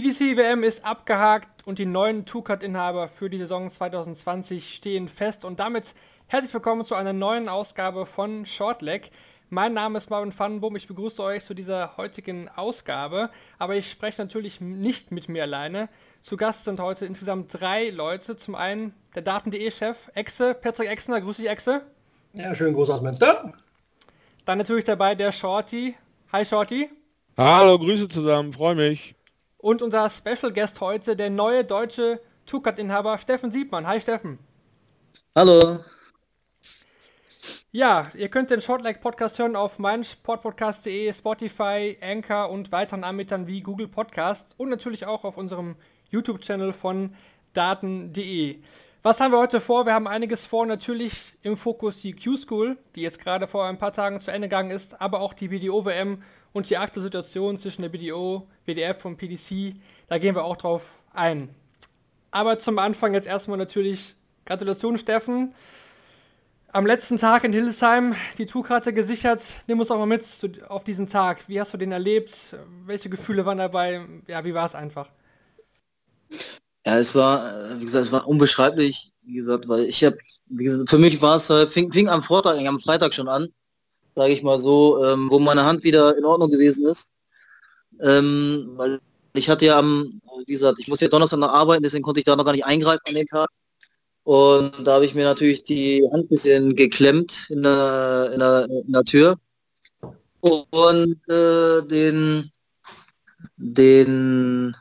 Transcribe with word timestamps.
Die 0.00 0.08
PDC-WM 0.08 0.62
ist 0.62 0.82
abgehakt 0.82 1.66
und 1.66 1.78
die 1.78 1.84
neuen 1.84 2.24
Two-Cut-Inhaber 2.24 3.06
für 3.06 3.28
die 3.28 3.36
Saison 3.36 3.68
2020 3.68 4.72
stehen 4.72 5.08
fest. 5.08 5.44
Und 5.44 5.60
damit 5.60 5.92
herzlich 6.26 6.54
willkommen 6.54 6.86
zu 6.86 6.94
einer 6.94 7.12
neuen 7.12 7.50
Ausgabe 7.50 8.06
von 8.06 8.46
Shortleg. 8.46 9.10
Mein 9.50 9.74
Name 9.74 9.98
ist 9.98 10.08
Marvin 10.08 10.32
Vandenboom. 10.34 10.74
Ich 10.76 10.88
begrüße 10.88 11.22
euch 11.22 11.44
zu 11.44 11.52
dieser 11.52 11.98
heutigen 11.98 12.48
Ausgabe. 12.48 13.28
Aber 13.58 13.76
ich 13.76 13.90
spreche 13.90 14.22
natürlich 14.22 14.62
nicht 14.62 15.12
mit 15.12 15.28
mir 15.28 15.42
alleine. 15.42 15.90
Zu 16.22 16.38
Gast 16.38 16.64
sind 16.64 16.80
heute 16.80 17.04
insgesamt 17.04 17.60
drei 17.60 17.90
Leute. 17.90 18.38
Zum 18.38 18.54
einen 18.54 18.94
der 19.14 19.20
Daten.de-Chef 19.20 20.10
Exe, 20.14 20.54
Patrick 20.54 20.88
Exner. 20.88 21.20
Grüß 21.20 21.36
dich, 21.36 21.50
Exe. 21.50 21.82
Ja, 22.32 22.54
schönen 22.54 22.72
Gruß 22.72 22.88
aus 22.88 23.02
Münster. 23.02 23.52
Dann 24.46 24.56
natürlich 24.56 24.86
dabei 24.86 25.14
der 25.14 25.30
Shorty. 25.30 25.94
Hi, 26.32 26.42
Shorty. 26.46 26.88
Hallo, 27.36 27.78
Grüße 27.78 28.08
zusammen, 28.08 28.54
freue 28.54 28.76
mich. 28.76 29.14
Und 29.60 29.82
unser 29.82 30.08
Special 30.08 30.52
Guest 30.52 30.80
heute, 30.80 31.16
der 31.16 31.30
neue 31.30 31.64
deutsche 31.66 32.20
Two-Cut-Inhaber 32.46 33.18
Steffen 33.18 33.50
Siebmann. 33.50 33.86
Hi, 33.86 34.00
Steffen. 34.00 34.38
Hallo. 35.36 35.80
Ja, 37.70 38.08
ihr 38.14 38.30
könnt 38.30 38.48
den 38.48 38.62
Shortleg 38.62 39.02
Podcast 39.02 39.38
hören 39.38 39.56
auf 39.56 39.78
meinsportpodcast.de, 39.78 41.12
Spotify, 41.12 41.98
Anchor 42.00 42.48
und 42.48 42.72
weiteren 42.72 43.04
Anbietern 43.04 43.46
wie 43.46 43.60
Google 43.60 43.88
Podcast 43.88 44.54
und 44.56 44.70
natürlich 44.70 45.04
auch 45.04 45.24
auf 45.24 45.36
unserem 45.36 45.76
YouTube-Channel 46.08 46.72
von 46.72 47.14
daten.de. 47.52 48.62
Was 49.02 49.20
haben 49.20 49.32
wir 49.32 49.38
heute 49.38 49.60
vor? 49.60 49.84
Wir 49.84 49.92
haben 49.92 50.08
einiges 50.08 50.46
vor. 50.46 50.64
Natürlich 50.64 51.34
im 51.42 51.56
Fokus 51.56 52.00
die 52.00 52.14
Q-School, 52.14 52.78
die 52.96 53.02
jetzt 53.02 53.20
gerade 53.20 53.46
vor 53.46 53.66
ein 53.66 53.78
paar 53.78 53.92
Tagen 53.92 54.20
zu 54.20 54.30
Ende 54.30 54.48
gegangen 54.48 54.70
ist, 54.70 55.00
aber 55.00 55.20
auch 55.20 55.34
die 55.34 55.48
BDO-WM 55.48 56.22
und 56.52 56.68
die 56.68 56.76
aktuelle 56.76 57.04
Situation 57.04 57.58
zwischen 57.58 57.82
der 57.82 57.88
BDO, 57.88 58.46
WDF 58.66 59.04
und 59.04 59.16
PDC. 59.16 59.76
Da 60.08 60.18
gehen 60.18 60.34
wir 60.34 60.44
auch 60.44 60.56
drauf 60.56 61.00
ein. 61.12 61.54
Aber 62.30 62.58
zum 62.58 62.78
Anfang 62.78 63.14
jetzt 63.14 63.26
erstmal 63.26 63.58
natürlich 63.58 64.14
Gratulation, 64.44 64.98
Steffen 64.98 65.54
am 66.72 66.86
letzten 66.86 67.16
Tag 67.16 67.44
in 67.44 67.52
Hildesheim 67.52 68.14
die 68.38 68.46
Tourkarte 68.46 68.92
gesichert. 68.92 69.42
Nimm 69.66 69.80
uns 69.80 69.90
auch 69.90 69.98
mal 69.98 70.06
mit 70.06 70.24
auf 70.68 70.84
diesen 70.84 71.06
Tag. 71.06 71.48
Wie 71.48 71.60
hast 71.60 71.74
du 71.74 71.78
den 71.78 71.92
erlebt? 71.92 72.56
Welche 72.86 73.10
Gefühle 73.10 73.44
waren 73.44 73.58
dabei? 73.58 74.06
Ja, 74.26 74.44
wie 74.44 74.54
war 74.54 74.66
es 74.66 74.74
einfach? 74.74 75.08
Ja, 76.86 76.98
es 76.98 77.14
war, 77.14 77.78
wie 77.78 77.84
gesagt, 77.84 78.06
es 78.06 78.12
war 78.12 78.26
unbeschreiblich, 78.26 79.12
wie 79.22 79.34
gesagt, 79.34 79.68
weil 79.68 79.84
ich 79.84 80.02
habe, 80.04 80.16
für 80.86 80.98
mich 80.98 81.20
war 81.20 81.36
es 81.36 81.50
halt, 81.50 81.72
fing, 81.72 81.92
fing 81.92 82.08
am 82.08 82.22
Vortag, 82.22 82.56
am 82.56 82.80
Freitag 82.80 83.12
schon 83.12 83.28
an, 83.28 83.48
sage 84.14 84.32
ich 84.32 84.42
mal 84.42 84.58
so, 84.58 85.04
ähm, 85.04 85.30
wo 85.30 85.38
meine 85.38 85.64
Hand 85.64 85.82
wieder 85.82 86.16
in 86.16 86.24
Ordnung 86.24 86.50
gewesen 86.50 86.86
ist. 86.86 87.10
Ähm, 88.00 88.72
weil 88.76 89.00
ich 89.34 89.48
hatte 89.48 89.66
ja 89.66 89.78
am, 89.78 90.20
wie 90.46 90.52
gesagt, 90.52 90.78
ich 90.78 90.88
muss 90.88 91.00
ja 91.00 91.08
Donnerstag 91.08 91.38
noch 91.38 91.52
arbeiten, 91.52 91.82
deswegen 91.82 92.02
konnte 92.02 92.20
ich 92.20 92.26
da 92.26 92.36
noch 92.36 92.44
gar 92.44 92.52
nicht 92.52 92.64
eingreifen 92.64 93.02
an 93.06 93.14
den 93.14 93.26
Tag. 93.26 93.48
Und 94.24 94.86
da 94.86 94.94
habe 94.94 95.06
ich 95.06 95.14
mir 95.14 95.24
natürlich 95.24 95.64
die 95.64 96.06
Hand 96.12 96.24
ein 96.24 96.28
bisschen 96.28 96.76
geklemmt 96.76 97.46
in 97.48 97.62
der, 97.62 98.30
in 98.32 98.40
der, 98.40 98.68
in 98.86 98.92
der 98.92 99.04
Tür. 99.04 99.36
Und 100.40 101.18
äh, 101.28 101.82
den, 101.82 102.50
den 103.56 104.76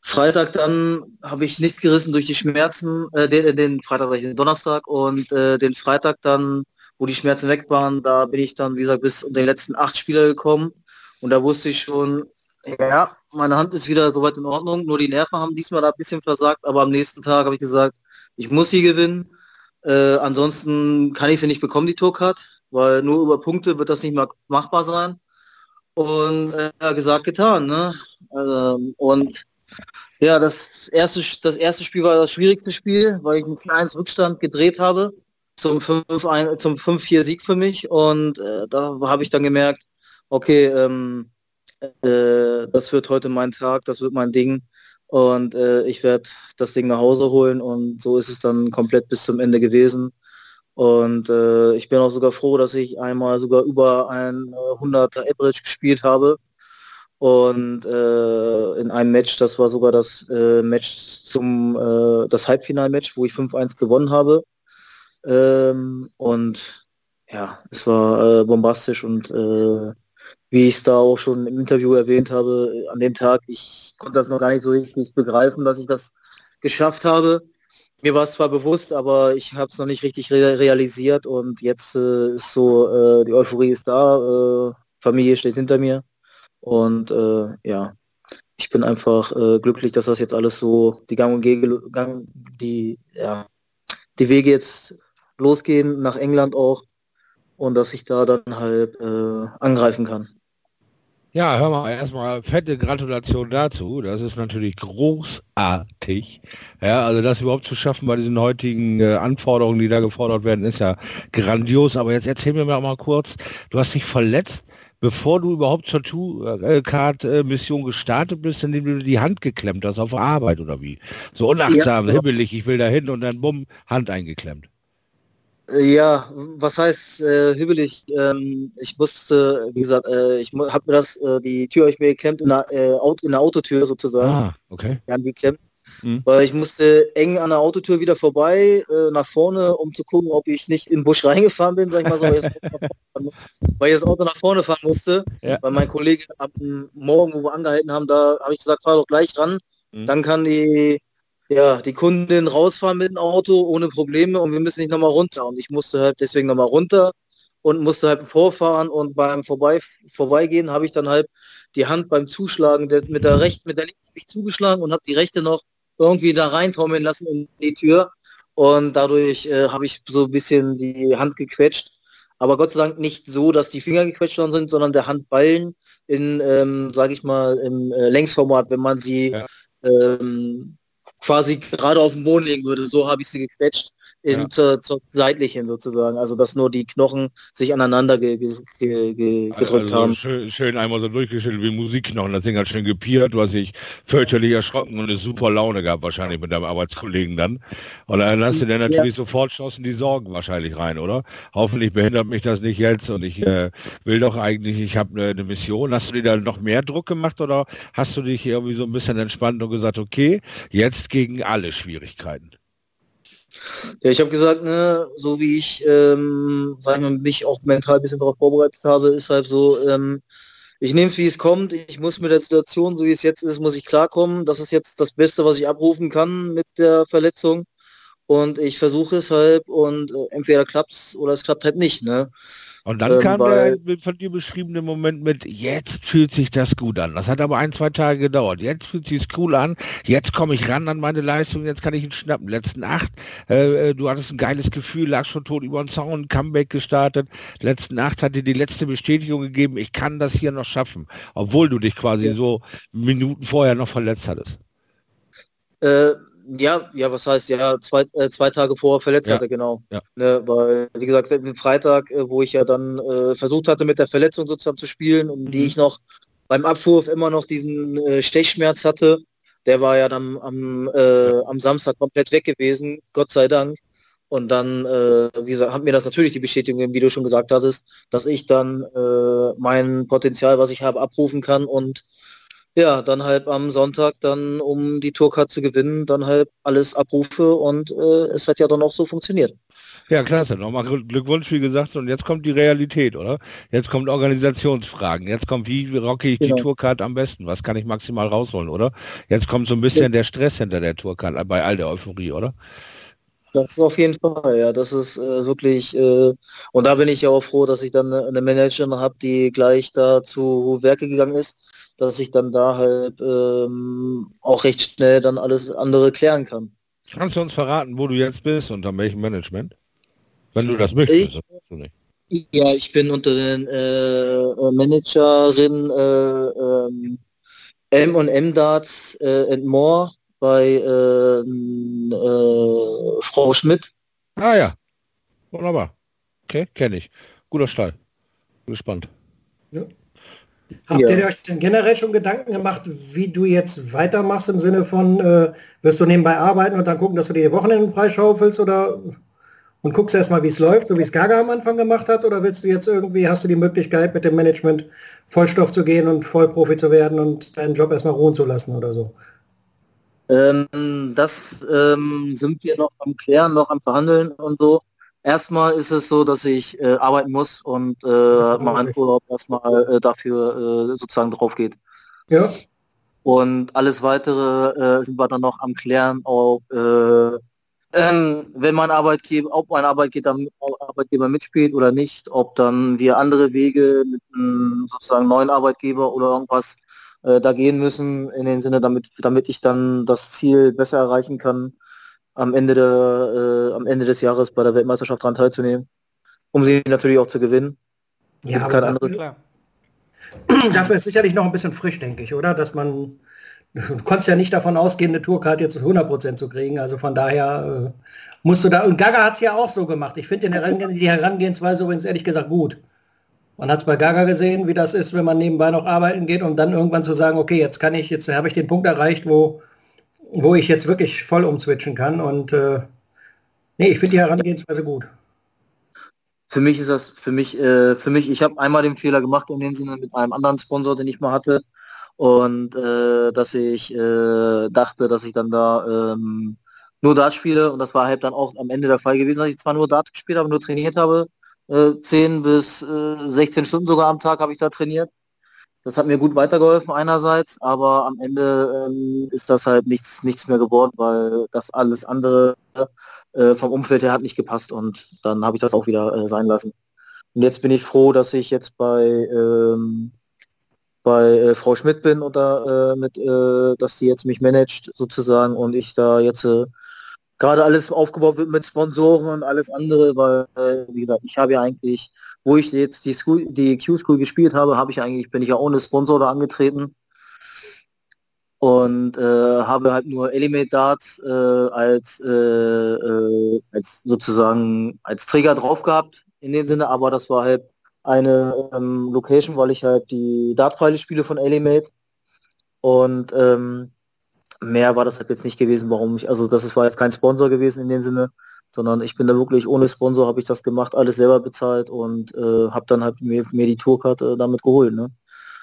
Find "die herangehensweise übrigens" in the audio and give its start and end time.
410.94-412.04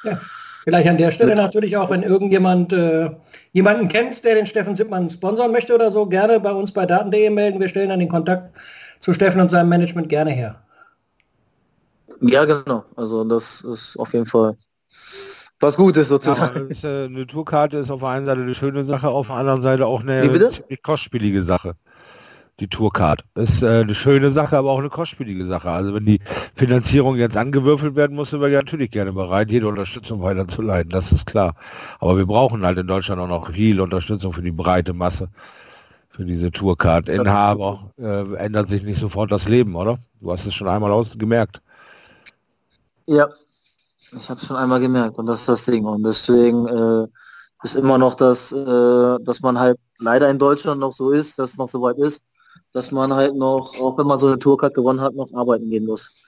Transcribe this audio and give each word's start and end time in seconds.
Ja. 0.04 0.20
Vielleicht 0.64 0.90
an 0.90 0.98
der 0.98 1.12
Stelle 1.12 1.36
natürlich 1.36 1.78
auch, 1.78 1.92
wenn 1.92 2.02
irgendjemand 2.02 2.74
äh, 2.74 3.12
jemanden 3.54 3.88
kennt, 3.88 4.26
der 4.26 4.34
den 4.34 4.48
Steffen 4.48 4.74
Sippmann 4.74 5.12
sponsern 5.12 5.52
möchte 5.52 5.76
oder 5.76 5.92
so, 5.92 6.08
gerne 6.08 6.40
bei 6.40 6.52
uns 6.52 6.72
bei 6.72 6.88
daten.de 6.88 7.30
melden. 7.30 7.60
Wir 7.60 7.68
stellen 7.68 7.90
dann 7.90 8.00
den 8.00 8.10
Kontakt 8.10 8.58
zu 9.00 9.14
Steffen 9.14 9.40
und 9.40 9.50
seinem 9.50 9.70
Management 9.70 10.10
gerne 10.10 10.32
her. 10.32 10.64
Ja, 12.20 12.46
genau. 12.46 12.84
Also 12.96 13.24
das 13.26 13.62
ist 13.62 13.96
auf 14.00 14.14
jeden 14.14 14.26
Fall 14.26 14.56
was 15.60 15.78
Gutes 15.78 16.08
sozusagen. 16.08 16.62
Ja, 16.62 16.72
ist, 16.72 16.84
äh, 16.84 17.06
eine 17.06 17.28
Tourkarte 17.28 17.78
ist 17.78 17.92
auf 17.92 18.00
der 18.00 18.10
einen 18.10 18.26
Seite 18.26 18.42
eine 18.42 18.56
schöne 18.56 18.86
Sache, 18.86 19.08
auf 19.08 19.28
der 19.28 19.36
anderen 19.36 19.62
Seite 19.62 19.86
auch 19.86 20.02
eine 20.02 20.50
kostspielige 20.82 21.44
Sache 21.44 21.76
die 22.60 22.68
Tourcard. 22.68 23.24
Ist 23.36 23.62
äh, 23.62 23.82
eine 23.82 23.96
schöne 23.96 24.32
Sache, 24.32 24.58
aber 24.58 24.72
auch 24.72 24.80
eine 24.80 24.90
kostspielige 24.90 25.46
Sache. 25.48 25.70
Also 25.70 25.94
wenn 25.94 26.06
die 26.06 26.20
Finanzierung 26.56 27.18
jetzt 27.18 27.38
angewürfelt 27.38 27.96
werden 27.96 28.16
muss, 28.16 28.30
sind 28.30 28.42
wir 28.42 28.50
natürlich 28.50 28.92
gerne 28.92 29.12
bereit, 29.12 29.52
jede 29.52 29.68
Unterstützung 29.68 30.22
weiterzuleiten. 30.22 30.90
Das 30.90 31.12
ist 31.12 31.26
klar. 31.26 31.56
Aber 32.00 32.18
wir 32.18 32.26
brauchen 32.26 32.66
halt 32.66 32.78
in 32.78 32.88
Deutschland 32.88 33.22
auch 33.22 33.28
noch 33.28 33.52
viel 33.52 33.82
Unterstützung 33.82 34.34
für 34.34 34.42
die 34.42 34.52
breite 34.52 34.94
Masse. 34.94 35.30
Für 36.10 36.24
diese 36.24 36.50
Tourcard-Inhaber 36.50 37.92
äh, 37.98 38.36
ändert 38.36 38.70
sich 38.70 38.84
nicht 38.84 39.02
sofort 39.02 39.32
das 39.34 39.50
Leben, 39.50 39.76
oder? 39.76 40.00
Du 40.22 40.32
hast 40.32 40.46
es 40.46 40.54
schon 40.54 40.70
einmal 40.70 40.92
ausgemerkt. 40.92 41.62
Ja, 43.06 43.28
ich 44.18 44.30
habe 44.30 44.40
es 44.40 44.48
schon 44.48 44.56
einmal 44.56 44.80
gemerkt 44.80 45.18
und 45.18 45.26
das 45.26 45.42
ist 45.42 45.50
das 45.50 45.66
Ding. 45.66 45.84
Und 45.84 46.04
deswegen 46.04 46.68
äh, 46.68 47.08
ist 47.64 47.76
immer 47.76 47.98
noch 47.98 48.16
das, 48.16 48.54
äh, 48.54 49.18
dass 49.26 49.42
man 49.42 49.60
halt 49.60 49.78
leider 49.98 50.30
in 50.30 50.40
Deutschland 50.40 50.80
noch 50.80 50.94
so 50.94 51.12
ist, 51.12 51.38
dass 51.38 51.52
es 51.52 51.58
noch 51.58 51.68
so 51.68 51.82
weit 51.82 51.98
ist, 51.98 52.24
dass 52.76 52.92
man 52.92 53.14
halt 53.14 53.36
noch, 53.36 53.80
auch 53.80 53.98
wenn 53.98 54.06
man 54.06 54.20
so 54.20 54.28
eine 54.28 54.38
Tourcard 54.38 54.74
gewonnen 54.74 55.00
hat, 55.00 55.16
noch 55.16 55.34
arbeiten 55.34 55.70
gehen 55.70 55.86
muss. 55.86 56.25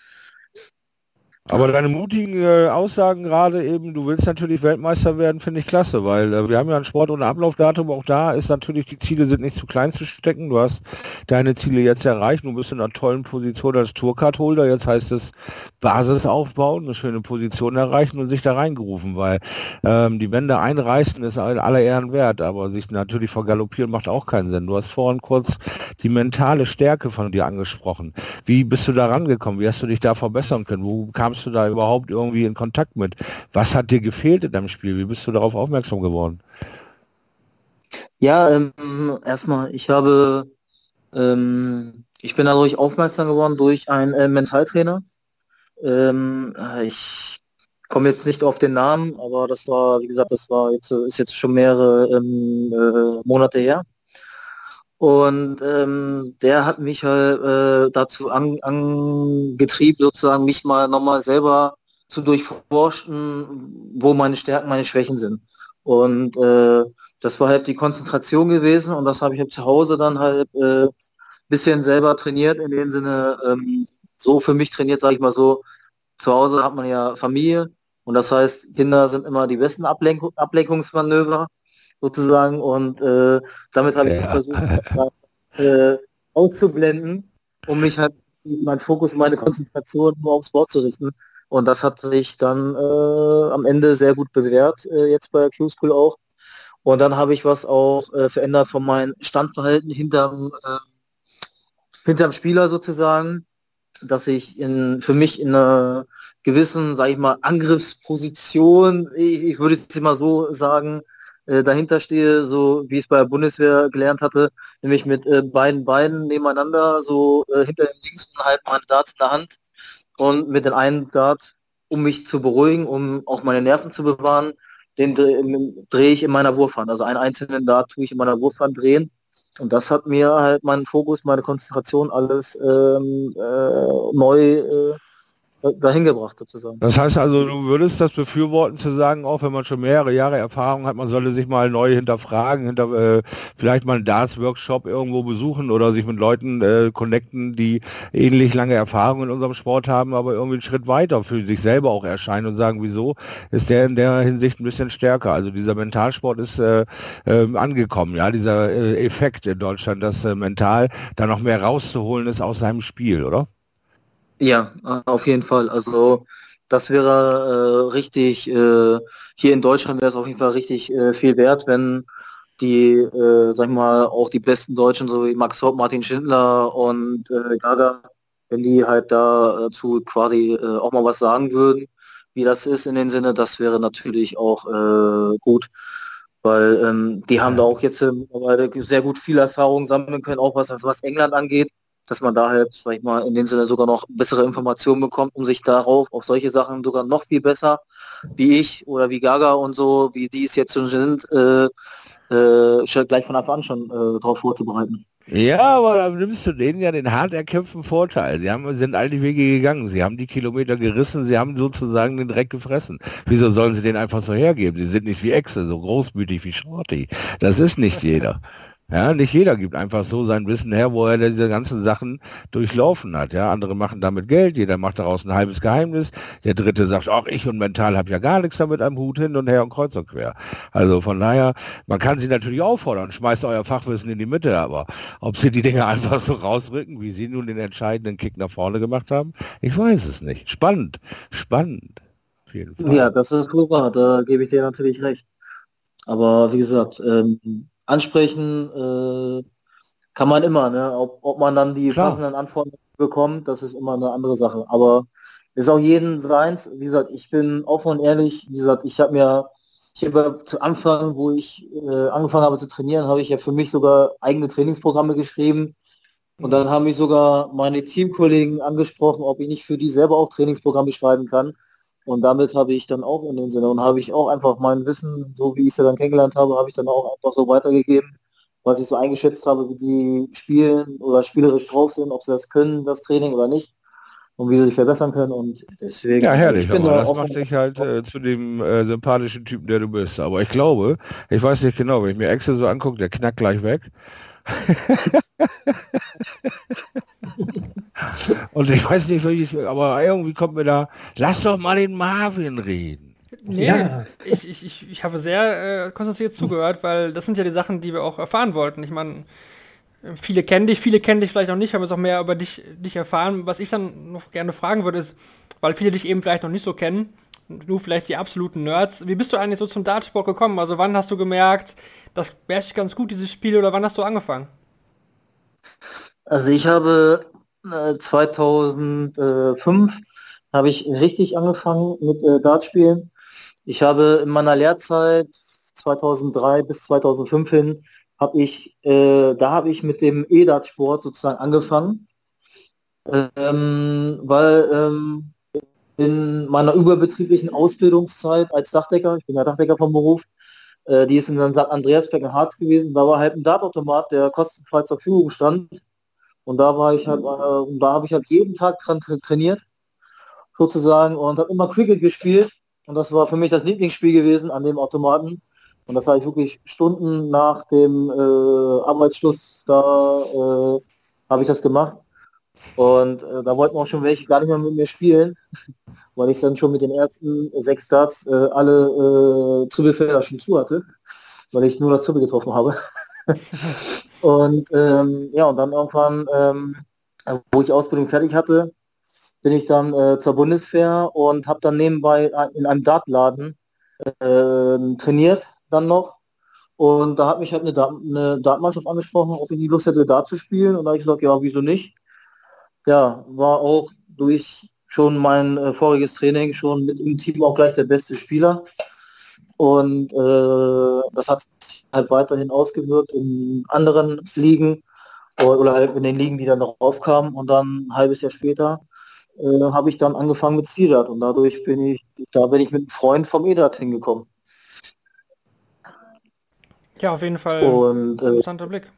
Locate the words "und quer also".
229.97-231.01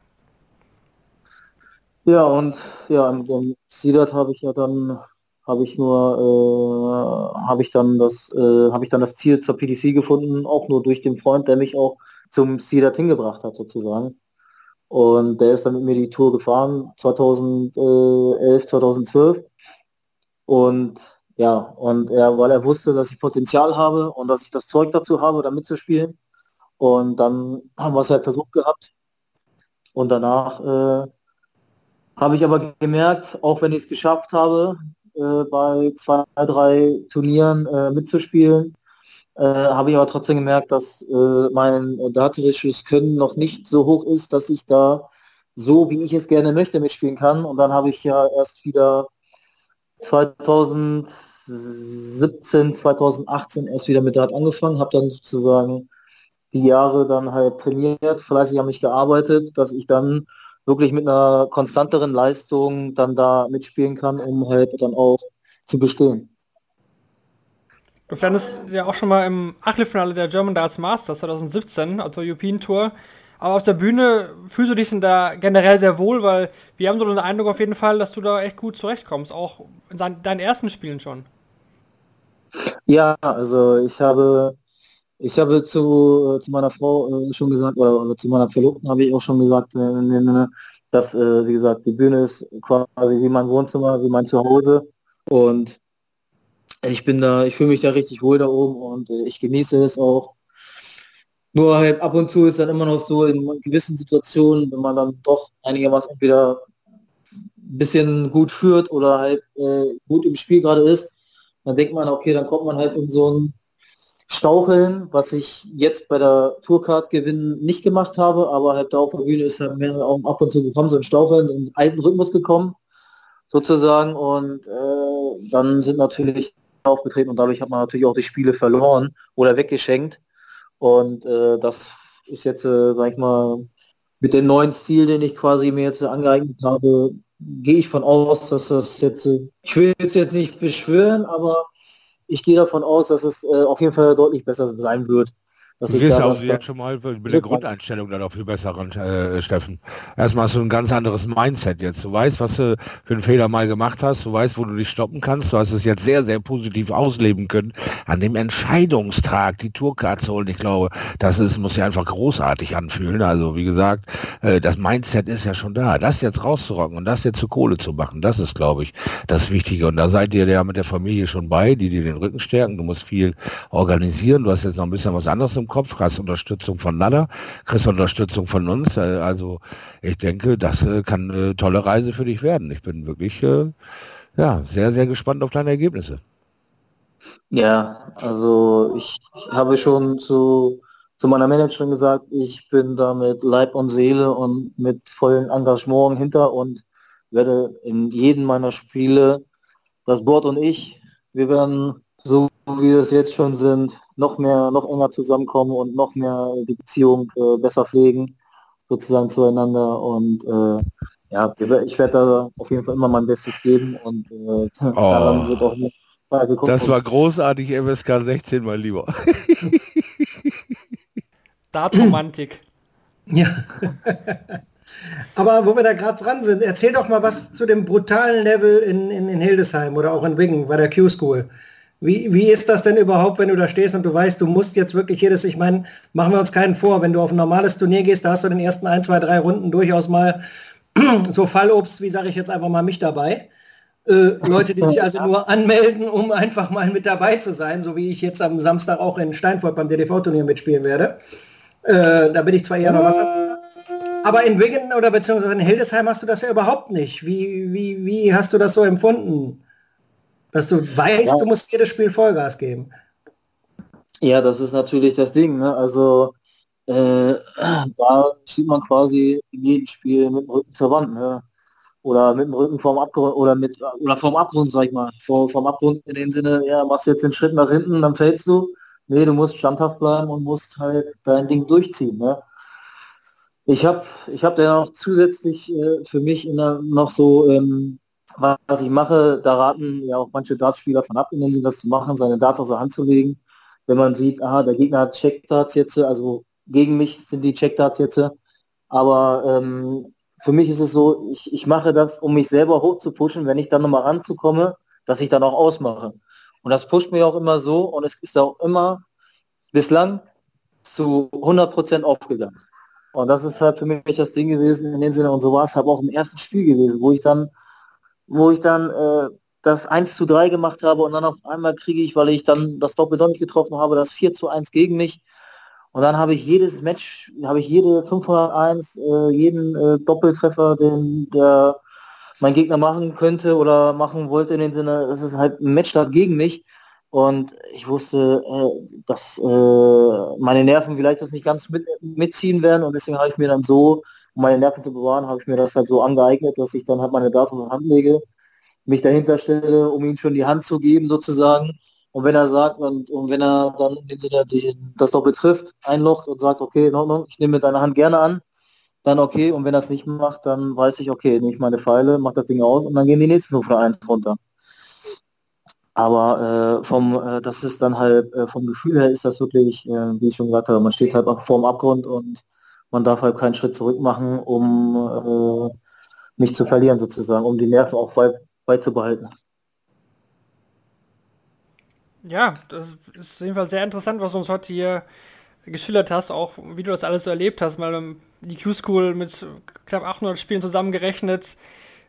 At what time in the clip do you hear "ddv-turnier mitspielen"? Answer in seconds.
249.88-250.84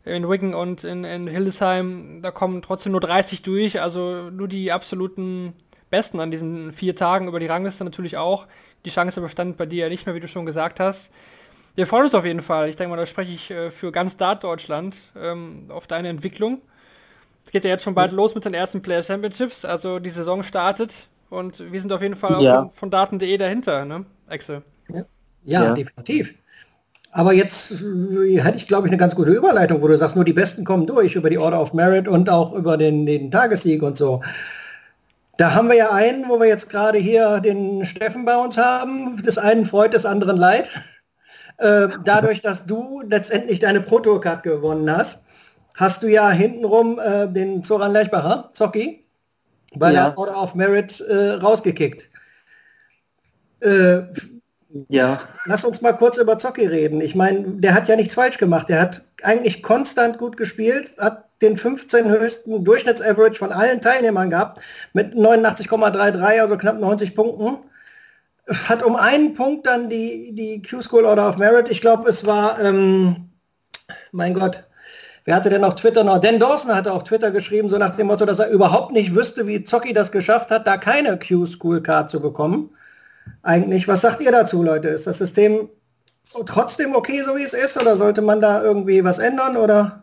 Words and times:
in 0.04 0.28
Wigan 0.28 0.54
und 0.54 0.84
in, 0.84 1.04
in 1.04 1.28
Hildesheim, 1.28 2.22
da 2.22 2.32
kommen 2.32 2.62
trotzdem 2.62 2.94
nur 2.94 3.02
30 3.02 3.42
durch, 3.44 3.80
also 3.82 4.30
nur 4.32 4.48
die 4.48 4.72
absoluten 4.72 5.54
Besten 5.90 6.20
an 6.20 6.32
diesen 6.32 6.72
vier 6.72 6.96
Tagen 6.96 7.28
über 7.28 7.40
die 7.40 7.46
Rangliste 7.46 7.84
natürlich 7.84 8.18
auch. 8.18 8.48
Die 8.86 8.90
Chance 8.90 9.22
bestand 9.22 9.58
bei 9.58 9.66
dir 9.66 9.86
ja 9.86 9.90
nicht 9.90 10.06
mehr, 10.06 10.16
wie 10.16 10.20
du 10.20 10.28
schon 10.28 10.46
gesagt 10.46 10.80
hast. 10.80 11.12
Wir 11.76 11.88
freuen 11.88 12.06
uns 12.06 12.16
auf 12.16 12.26
jeden 12.26 12.42
Fall. 12.42 12.70
Ich 12.70 12.76
denke 12.78 12.92
mal, 12.92 12.98
da 12.98 13.06
spreche 13.06 13.34
ich 13.34 13.52
äh, 13.52 13.72
für 13.72 13.92
ganz 13.92 14.18
Dart 14.18 14.44
Deutschland 14.44 14.96
ähm, 15.18 15.66
auf 15.70 15.88
deine 15.88 16.10
Entwicklung. 16.10 16.62
Es 17.46 17.52
geht 17.52 17.64
ja 17.64 17.72
jetzt 17.72 17.84
schon 17.84 17.96
bald 17.96 18.12
los 18.12 18.36
mit 18.36 18.46
den 18.46 18.54
ersten 18.54 18.82
Player 18.82 19.04
Championships, 19.04 19.66
also 19.66 20.00
die 20.00 20.10
Saison 20.12 20.44
startet 20.44 21.08
und 21.30 21.72
wir 21.72 21.82
sind 21.82 21.94
auf 21.94 22.02
jeden 22.02 22.16
Fall 22.16 22.36
Ja. 22.36 22.36
auch 22.36 22.48
von, 22.48 22.70
von 22.72 22.92
Daten.de 22.92 23.38
dahinter, 23.38 23.86
ne, 23.86 24.06
Exe? 24.30 24.64
Ja, 25.44 25.72
Ja. 25.72 25.72
definitiv. 25.72 26.36
Aber 27.12 27.34
jetzt 27.34 27.72
äh, 27.82 28.42
hätte 28.42 28.58
ich, 28.58 28.68
glaube 28.68 28.88
ich, 28.88 28.92
eine 28.92 29.00
ganz 29.00 29.16
gute 29.16 29.32
Überleitung, 29.32 29.82
wo 29.82 29.88
du 29.88 29.98
sagst, 29.98 30.16
nur 30.18 30.26
die 30.26 30.34
Besten 30.34 30.66
kommen 30.66 30.88
durch 30.88 31.16
über 31.16 31.30
die 31.30 31.40
Order 31.40 31.62
of 31.62 31.74
Merit 31.74 32.08
und 32.08 32.30
auch 32.30 32.54
über 32.54 32.78
den, 32.78 33.06
den 33.06 33.32
Tagessieg 33.32 33.84
und 33.84 33.98
so. 33.98 34.22
Da 35.42 35.56
haben 35.56 35.70
wir 35.70 35.76
ja 35.76 35.90
einen, 35.90 36.30
wo 36.30 36.40
wir 36.40 36.46
jetzt 36.46 36.70
gerade 36.70 37.00
hier 37.00 37.40
den 37.40 37.84
Steffen 37.84 38.26
bei 38.26 38.38
uns 38.38 38.58
haben. 38.58 39.24
Des 39.24 39.40
einen 39.40 39.66
freut, 39.66 39.96
des 39.96 40.06
anderen 40.06 40.38
leid. 40.38 40.70
Äh, 41.58 41.88
dadurch, 42.06 42.44
dass 42.44 42.68
du 42.68 43.02
letztendlich 43.02 43.58
deine 43.58 43.82
Pro 43.82 44.00
Tour 44.00 44.22
Card 44.22 44.44
gewonnen 44.44 44.96
hast, 44.96 45.26
hast 45.74 46.04
du 46.04 46.08
ja 46.08 46.30
hintenrum 46.30 47.00
äh, 47.00 47.28
den 47.28 47.64
Zoran 47.64 47.92
Lechbacher, 47.92 48.52
Zocki, 48.54 49.04
bei 49.74 49.92
Ja. 49.92 50.10
der 50.10 50.18
Order 50.20 50.44
of 50.44 50.54
Merit 50.54 51.02
äh, 51.02 51.32
rausgekickt. 51.32 52.08
Äh, 53.62 54.02
Ja, 54.90 55.20
Lass 55.46 55.66
uns 55.66 55.82
mal 55.82 55.94
kurz 55.94 56.18
über 56.18 56.38
Zocki 56.38 56.68
reden. 56.68 57.02
Ich 57.02 57.16
meine, 57.16 57.46
der 57.56 57.74
hat 57.74 57.88
ja 57.88 57.96
nichts 57.96 58.14
falsch 58.14 58.38
gemacht. 58.38 58.70
Der 58.70 58.80
hat 58.80 59.06
eigentlich 59.24 59.64
konstant 59.64 60.20
gut 60.20 60.38
gespielt, 60.38 60.96
hat 61.00 61.31
den 61.42 61.58
15 61.58 62.10
höchsten 62.10 62.64
Durchschnittsaverage 62.64 63.38
von 63.38 63.52
allen 63.52 63.82
Teilnehmern 63.82 64.30
gehabt 64.30 64.62
mit 64.94 65.14
89,33, 65.14 66.42
also 66.42 66.58
knapp 66.58 66.80
90 66.80 67.16
Punkten. 67.16 67.58
Hat 68.48 68.84
um 68.84 68.96
einen 68.96 69.34
Punkt 69.34 69.68
dann 69.68 69.90
die, 69.90 70.34
die 70.34 70.62
Q-School 70.62 71.06
Order 71.06 71.30
of 71.30 71.38
Merit. 71.38 71.70
Ich 71.70 71.82
glaube, 71.82 72.10
es 72.10 72.26
war, 72.26 72.60
ähm, 72.60 73.30
mein 74.12 74.34
Gott, 74.34 74.66
wer 75.26 75.36
hatte 75.36 75.50
denn 75.50 75.64
auf 75.64 75.76
Twitter 75.76 76.04
noch? 76.04 76.20
Dan 76.20 76.40
Dawson 76.40 76.76
hatte 76.76 76.92
auf 76.92 77.04
Twitter 77.04 77.32
geschrieben, 77.32 77.70
so 77.70 77.78
nach 77.78 77.96
dem 77.96 78.08
Motto, 78.08 78.26
dass 78.26 78.40
er 78.40 78.50
überhaupt 78.50 78.92
nicht 78.92 79.16
wüsste, 79.16 79.48
wie 79.48 79.64
Zocki 79.64 79.94
das 79.94 80.12
geschafft 80.12 80.52
hat, 80.52 80.68
da 80.68 80.78
keine 80.78 81.18
Q-School 81.18 81.82
Card 81.82 82.10
zu 82.10 82.20
bekommen 82.20 82.72
eigentlich. 83.44 83.88
Was 83.88 84.02
sagt 84.02 84.22
ihr 84.22 84.32
dazu, 84.32 84.64
Leute? 84.64 84.90
Ist 84.90 85.08
das 85.08 85.18
System 85.18 85.70
trotzdem 86.46 86.96
okay, 86.96 87.22
so 87.24 87.36
wie 87.36 87.44
es 87.44 87.54
ist, 87.54 87.78
oder 87.78 87.96
sollte 87.96 88.22
man 88.22 88.42
da 88.42 88.62
irgendwie 88.62 89.04
was 89.04 89.20
ändern? 89.20 89.58
Oder? 89.58 90.01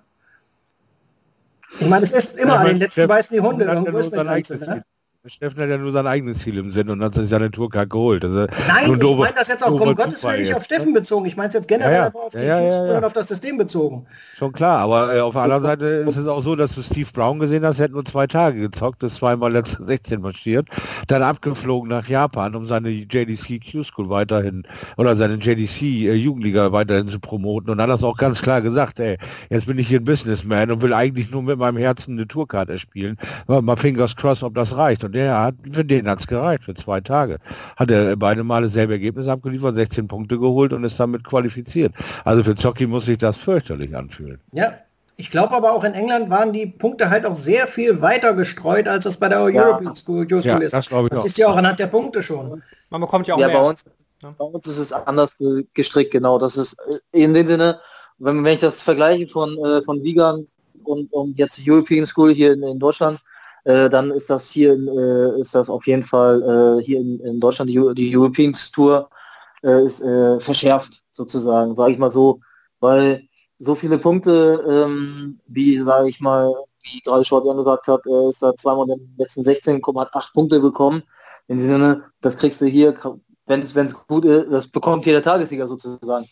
Ich 1.80 1.88
meine, 1.88 2.04
es 2.04 2.12
ist 2.12 2.36
immer 2.38 2.54
Ja, 2.54 2.60
an 2.60 2.66
den 2.66 2.78
letzten 2.78 3.06
beißen 3.06 3.34
die 3.34 3.40
Hunde. 3.40 3.64
Irgendwo 3.64 3.98
ist 3.98 4.14
eine 4.14 4.28
Grenze, 4.28 4.56
ne? 4.56 4.84
Steffen 5.26 5.60
hat 5.60 5.68
ja 5.68 5.76
nur 5.76 5.92
sein 5.92 6.06
eigenes 6.06 6.38
Ziel 6.38 6.58
im 6.58 6.72
Sinn 6.72 6.88
und 6.88 7.02
hat 7.02 7.14
sich 7.14 7.28
seine 7.28 7.50
Tourcard 7.50 7.90
geholt. 7.90 8.24
Also, 8.24 8.46
Nein, 8.68 8.94
ich 8.94 9.16
meine 9.16 9.34
das 9.34 9.48
jetzt 9.48 9.64
auch 9.64 9.72
um 9.72 9.94
Gottes 9.96 10.22
Willen 10.22 10.42
nicht 10.42 10.54
auf 10.54 10.62
Steffen 10.64 10.92
bezogen. 10.92 11.26
Ich 11.26 11.36
meine 11.36 11.48
es 11.48 11.54
jetzt 11.54 11.66
generell 11.66 11.92
Ja, 11.92 11.98
ja. 11.98 12.06
einfach 12.06 12.20
auf, 12.20 12.32
die 12.32 12.38
Ja, 12.38 12.60
ja, 12.60 13.02
auf 13.02 13.12
das 13.12 13.26
System 13.26 13.58
bezogen. 13.58 14.06
Schon 14.36 14.52
klar, 14.52 14.78
aber 14.78 15.16
äh, 15.16 15.20
auf 15.20 15.32
der 15.32 15.42
anderen 15.42 15.64
Seite 15.64 15.84
ist 15.86 16.16
es 16.16 16.26
auch 16.28 16.44
so, 16.44 16.54
dass 16.54 16.72
du 16.72 16.82
Steve 16.82 17.10
Brown 17.12 17.40
gesehen 17.40 17.66
hast, 17.66 17.80
er 17.80 17.86
hat 17.86 17.90
nur 17.90 18.04
zwei 18.04 18.28
Tage 18.28 18.60
gezockt, 18.60 19.02
ist 19.02 19.16
zweimal 19.16 19.50
letzte 19.52 19.84
16 19.84 20.20
marschiert, 20.20 20.68
dann 21.08 21.24
abgeflogen 21.24 21.88
nach 21.90 22.08
Japan, 22.08 22.54
um 22.54 22.68
seine 22.68 22.90
JDC 22.90 23.60
Q-School 23.72 24.08
weiterhin 24.08 24.68
oder 24.98 25.16
seine 25.16 25.34
JDC 25.34 25.82
äh, 25.82 26.14
Jugendliga 26.14 26.70
weiterhin 26.70 27.08
zu 27.08 27.18
promoten 27.18 27.70
und 27.70 27.82
hat 27.82 27.90
das 27.90 28.04
auch 28.04 28.16
ganz 28.16 28.40
klar 28.40 28.62
gesagt, 28.62 29.00
ey, 29.00 29.18
jetzt 29.50 29.66
bin 29.66 29.80
ich 29.80 29.88
hier 29.88 29.98
ein 29.98 30.04
Businessman 30.04 30.70
und 30.70 30.80
will 30.80 30.92
eigentlich 30.92 31.32
nur 31.32 31.42
mit 31.42 31.58
meinem 31.58 31.76
Herzen 31.76 32.12
eine 32.12 32.28
Tourcard 32.28 32.70
erspielen. 32.70 33.16
Mal 33.48 33.62
mal 33.62 33.76
fingers 33.76 34.14
crossed, 34.14 34.44
ob 34.44 34.54
das 34.54 34.76
reicht. 34.76 35.02
Und 35.02 35.07
der 35.08 35.38
hat, 35.40 35.54
für 35.72 35.84
den 35.84 36.08
hat's 36.08 36.26
gereicht, 36.26 36.64
für 36.64 36.74
zwei 36.74 37.00
Tage. 37.00 37.38
Hat 37.76 37.90
er 37.90 38.16
beide 38.16 38.44
Male 38.44 38.66
dasselbe 38.66 38.94
Ergebnis 38.94 39.28
abgeliefert, 39.28 39.76
16 39.76 40.08
Punkte 40.08 40.38
geholt 40.38 40.72
und 40.72 40.84
ist 40.84 40.98
damit 41.00 41.24
qualifiziert. 41.24 41.92
Also 42.24 42.44
für 42.44 42.54
Zocki 42.56 42.86
muss 42.86 43.06
sich 43.06 43.18
das 43.18 43.36
fürchterlich 43.36 43.94
anfühlen. 43.96 44.40
Ja. 44.52 44.72
Ich 45.20 45.32
glaube 45.32 45.52
aber 45.56 45.72
auch 45.72 45.82
in 45.82 45.94
England 45.94 46.30
waren 46.30 46.52
die 46.52 46.66
Punkte 46.66 47.10
halt 47.10 47.26
auch 47.26 47.34
sehr 47.34 47.66
viel 47.66 48.00
weiter 48.00 48.34
gestreut, 48.34 48.86
als 48.86 49.04
es 49.04 49.16
bei 49.16 49.28
der 49.28 49.40
European 49.40 49.96
School, 49.96 50.24
School 50.28 50.40
Ja, 50.44 50.58
ist. 50.58 50.72
das 50.72 50.88
glaube 50.88 51.06
ich 51.06 51.10
das 51.10 51.18
auch. 51.20 51.24
ist 51.24 51.36
ja 51.38 51.48
auch 51.48 51.56
anhand 51.56 51.80
der 51.80 51.88
Punkte 51.88 52.22
schon. 52.22 52.62
Man 52.90 53.00
bekommt 53.00 53.26
ja 53.26 53.34
auch 53.34 53.40
ja 53.40 53.48
mehr. 53.48 53.58
bei 53.58 53.64
uns, 53.68 53.84
Ja. 54.22 54.32
bei 54.38 54.44
uns 54.44 54.64
ist 54.68 54.78
es 54.78 54.92
anders 54.92 55.36
ge- 55.36 55.66
gestrickt, 55.74 56.12
genau. 56.12 56.38
Das 56.38 56.56
ist 56.56 56.76
äh, 57.12 57.24
in 57.24 57.34
dem 57.34 57.48
Sinne, 57.48 57.80
wenn, 58.18 58.44
wenn 58.44 58.54
ich 58.54 58.60
das 58.60 58.80
vergleiche 58.80 59.26
von, 59.26 59.58
äh, 59.58 59.82
von 59.82 60.00
Wigan 60.04 60.46
und, 60.84 61.12
und 61.12 61.36
jetzt 61.36 61.58
European 61.66 62.06
School 62.06 62.32
hier 62.32 62.52
in, 62.52 62.62
in 62.62 62.78
Deutschland, 62.78 63.18
äh, 63.64 63.90
dann 63.90 64.10
ist 64.10 64.30
das 64.30 64.50
hier 64.50 64.74
in, 64.74 64.88
äh, 64.88 65.40
ist 65.40 65.54
das 65.54 65.68
auf 65.68 65.86
jeden 65.86 66.04
Fall 66.04 66.42
äh, 66.80 66.84
hier 66.84 67.00
in, 67.00 67.20
in 67.20 67.40
Deutschland 67.40 67.70
die, 67.70 67.80
die 67.94 68.16
European 68.16 68.56
Tour 68.72 69.10
äh, 69.62 69.84
ist 69.84 70.00
äh, 70.02 70.38
verschärft 70.40 71.02
sozusagen, 71.10 71.74
sage 71.74 71.92
ich 71.92 71.98
mal 71.98 72.12
so, 72.12 72.40
weil 72.80 73.28
so 73.58 73.74
viele 73.74 73.98
Punkte, 73.98 74.64
ähm, 74.68 75.40
wie 75.46 75.80
sage 75.80 76.08
ich 76.08 76.20
mal, 76.20 76.52
wie 76.82 77.00
gerade 77.00 77.24
Short 77.24 77.44
gesagt 77.56 77.88
hat, 77.88 78.06
äh, 78.06 78.28
ist 78.28 78.42
da 78.42 78.54
zweimal 78.54 78.88
in 78.90 78.98
den 78.98 79.14
letzten 79.18 79.42
16,8 79.42 80.32
Punkte 80.32 80.60
bekommen. 80.60 81.02
In 81.48 81.58
dem 81.58 81.66
Sinne, 81.66 82.04
das 82.20 82.36
kriegst 82.36 82.60
du 82.60 82.66
hier, 82.66 82.94
wenn 83.46 83.62
es 83.62 83.94
gut 84.06 84.24
ist, 84.24 84.52
das 84.52 84.68
bekommt 84.68 85.04
hier 85.04 85.14
der 85.14 85.22
Tagessieger 85.22 85.66
sozusagen. 85.66 86.26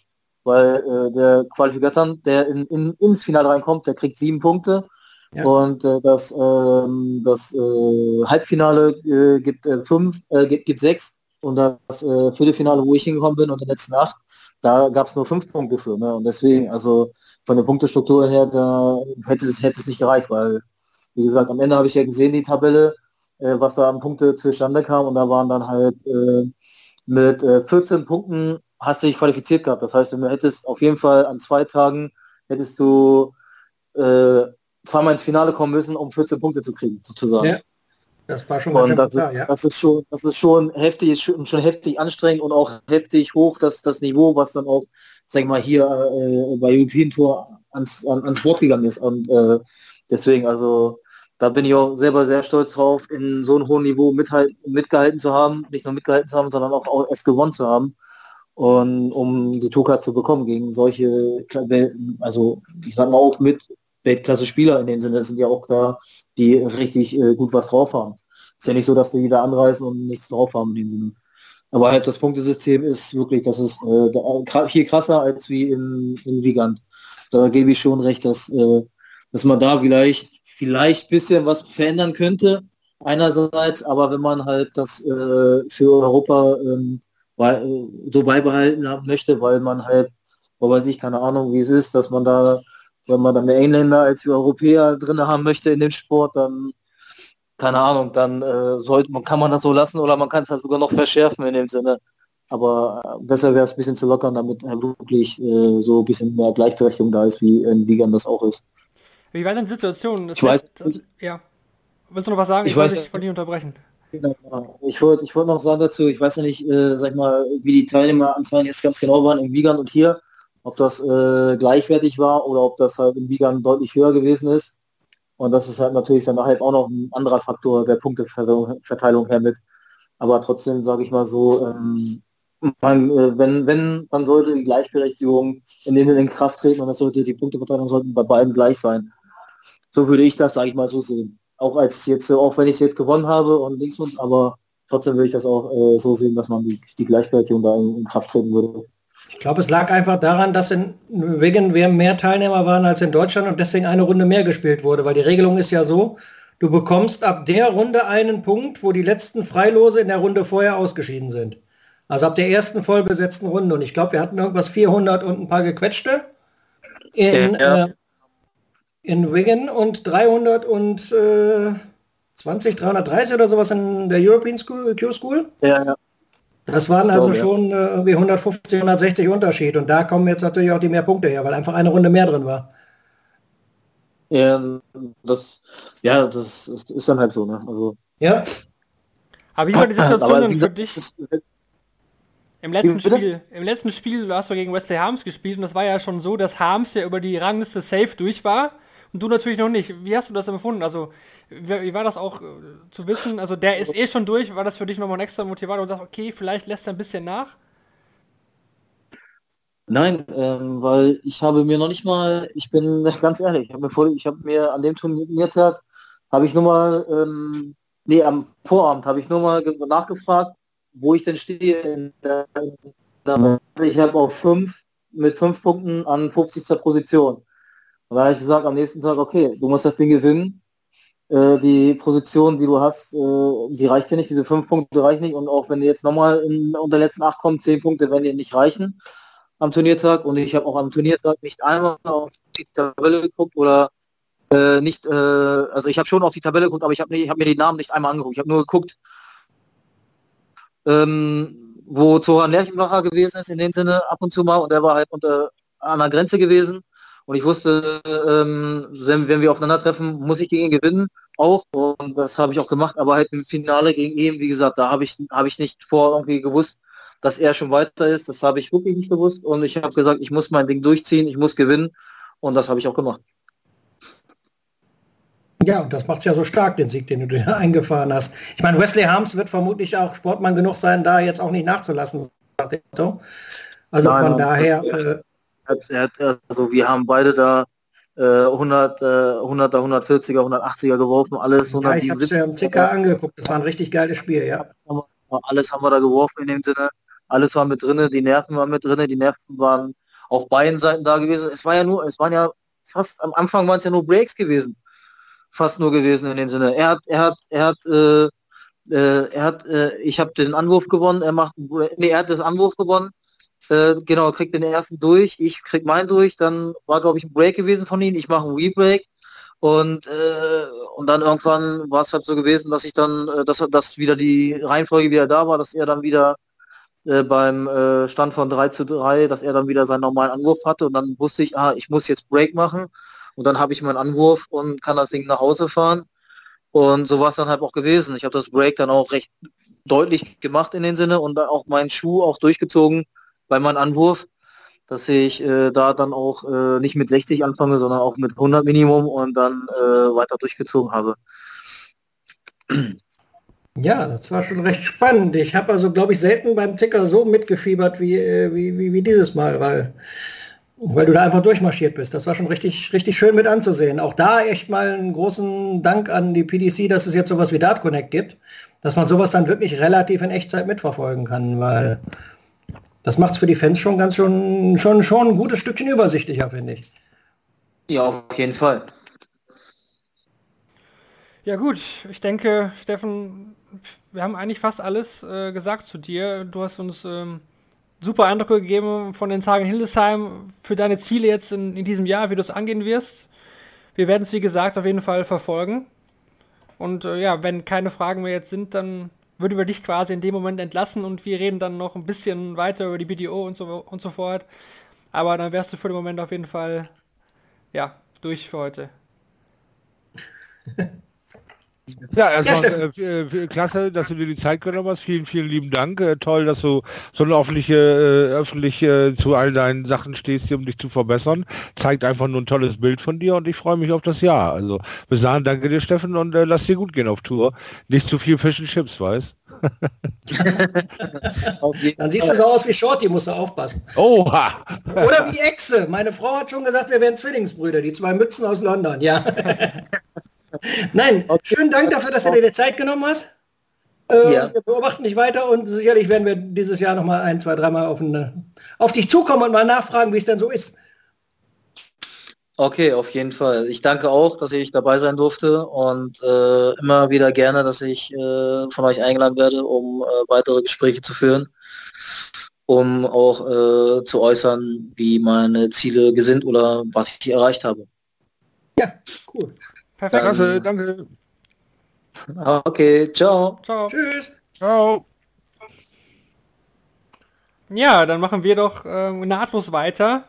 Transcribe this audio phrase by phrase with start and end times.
[0.44, 4.86] Weil der Qualifikator, der in, in, ins Finale reinkommt, der kriegt sieben Punkte.
[5.32, 5.44] Ja.
[5.44, 11.18] Und äh, das, ähm, das äh, Halbfinale äh, gibt äh, fünf, äh, gibt, gibt sechs.
[11.40, 14.16] Und das äh, Viertelfinale, wo ich hingekommen bin und in den letzten acht,
[14.62, 15.98] da gab es nur fünf Punkte für.
[15.98, 16.14] Ne?
[16.14, 17.10] Und deswegen, also
[17.44, 20.60] von der Punktestruktur her, da hätte es, hätte es nicht gereicht, weil,
[21.14, 22.94] wie gesagt, am Ende habe ich ja gesehen, die Tabelle,
[23.38, 26.50] äh, was da an Punkte zustande kam und da waren dann halt äh,
[27.06, 29.82] mit äh, 14 Punkten hast du dich qualifiziert gehabt.
[29.82, 32.10] Das heißt, du hättest auf jeden Fall an zwei Tagen
[32.48, 33.32] hättest du
[33.94, 34.44] äh,
[34.86, 37.46] zweimal ins Finale kommen müssen, um 14 Punkte zu kriegen, sozusagen.
[37.46, 37.58] Ja.
[38.26, 39.46] Das war schon Und das, klar, ist, ja.
[39.46, 43.58] das ist schon, das ist schon heftig, schon, schon heftig anstrengend und auch heftig hoch,
[43.58, 44.82] dass das Niveau, was dann auch,
[45.26, 48.98] sag ich mal, hier äh, bei European Tour ans, an, ans Board gegangen ist.
[48.98, 49.60] Und äh,
[50.10, 50.98] deswegen, also
[51.38, 55.20] da bin ich auch selber sehr stolz drauf, in so einem hohen Niveau mithalten, mitgehalten
[55.20, 57.94] zu haben, nicht nur mitgehalten zu haben, sondern auch, auch es gewonnen zu haben.
[58.54, 61.44] Und um die Tourcard zu bekommen gegen solche,
[62.20, 63.62] also ich sag mal auch mit
[64.06, 65.98] Weltklasse-Spieler in dem Sinne, sind ja auch da,
[66.38, 68.14] die richtig äh, gut was drauf haben.
[68.58, 71.12] Ist ja nicht so, dass die wieder anreisen und nichts drauf haben in dem Sinne.
[71.72, 76.18] Aber halt das Punktesystem ist wirklich, das ist äh, da, viel krasser als wie in,
[76.24, 76.80] in Wiegand.
[77.32, 78.82] Da gebe ich schon recht, dass, äh,
[79.32, 82.62] dass man da vielleicht vielleicht bisschen was verändern könnte
[83.04, 87.00] einerseits, aber wenn man halt das äh, für Europa ähm,
[87.38, 90.10] äh, so beibehalten möchte, weil man halt,
[90.58, 92.60] wo weiß ich, keine Ahnung, wie es ist, dass man da,
[93.08, 96.72] wenn man dann mehr Engländer als wir Europäer drin haben möchte in dem Sport, dann
[97.58, 100.50] keine Ahnung, dann äh, sollte man, kann man das so lassen oder man kann es
[100.50, 101.98] halt sogar noch verschärfen in dem Sinne.
[102.50, 106.04] Aber äh, besser wäre es ein bisschen zu lockern, damit halt wirklich äh, so ein
[106.04, 108.62] bisschen mehr Gleichberechtigung da ist, wie in Ligern das auch ist.
[109.32, 110.28] Wie war denn die Situation?
[110.28, 111.40] Das Ich weiß- das, ja.
[112.10, 112.66] Willst du noch was sagen?
[112.66, 113.74] Ich, Ich wollte weiß- dich wollte dich unterbrechen.
[114.82, 117.44] Ich wollte ich wollte noch sagen dazu, ich weiß ja nicht, äh, sag ich mal,
[117.62, 120.20] wie die Teilnehmeranzahlen jetzt ganz genau waren in Wiegand und hier,
[120.66, 124.72] ob das äh, gleichwertig war oder ob das halt in Wiegand deutlich höher gewesen ist.
[125.36, 129.26] Und das ist halt natürlich dann halt auch noch ein anderer Faktor der Punkteverteilung Verteilung
[129.28, 129.56] her mit.
[130.18, 132.20] Aber trotzdem sage ich mal so, ähm,
[132.80, 136.98] man, äh, wenn, wenn, dann sollte die Gleichberechtigung in Sinne in Kraft treten und das
[136.98, 139.12] sollte die Punkteverteilung sollten bei beiden gleich sein.
[139.92, 141.38] So würde ich das, sage ich mal, so sehen.
[141.58, 144.56] Auch als jetzt, auch wenn ich jetzt gewonnen habe und Dingsbums, aber
[144.88, 147.98] trotzdem würde ich das auch äh, so sehen, dass man die, die Gleichberechtigung da in,
[147.98, 148.84] in Kraft treten würde.
[149.36, 153.12] Ich glaube, es lag einfach daran, dass in Wigan wir mehr Teilnehmer waren als in
[153.12, 156.16] Deutschland und deswegen eine Runde mehr gespielt wurde, weil die Regelung ist ja so,
[156.58, 160.78] du bekommst ab der Runde einen Punkt, wo die letzten Freilose in der Runde vorher
[160.78, 161.58] ausgeschieden sind.
[162.08, 163.74] Also ab der ersten vollbesetzten Runde.
[163.74, 166.22] Und ich glaube, wir hatten irgendwas 400 und ein paar gequetschte
[167.12, 167.84] in, Ja.
[167.84, 167.92] äh,
[169.02, 171.74] in Wigan und 300 und äh,
[172.36, 175.50] 20, 330 oder sowas in der European School, Q-School.
[175.60, 175.94] Ja, ja.
[176.66, 179.76] Das waren also schon äh, irgendwie 150, 160 Unterschied.
[179.76, 182.26] Und da kommen jetzt natürlich auch die mehr Punkte her, weil einfach eine Runde mehr
[182.26, 182.72] drin war.
[184.28, 184.80] Ja,
[185.22, 185.62] das,
[186.02, 187.62] ja, das ist, ist dann halt so, ne?
[187.66, 188.44] Also, Ja,
[189.54, 191.14] Aber wie war die Situation denn für dich ist-
[192.62, 193.00] im letzten?
[193.00, 193.40] Spiel?
[193.50, 196.36] Im letzten Spiel hast du gegen Wesley Harms gespielt und das war ja schon so,
[196.36, 198.72] dass Harms ja über die Rangliste safe durch war
[199.12, 199.94] und du natürlich noch nicht.
[200.04, 200.82] Wie hast du das empfunden?
[200.82, 201.12] Also,
[201.48, 202.46] wie, war das auch äh,
[202.90, 203.38] zu wissen?
[203.40, 204.54] Also, der ist eh schon durch.
[204.54, 206.98] War das für dich nochmal ein extra Motivator und sagst, okay, vielleicht lässt er ein
[206.98, 207.56] bisschen nach?
[209.88, 213.82] Nein, ähm, weil ich habe mir noch nicht mal, ich bin ganz ehrlich, ich habe
[213.82, 214.10] mir, vor,
[214.42, 215.80] mir an dem Turniertag,
[216.32, 220.56] habe ich nur mal, ähm, nee, am Vorabend habe ich nur mal ge- nachgefragt,
[220.92, 222.12] wo ich denn stehe.
[223.82, 224.82] Ich habe auf fünf,
[225.12, 226.76] mit fünf Punkten an 50.
[226.76, 227.44] Position.
[228.08, 230.62] Und da habe ich gesagt am nächsten Tag, okay, du musst das Ding gewinnen.
[231.28, 235.22] Äh, die Position, die du hast, äh, die reicht dir nicht, diese fünf Punkte reichen
[235.22, 235.34] nicht.
[235.34, 236.38] Und auch wenn du jetzt nochmal
[236.78, 239.00] unter den letzten acht kommen, zehn Punkte werden dir nicht reichen
[239.58, 243.90] am Turniertag und ich habe auch am Turniertag nicht einmal auf die Tabelle geguckt oder
[244.50, 247.38] äh, nicht, äh, also ich habe schon auf die Tabelle geguckt, aber ich habe habe
[247.38, 248.36] mir die Namen nicht einmal angeguckt.
[248.36, 248.98] Ich habe nur geguckt,
[250.86, 254.82] ähm, wo Zoran Lerchenbacher gewesen ist in dem Sinne ab und zu mal und der
[254.82, 256.82] war halt unter an der Grenze gewesen
[257.26, 261.08] und ich wusste, ähm, wenn, wir aufeinandertreffen, muss ich gegen ihn gewinnen
[261.38, 264.78] auch und das habe ich auch gemacht, aber halt im Finale gegen ihn, wie gesagt,
[264.78, 266.78] da habe ich habe ich nicht vor irgendwie gewusst,
[267.20, 268.28] dass er schon weiter ist.
[268.28, 269.44] Das habe ich wirklich nicht gewusst.
[269.44, 271.90] Und ich habe gesagt, ich muss mein Ding durchziehen, ich muss gewinnen.
[272.40, 273.20] Und das habe ich auch gemacht.
[275.64, 278.34] ja, und das macht es ja so stark, den Sieg, den du dir eingefahren hast.
[278.56, 282.28] Ich meine, Wesley Harms wird vermutlich auch Sportmann genug sein, da jetzt auch nicht nachzulassen.
[282.58, 285.18] Also Nein, von daher, äh,
[285.88, 287.64] Er hat, also wir haben beide da
[288.16, 292.90] äh, 100, äh, 100er, 140er, 180er geworfen, alles ja, ich habe es ja im Ticker
[292.90, 293.38] angeguckt.
[293.38, 294.66] Das war ein richtig geiles Spiel, ja.
[295.42, 296.88] alles haben wir da geworfen in dem Sinne.
[297.28, 299.94] Alles war mit drinne, die Nerven waren mit drinne, die Nerven waren
[300.28, 301.50] auf beiden Seiten da gewesen.
[301.52, 302.50] Es war ja nur, es waren ja
[302.84, 304.76] fast am Anfang waren es ja nur Breaks gewesen,
[305.50, 306.74] fast nur gewesen in dem Sinne.
[306.76, 308.24] Er hat, er hat, er hat, äh,
[308.90, 312.40] äh, er hat, äh, ich habe den Anwurf gewonnen, er macht, nee, er hat das
[312.40, 313.10] Anwurf gewonnen.
[313.70, 317.32] Äh, genau, kriegt den ersten durch, ich krieg meinen durch, dann war glaube ich ein
[317.32, 319.06] Break gewesen von ihm, ich mache einen Rebreak
[319.60, 323.58] und äh, und dann irgendwann war es halt so gewesen, dass ich dann, äh, dass
[323.70, 326.36] dass wieder die Reihenfolge wieder da war, dass er dann wieder
[327.04, 330.58] äh, beim äh, Stand von 3 zu 3, dass er dann wieder seinen normalen Anwurf
[330.64, 332.86] hatte und dann wusste ich, ah, ich muss jetzt Break machen
[333.36, 336.04] und dann habe ich meinen Anwurf und kann das Ding nach Hause fahren
[336.72, 338.16] und so war es dann halt auch gewesen.
[338.16, 339.30] Ich habe das Break dann auch recht
[339.86, 343.06] deutlich gemacht in den Sinne und auch meinen Schuh auch durchgezogen
[343.48, 344.26] bei meinem Anwurf,
[344.86, 348.64] dass ich äh, da dann auch äh, nicht mit 60 anfange, sondern auch mit 100
[348.64, 351.14] Minimum und dann äh, weiter durchgezogen habe.
[353.78, 355.36] Ja, das war schon recht spannend.
[355.36, 359.02] Ich habe also, glaube ich, selten beim Ticker so mitgefiebert wie, äh, wie, wie, wie
[359.02, 359.92] dieses Mal, weil,
[360.78, 362.14] weil du da einfach durchmarschiert bist.
[362.14, 364.00] Das war schon richtig, richtig schön mit anzusehen.
[364.00, 367.58] Auch da echt mal einen großen Dank an die PDC, dass es jetzt sowas wie
[367.58, 368.38] Dart Connect gibt,
[368.80, 372.00] dass man sowas dann wirklich relativ in Echtzeit mitverfolgen kann, weil
[373.06, 376.50] das macht es für die Fans schon ganz schon, schon, schon ein gutes Stückchen übersichtlicher,
[376.50, 376.92] finde ich.
[377.88, 378.84] Ja, auf jeden Fall.
[381.44, 381.78] Ja gut,
[382.10, 383.54] ich denke, Steffen,
[384.10, 386.44] wir haben eigentlich fast alles äh, gesagt zu dir.
[386.44, 387.42] Du hast uns ähm,
[388.00, 392.30] super Eindrücke gegeben von den Tagen Hildesheim für deine Ziele jetzt in, in diesem Jahr,
[392.30, 393.28] wie du es angehen wirst.
[393.94, 395.86] Wir werden es, wie gesagt, auf jeden Fall verfolgen.
[396.76, 400.20] Und äh, ja, wenn keine Fragen mehr jetzt sind, dann würden wir dich quasi in
[400.20, 403.56] dem Moment entlassen und wir reden dann noch ein bisschen weiter über die BDO und
[403.56, 404.46] so und so fort.
[405.12, 406.90] Aber dann wärst du für den Moment auf jeden Fall
[407.72, 408.90] ja durch für heute.
[412.16, 415.02] Ja, erstmal äh, äh, klasse, dass du dir die Zeit genommen hast.
[415.02, 416.00] Vielen, vielen lieben Dank.
[416.00, 416.82] Äh, toll, dass du
[417.12, 421.46] so eine öffentliche, äh, öffentlich äh, zu all deinen Sachen stehst, um dich zu verbessern.
[421.76, 424.54] Zeigt einfach nur ein tolles Bild von dir und ich freue mich auf das Jahr.
[424.54, 427.52] Also bis dahin danke dir, Steffen, und äh, lass dir gut gehen auf Tour.
[427.86, 429.36] Nicht zu viel Fish and Chips, weißt?
[431.98, 433.80] Dann siehst du so aus wie Shorty, musst du aufpassen.
[433.94, 434.54] Oha!
[434.90, 435.86] Oder wie Echse.
[435.88, 439.24] Meine Frau hat schon gesagt, wir wären Zwillingsbrüder, die zwei Mützen aus London, ja.
[440.92, 443.28] Nein, schönen Dank dafür, dass du dir die Zeit genommen hast.
[444.10, 444.54] Äh, Ja.
[444.54, 447.86] Wir beobachten dich weiter und sicherlich werden wir dieses Jahr noch mal ein, zwei, dreimal
[447.86, 448.44] auf, eine,
[448.78, 450.76] auf dich zukommen und mal nachfragen, wie es denn so ist.
[452.58, 453.66] Okay, auf jeden Fall.
[453.68, 458.10] Ich danke auch, dass ich dabei sein durfte und äh, immer wieder gerne, dass ich
[458.14, 458.16] äh,
[458.70, 461.48] von euch eingeladen werde, um äh, weitere Gespräche zu führen,
[462.64, 463.40] um auch
[464.00, 467.86] äh, zu äußern, wie meine Ziele gesinnt oder was ich erreicht habe.
[468.78, 468.90] Ja,
[469.34, 469.52] cool.
[469.96, 470.22] Perfekt.
[470.22, 471.06] Klasse, danke.
[472.64, 473.58] Okay, ciao.
[473.62, 473.88] Ciao.
[473.88, 474.36] Tschüss.
[474.56, 475.06] Ciao.
[477.68, 480.24] Ja, dann machen wir doch ähm, nahtlos weiter.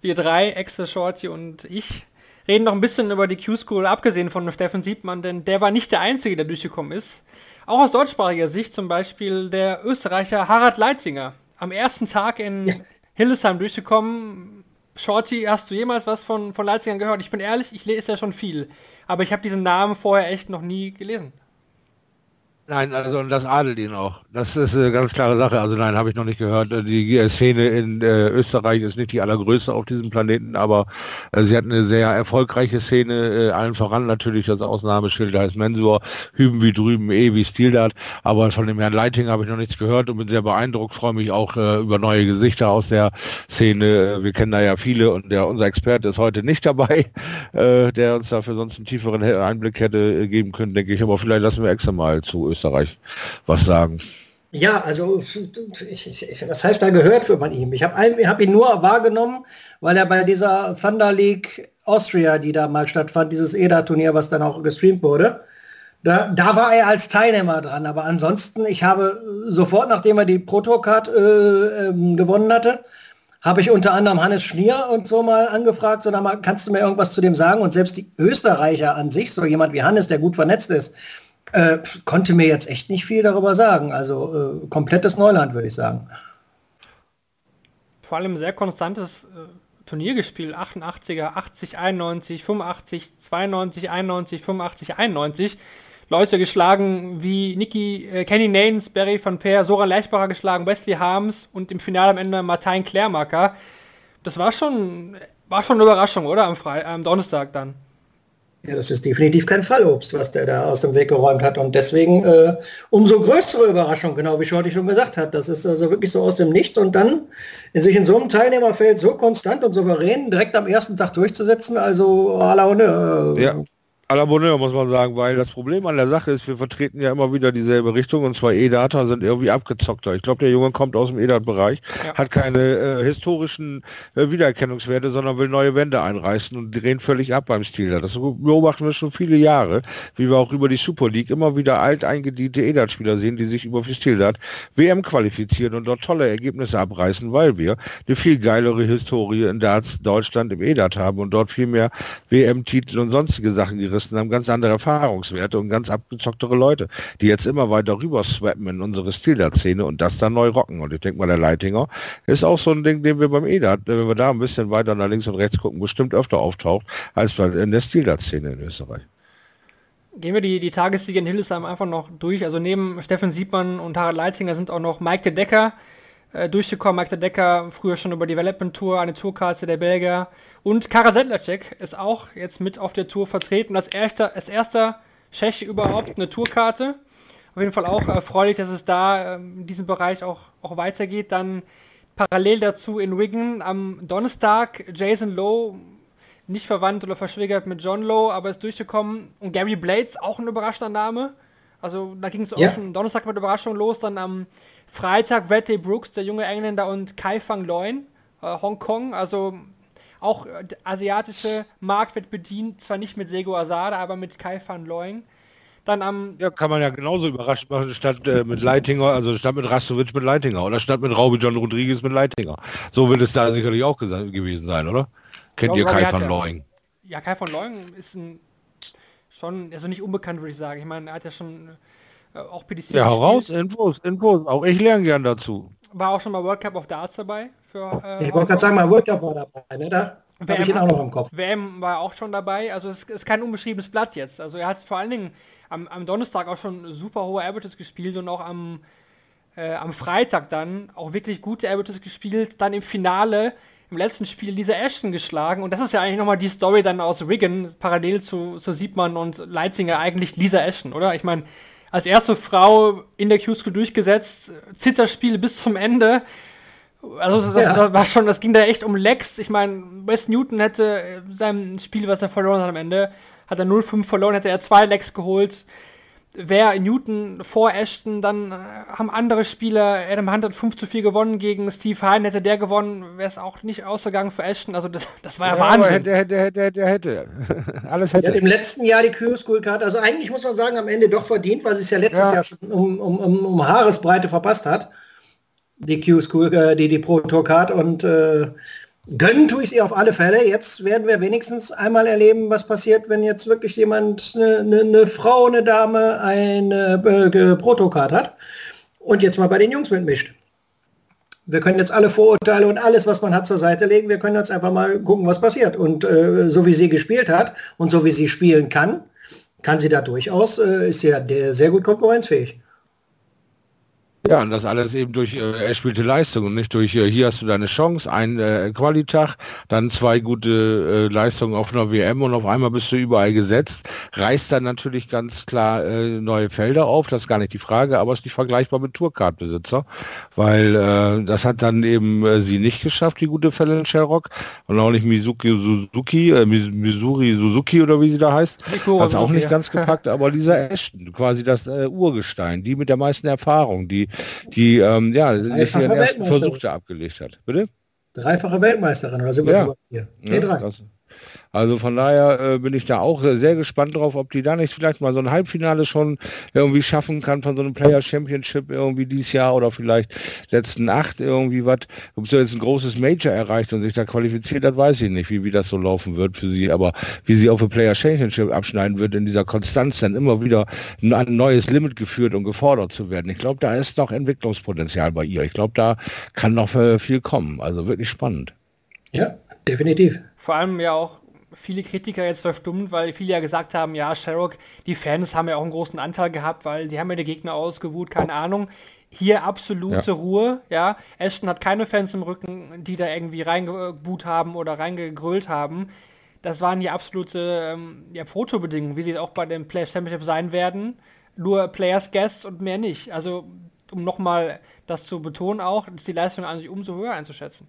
[0.00, 2.06] Wir drei, Exe, Shorty und ich,
[2.48, 5.92] reden noch ein bisschen über die Q-School, abgesehen von Steffen Siebmann, denn der war nicht
[5.92, 7.22] der Einzige, der durchgekommen ist.
[7.66, 11.34] Auch aus deutschsprachiger Sicht zum Beispiel der Österreicher Harald Leitinger.
[11.58, 12.84] Am ersten Tag in
[13.14, 14.63] Hildesheim durchgekommen.
[14.96, 17.20] Shorty, hast du jemals was von, von Leitinger gehört?
[17.20, 18.68] Ich bin ehrlich, ich lese ja schon viel.
[19.06, 21.32] Aber ich habe diesen Namen vorher echt noch nie gelesen.
[22.66, 24.22] Nein, also und das adelt ihn auch.
[24.32, 25.60] Das ist eine ganz klare Sache.
[25.60, 26.70] Also nein, habe ich noch nicht gehört.
[26.70, 30.86] Die äh, Szene in äh, Österreich ist nicht die allergrößte auf diesem Planeten, aber
[31.32, 36.00] äh, sie hat eine sehr erfolgreiche Szene, äh, allen voran natürlich das Ausnahmeschild heißt Mensur,
[36.32, 37.92] hüben wie drüben, eh wie Stildat.
[38.22, 41.12] Aber von dem Herrn Leiting habe ich noch nichts gehört und bin sehr beeindruckt, freue
[41.12, 43.12] mich auch äh, über neue Gesichter aus der
[43.50, 44.20] Szene.
[44.22, 47.04] Wir kennen da ja viele und der unser Experte ist heute nicht dabei,
[47.52, 51.02] äh, der uns dafür sonst einen tieferen Einblick hätte äh, geben können, denke ich.
[51.02, 52.96] Aber vielleicht lassen wir extra mal zu Österreich
[53.46, 54.00] was sagen.
[54.54, 55.20] Ja, also
[55.90, 57.72] ich, ich, was heißt da gehört für man ihm?
[57.72, 59.44] Ich habe hab ihn nur wahrgenommen,
[59.80, 64.42] weil er bei dieser Thunder League Austria, die da mal stattfand, dieses EDA-Turnier, was dann
[64.42, 65.40] auch gestreamt wurde,
[66.04, 67.84] da, da war er als Teilnehmer dran.
[67.84, 72.84] Aber ansonsten, ich habe sofort, nachdem er die Proto-Card äh, ähm, gewonnen hatte,
[73.42, 76.78] habe ich unter anderem Hannes Schnier und so mal angefragt, so mal, kannst du mir
[76.78, 77.60] irgendwas zu dem sagen?
[77.60, 80.94] Und selbst die Österreicher an sich, so jemand wie Hannes, der gut vernetzt ist,
[81.54, 83.92] äh, konnte mir jetzt echt nicht viel darüber sagen.
[83.92, 86.08] Also äh, komplettes Neuland, würde ich sagen.
[88.02, 89.28] Vor allem sehr konstantes äh,
[89.86, 90.56] Turnier gespielt.
[90.56, 95.58] 88er, 80, 91, 85, 92, 91, 85, 91.
[96.10, 101.48] Leute geschlagen wie Niki, äh, Kenny Nanes, Barry van Peer, Soran Leichbacher geschlagen, Wesley Harms
[101.52, 103.54] und im Finale am Ende Martin Klärmacker.
[104.22, 105.16] Das war schon,
[105.48, 106.44] war schon eine Überraschung, oder?
[106.44, 107.74] Am, Fre am Donnerstag dann.
[108.66, 111.58] Ja, das ist definitiv kein Fallobst, was der da aus dem Weg geräumt hat.
[111.58, 112.56] Und deswegen äh,
[112.88, 115.34] umso größere Überraschung, genau wie Shorty schon gesagt hat.
[115.34, 117.22] Das ist also wirklich so aus dem Nichts und dann
[117.74, 121.76] in sich in so einem Teilnehmerfeld so konstant und souverän direkt am ersten Tag durchzusetzen,
[121.76, 123.38] also à la honneur.
[123.38, 123.62] Ja.
[124.10, 127.10] La Bonheur, muss man sagen, weil das Problem an der Sache ist, wir vertreten ja
[127.10, 130.14] immer wieder dieselbe Richtung und zwar E-Data sind irgendwie abgezockter.
[130.14, 132.14] Ich glaube, der Junge kommt aus dem E-Dat-Bereich, Ja.
[132.14, 132.60] hat keine
[133.00, 133.82] äh, historischen
[134.14, 137.98] äh, Wiedererkennungswerte, sondern will neue Wände einreißen und drehen völlig ab beim Stil.
[138.00, 139.80] Das beobachten wir schon viele Jahre,
[140.16, 143.82] wie wir auch über die Super League immer wieder alteingediente E-Dat-Spieler sehen, die sich über
[143.82, 144.36] für Stildat
[144.76, 147.76] WM qualifizieren und dort tolle Ergebnisse abreißen, weil wir
[148.06, 151.90] eine viel geilere Historie in Darts Deutschland im E-Dat haben und dort viel mehr
[152.28, 156.88] WM-Titel und sonstige Sachen gerissen haben, ganz andere Erfahrungswerte und ganz abgezocktere Leute,
[157.20, 160.80] die jetzt immer weiter rüber swappen in unsere Stildat-Szene und das dann neu rocken.
[160.80, 161.88] Und ich denke mal, der Leitinger
[162.26, 164.94] ist auch so ein Ding, den wir beim E-Dat, wenn wir da ein bisschen weiter
[164.94, 169.02] nach links und rechts gucken, bestimmt öfter auftaucht, als in der Stildat-Szene in Österreich.
[170.16, 172.44] Gehen wir die, die Tagessiege in Hildesheim einfach noch durch.
[172.44, 175.72] Also neben Steffen Siebmann und Harald Leitinger sind auch noch Mike de Decker
[176.34, 176.96] äh, durchgekommen.
[176.96, 180.28] Mike de Decker früher schon über Development Tour, eine Tourkarte der Belgier.
[180.62, 183.76] Und Kara Sedlacek ist auch jetzt mit auf der Tour vertreten.
[183.76, 185.00] Als erster, als erster
[185.32, 186.96] Tscheche überhaupt eine Tourkarte.
[187.54, 191.30] Auf jeden Fall auch erfreulich, dass es da ähm, in diesem Bereich auch, auch weitergeht.
[191.32, 191.62] Dann
[192.16, 195.76] parallel dazu in Wigan am Donnerstag Jason Lowe
[196.46, 199.32] nicht verwandt oder verschwägert mit John Lowe, aber ist durchgekommen.
[199.40, 201.34] Und Gary Blades, auch ein überraschender Name.
[201.80, 202.68] Also da ging es Ja.
[202.68, 204.00] auch schon Donnerstag mit Überraschung los.
[204.00, 204.46] Dann am
[204.94, 208.06] Freitag Wedley Brooks, der junge Engländer, und Kai Fang Loin,
[208.42, 209.12] äh, Hongkong.
[209.12, 209.58] Also
[210.20, 214.60] auch äh, der asiatische Markt wird bedient, zwar nicht mit Sego Asada, aber mit Kai
[214.60, 215.24] Fan Loin.
[215.84, 219.56] Dann am Ja, kann man ja genauso überrascht machen, statt äh, mit Leitinger, also statt
[219.56, 222.56] mit Rastovic mit Leitinger oder statt mit Raube John Rodriguez mit Leitinger.
[222.92, 225.08] So wird es da sicherlich auch gewesen sein, oder?
[225.56, 226.62] Kennt ihr Kai hat van
[227.02, 228.38] ja- Kai von Leung ist ein
[229.28, 230.78] schon, also nicht unbekannt, würde ich sagen.
[230.78, 231.76] Ich meine, er hat ja schon
[232.34, 233.50] auch PDC Ja, hau raus.
[233.50, 234.46] Infos, Infos.
[234.46, 235.70] Auch ich lerne gern dazu.
[235.92, 237.50] War auch schon mal World Cup of Darts dabei.
[237.62, 239.88] Für, äh, Ich wollte gerade sagen, mein World Cup war dabei, ne?
[240.40, 241.30] Da habe ich ihn auch noch im Kopf.
[241.32, 242.74] WM war auch schon dabei.
[242.74, 244.40] Also es ist kein unbeschriebenes Blatt jetzt.
[244.40, 245.30] Also er hat vor allen Dingen
[245.68, 248.80] am, am Donnerstag auch schon super hohe Averages gespielt und auch am,
[249.56, 252.60] äh, am Freitag dann auch wirklich gute Averages gespielt.
[252.60, 253.54] Dann im Finale,
[253.90, 255.62] im letzten Spiel, Lisa Ashton geschlagen.
[255.62, 259.16] Und das ist ja eigentlich nochmal die Story dann aus Wigan, parallel zu, zu Siebmann
[259.16, 261.14] und Leitzinger, eigentlich Lisa Ashton, oder?
[261.14, 261.44] Ich meine,
[261.94, 266.22] als erste Frau in der Q-School durchgesetzt, Zitterspiel bis zum Ende.
[267.20, 267.72] Also das, Ja.
[267.72, 269.38] das war schon, das ging da echt um Lecks.
[269.38, 273.12] Ich meine, Wes Newton hätte sein Spiel, was er verloren hat am Ende,
[273.46, 275.64] hat er 0-5 verloren, hätte er zwei Lecks geholt.
[276.36, 278.56] Wäre Newton vor Ashton, dann äh,
[278.88, 282.58] haben andere Spieler, Adam Hunt hat 5 zu 4 gewonnen gegen Steve Hein, hätte der
[282.58, 284.74] gewonnen, wäre es auch nicht ausgegangen für Ashton.
[284.74, 285.92] Also das, das war ja, aber Wahnsinn.
[285.92, 287.28] hätte, hätte, hätte, hätte, hätte.
[287.88, 288.32] Alles hätte.
[288.32, 291.64] im letzten Jahr die Q-School Card, also eigentlich muss man sagen, am Ende doch verdient,
[291.64, 292.34] weil sie es ja letztes Ja.
[292.34, 294.90] Jahr schon um, um, um, um Haaresbreite verpasst hat.
[295.76, 298.48] Die Q-School, äh, die, die Pro Tour Card und äh,
[299.08, 300.46] gönnen tue ich sie auf alle Fälle.
[300.46, 305.06] Jetzt werden wir wenigstens einmal erleben, was passiert, wenn jetzt wirklich jemand, eine, eine, eine
[305.06, 308.34] Frau, eine Dame, eine äh, Pro Tour Card hat
[308.98, 310.34] und jetzt mal bei den Jungs mitmischt.
[311.46, 314.08] Wir können jetzt alle Vorurteile und alles, was man hat, zur Seite legen.
[314.08, 315.76] Wir können jetzt einfach mal gucken, was passiert.
[315.76, 319.02] Und äh, so wie sie gespielt hat und so wie sie spielen kann,
[319.60, 322.58] kann sie da durchaus, äh, ist sie ja sehr gut konkurrenzfähig.
[324.26, 327.42] Ja, und das alles eben durch äh, erspielte Leistung und nicht durch, äh, hier hast
[327.42, 329.36] du deine Chance, ein äh, Qualitag,
[329.68, 333.86] dann zwei gute äh, Leistungen auf einer WM und auf einmal bist du überall gesetzt,
[334.14, 337.98] reißt dann natürlich ganz klar äh, neue Felder auf, das ist gar nicht die Frage,
[337.98, 339.84] aber ist nicht vergleichbar mit Tourcard-Besitzer,
[340.36, 344.30] weil äh, das hat dann eben äh, sie nicht geschafft, die gute Fallon Sherrock
[344.68, 348.64] und auch nicht Mizuki Suzuki, äh, Mis- Missouri Suzuki oder wie sie da heißt,
[349.00, 352.96] hat auch nicht ganz gepackt, aber dieser Ashton, quasi das äh, Urgestein, die mit der
[352.96, 354.08] meisten Erfahrung, die,
[354.54, 356.26] die ähm, ja, Dreifache ihren ersten.
[356.26, 357.40] Versuch da abgelegt hat.
[357.44, 357.66] Bitte?
[358.14, 359.74] Dreifache Weltmeisterin, oder sind wir Ja.
[359.88, 360.08] vier?
[360.20, 360.58] Nee, Ja, drei.
[360.58, 360.82] das,
[361.54, 364.74] also von daher äh, bin ich da auch sehr gespannt drauf, ob die da nicht
[364.74, 366.18] vielleicht mal so ein Halbfinale schon
[366.52, 370.12] irgendwie schaffen kann von so einem Player Championship irgendwie dieses Jahr oder vielleicht
[370.50, 371.78] letzten acht irgendwie was.
[372.16, 375.30] Ob sie jetzt ein großes Major erreicht und sich da qualifiziert hat, weiß ich nicht,
[375.30, 376.72] wie, wie das so laufen wird für sie.
[376.72, 376.92] Aber
[377.24, 380.66] wie sie auf ein Player Championship abschneiden wird, in dieser Konstanz dann immer wieder
[381.02, 383.30] ein, ein neues Limit geführt und gefordert zu werden.
[383.30, 385.44] Ich glaube, da ist noch Entwicklungspotenzial bei ihr.
[385.44, 385.96] Ich glaube, da
[386.32, 387.60] kann noch äh, viel kommen.
[387.60, 388.52] Also wirklich spannend.
[389.12, 389.36] Ja,
[389.68, 390.18] definitiv.
[390.36, 391.20] Vor allem ja auch
[391.54, 395.56] viele Kritiker jetzt verstummt, weil viele ja gesagt haben, ja, Sherrock, die Fans haben ja
[395.56, 398.68] auch einen großen Anteil gehabt, weil die haben ja die Gegner ausgebuht, keine Ahnung.
[399.10, 400.16] Hier absolute Ja.
[400.16, 400.96] Ruhe, ja.
[401.18, 405.90] Ashton hat keine Fans im Rücken, die da irgendwie reingebuht haben oder reingegrölt haben.
[406.42, 410.52] Das waren hier absolute ähm, ja, Protobedingungen, wie sie auch bei dem Players Championship sein
[410.52, 410.98] werden.
[411.36, 413.12] Nur Players Guests und mehr nicht.
[413.12, 413.46] Also,
[413.92, 417.68] um nochmal das zu betonen auch, ist die Leistung an sich umso höher einzuschätzen.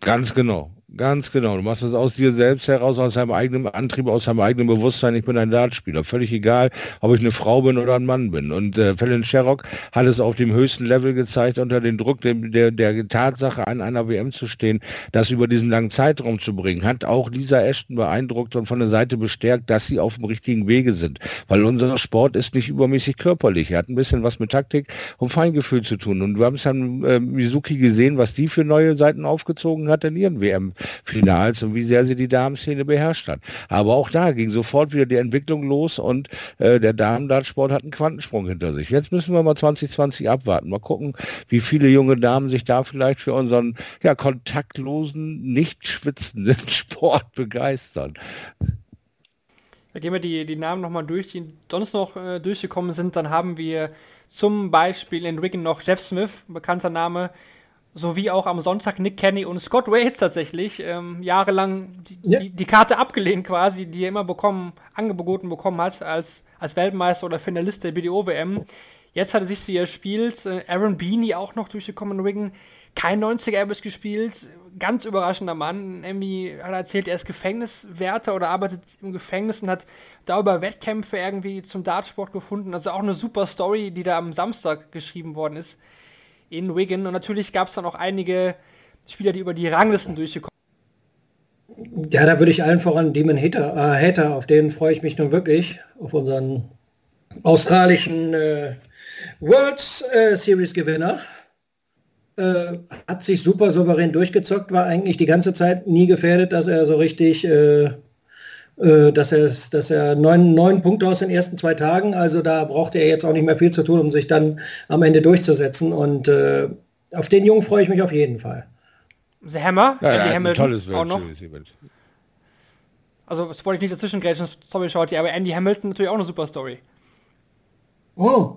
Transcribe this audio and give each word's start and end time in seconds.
Ganz 0.00 0.34
genau, 0.34 0.70
ganz 0.96 1.30
genau. 1.30 1.56
Du 1.56 1.62
machst 1.62 1.82
es 1.82 1.94
aus 1.94 2.14
dir 2.14 2.32
selbst 2.32 2.68
heraus, 2.68 2.98
aus 2.98 3.14
deinem 3.14 3.32
eigenen 3.32 3.66
Antrieb, 3.68 4.08
aus 4.08 4.24
deinem 4.24 4.40
eigenen 4.40 4.66
Bewusstsein. 4.66 5.14
Ich 5.14 5.24
bin 5.24 5.38
ein 5.38 5.50
Dartspieler. 5.50 6.04
Völlig 6.04 6.32
egal, 6.32 6.70
ob 7.00 7.14
ich 7.14 7.20
eine 7.20 7.32
Frau 7.32 7.62
bin 7.62 7.78
oder 7.78 7.96
ein 7.96 8.06
Mann 8.06 8.30
bin. 8.30 8.52
Und 8.52 8.76
äh, 8.78 8.96
Fallon 8.96 9.24
Sherrock 9.24 9.64
hat 9.92 10.06
es 10.06 10.20
auf 10.20 10.36
dem 10.36 10.52
höchsten 10.52 10.86
Level 10.86 11.14
gezeigt, 11.14 11.58
unter 11.58 11.80
den 11.80 11.98
Druck 11.98 12.20
dem, 12.20 12.52
der, 12.52 12.70
der 12.70 13.06
Tatsache 13.08 13.66
an 13.66 13.80
einer 13.80 14.08
WM 14.08 14.32
zu 14.32 14.46
stehen, 14.46 14.80
das 15.12 15.30
über 15.30 15.48
diesen 15.48 15.70
langen 15.70 15.90
Zeitraum 15.90 16.40
zu 16.40 16.54
bringen. 16.54 16.84
Hat 16.84 17.04
auch 17.04 17.30
Lisa 17.30 17.60
Ashton 17.60 17.96
beeindruckt 17.96 18.56
und 18.56 18.66
von 18.66 18.80
der 18.80 18.88
Seite 18.88 19.16
bestärkt, 19.16 19.70
dass 19.70 19.86
sie 19.86 20.00
auf 20.00 20.16
dem 20.16 20.24
richtigen 20.24 20.66
Wege 20.68 20.92
sind. 20.92 21.18
Weil 21.48 21.64
unser 21.64 21.96
Sport 21.98 22.36
ist 22.36 22.54
nicht 22.54 22.68
übermäßig 22.68 23.16
körperlich. 23.16 23.70
Er 23.70 23.78
hat 23.78 23.88
ein 23.88 23.94
bisschen 23.94 24.22
was 24.22 24.38
mit 24.38 24.50
Taktik 24.50 24.88
und 25.18 25.32
Feingefühl 25.32 25.82
zu 25.82 25.96
tun. 25.96 26.22
Und 26.22 26.38
wir 26.38 26.46
haben 26.46 26.56
es 26.56 26.66
an 26.66 27.04
äh, 27.04 27.20
Mizuki 27.20 27.76
gesehen, 27.76 28.18
was 28.18 28.34
die 28.34 28.48
für 28.48 28.64
neue 28.64 28.96
Seiten 28.96 29.24
aufgezogen 29.24 29.88
hat 29.88 30.04
in 30.04 30.16
ihren 30.16 30.40
WM-Finals 30.80 31.62
und 31.62 31.74
wie 31.74 31.84
sehr 31.84 32.06
sie 32.06 32.16
die 32.16 32.28
Damenszene 32.28 32.84
beherrscht 32.84 33.28
hat. 33.28 33.40
Aber 33.68 33.94
auch 33.94 34.10
da 34.10 34.32
ging 34.32 34.50
sofort 34.50 34.92
wieder 34.92 35.06
die 35.06 35.16
Entwicklung 35.16 35.68
los 35.68 35.98
und 35.98 36.28
äh, 36.58 36.80
der 36.80 36.92
Damen-Dartsport 36.92 37.72
hat 37.72 37.82
einen 37.82 37.90
Quantensprung 37.90 38.48
hinter 38.48 38.72
sich. 38.72 38.90
Jetzt 38.90 39.12
müssen 39.12 39.34
wir 39.34 39.42
mal 39.42 39.56
2020 39.56 40.28
abwarten. 40.28 40.70
Mal 40.70 40.80
gucken, 40.80 41.14
wie 41.48 41.60
viele 41.60 41.88
junge 41.88 42.16
Damen 42.16 42.50
sich 42.50 42.64
da 42.64 42.84
vielleicht 42.84 43.20
für 43.20 43.34
unseren 43.34 43.76
ja, 44.02 44.14
kontaktlosen, 44.14 45.42
nicht 45.42 45.86
schwitzenden 45.86 46.56
Sport 46.68 47.32
begeistern. 47.34 48.14
Da 49.92 49.98
gehen 49.98 50.12
wir 50.12 50.20
die, 50.20 50.46
die 50.46 50.56
Namen 50.56 50.82
nochmal 50.82 51.04
durch, 51.04 51.32
die 51.32 51.52
sonst 51.68 51.94
noch 51.94 52.16
äh, 52.16 52.38
durchgekommen 52.38 52.92
sind. 52.92 53.16
Dann 53.16 53.28
haben 53.28 53.56
wir 53.56 53.90
zum 54.28 54.70
Beispiel 54.70 55.26
in 55.26 55.42
Wigan 55.42 55.64
noch 55.64 55.82
Jeff 55.82 56.00
Smith, 56.00 56.44
bekannter 56.46 56.90
Name, 56.90 57.30
sowie 57.94 58.30
auch 58.30 58.46
am 58.46 58.60
Sonntag 58.60 58.98
Nick 58.98 59.16
Kenny 59.16 59.44
und 59.44 59.58
Scott 59.58 59.88
Waits 59.88 60.18
tatsächlich. 60.18 60.80
Ähm, 60.80 61.22
jahrelang 61.22 61.88
die, 62.08 62.18
Ja. 62.22 62.40
die, 62.40 62.50
die 62.50 62.64
Karte 62.64 62.98
abgelehnt 62.98 63.46
quasi, 63.46 63.86
die 63.86 64.04
er 64.04 64.08
immer 64.08 64.24
bekommen, 64.24 64.72
angeboten 64.94 65.48
bekommen 65.48 65.80
hat 65.80 66.00
als, 66.02 66.44
als 66.58 66.76
Weltmeister 66.76 67.26
oder 67.26 67.38
Finalist 67.38 67.84
der 67.84 67.92
BDO-WM. 67.92 68.64
Jetzt 69.12 69.34
hat 69.34 69.42
er 69.42 69.46
sich 69.46 69.58
sie 69.58 69.76
erspielt. 69.76 70.46
Äh, 70.46 70.62
Aaron 70.68 70.96
Beanie 70.96 71.34
auch 71.34 71.54
noch 71.56 71.68
durchgekommen 71.68 72.20
in 72.20 72.24
Wigan. 72.24 72.52
Kein 72.94 73.22
90er 73.22 73.62
Average 73.62 73.82
gespielt. 73.82 74.50
Ganz 74.78 75.04
überraschender 75.04 75.54
Mann. 75.54 76.04
Irgendwie 76.04 76.56
hat 76.62 76.70
er 76.70 76.76
erzählt, 76.78 77.08
er 77.08 77.16
ist 77.16 77.26
Gefängniswärter 77.26 78.34
oder 78.36 78.48
arbeitet 78.50 78.82
im 79.02 79.12
Gefängnis 79.12 79.62
und 79.62 79.68
hat 79.70 79.84
da 80.26 80.38
über 80.38 80.60
Wettkämpfe 80.60 81.16
irgendwie 81.18 81.62
zum 81.62 81.82
Dartsport 81.82 82.32
gefunden. 82.32 82.72
Also 82.72 82.90
auch 82.90 83.00
eine 83.00 83.14
super 83.14 83.46
Story, 83.46 83.90
die 83.90 84.04
da 84.04 84.16
am 84.16 84.32
Samstag 84.32 84.92
geschrieben 84.92 85.34
worden 85.34 85.56
ist 85.56 85.78
in 86.50 86.76
Wigan. 86.76 87.06
Und 87.06 87.12
natürlich 87.12 87.52
gab 87.52 87.68
es 87.68 87.74
dann 87.74 87.86
auch 87.86 87.94
einige 87.94 88.54
Spieler, 89.06 89.32
die 89.32 89.38
über 89.38 89.54
die 89.54 89.68
Ranglisten 89.68 90.16
durchgekommen 90.16 90.50
Ja, 92.10 92.26
da 92.26 92.38
würde 92.38 92.52
ich 92.52 92.62
allen 92.62 92.80
voran 92.80 93.14
Demon 93.14 93.38
Hater, 93.38 93.74
äh, 93.74 94.08
Hater, 94.08 94.34
auf 94.34 94.46
den 94.46 94.70
freue 94.70 94.92
ich 94.92 95.02
mich 95.02 95.16
nun 95.16 95.32
wirklich, 95.32 95.80
auf 95.98 96.12
unseren 96.12 96.68
australischen 97.42 98.34
äh, 98.34 98.74
World 99.40 100.04
äh, 100.12 100.36
Series 100.36 100.74
Gewinner. 100.74 101.20
Äh, 102.36 102.78
hat 103.06 103.22
sich 103.22 103.42
super 103.42 103.70
souverän 103.70 104.12
durchgezockt, 104.12 104.72
war 104.72 104.86
eigentlich 104.86 105.16
die 105.16 105.26
ganze 105.26 105.54
Zeit 105.54 105.86
nie 105.86 106.06
gefährdet, 106.06 106.52
dass 106.52 106.66
er 106.66 106.86
so 106.86 106.96
richtig, 106.96 107.44
äh, 107.44 107.90
äh, 108.80 109.12
dass 109.12 109.32
er, 109.32 109.50
dass 109.70 109.90
er 109.90 110.14
neun, 110.14 110.54
neun 110.54 110.80
Punkte 110.82 111.06
aus 111.06 111.18
den 111.18 111.30
ersten 111.30 111.58
zwei 111.58 111.74
Tagen, 111.74 112.14
also 112.14 112.40
da 112.40 112.64
braucht 112.64 112.94
er 112.94 113.06
jetzt 113.06 113.24
auch 113.24 113.32
nicht 113.32 113.44
mehr 113.44 113.58
viel 113.58 113.70
zu 113.70 113.82
tun, 113.82 114.00
um 114.00 114.10
sich 114.10 114.26
dann 114.26 114.60
am 114.88 115.02
Ende 115.02 115.20
durchzusetzen. 115.20 115.92
Und 115.92 116.28
äh, 116.28 116.68
auf 117.12 117.28
den 117.28 117.44
Jungen 117.44 117.62
freue 117.62 117.82
ich 117.82 117.88
mich 117.88 118.00
auf 118.02 118.12
jeden 118.12 118.38
Fall. 118.38 118.66
The 119.42 119.58
Hammer, 119.58 119.98
Ja, 120.00 120.08
Andy 120.08 120.18
ja, 120.18 120.24
ein 120.24 120.34
Hamilton 120.34 120.64
tolles 120.64 120.88
auch 120.88 121.04
noch. 121.04 121.22
Also 123.26 123.46
das 123.46 123.64
wollte 123.64 123.76
ich 123.76 123.82
nicht 123.82 123.92
dazwischen 123.92 124.20
grätschen, 124.20 124.46
sorry 124.66 124.88
Shorty, 124.88 125.16
aber 125.16 125.30
Andy 125.30 125.50
Hamilton 125.50 125.90
natürlich 125.90 126.08
auch 126.08 126.14
eine 126.14 126.24
super 126.24 126.46
Story. 126.46 126.78
Oh. 128.16 128.56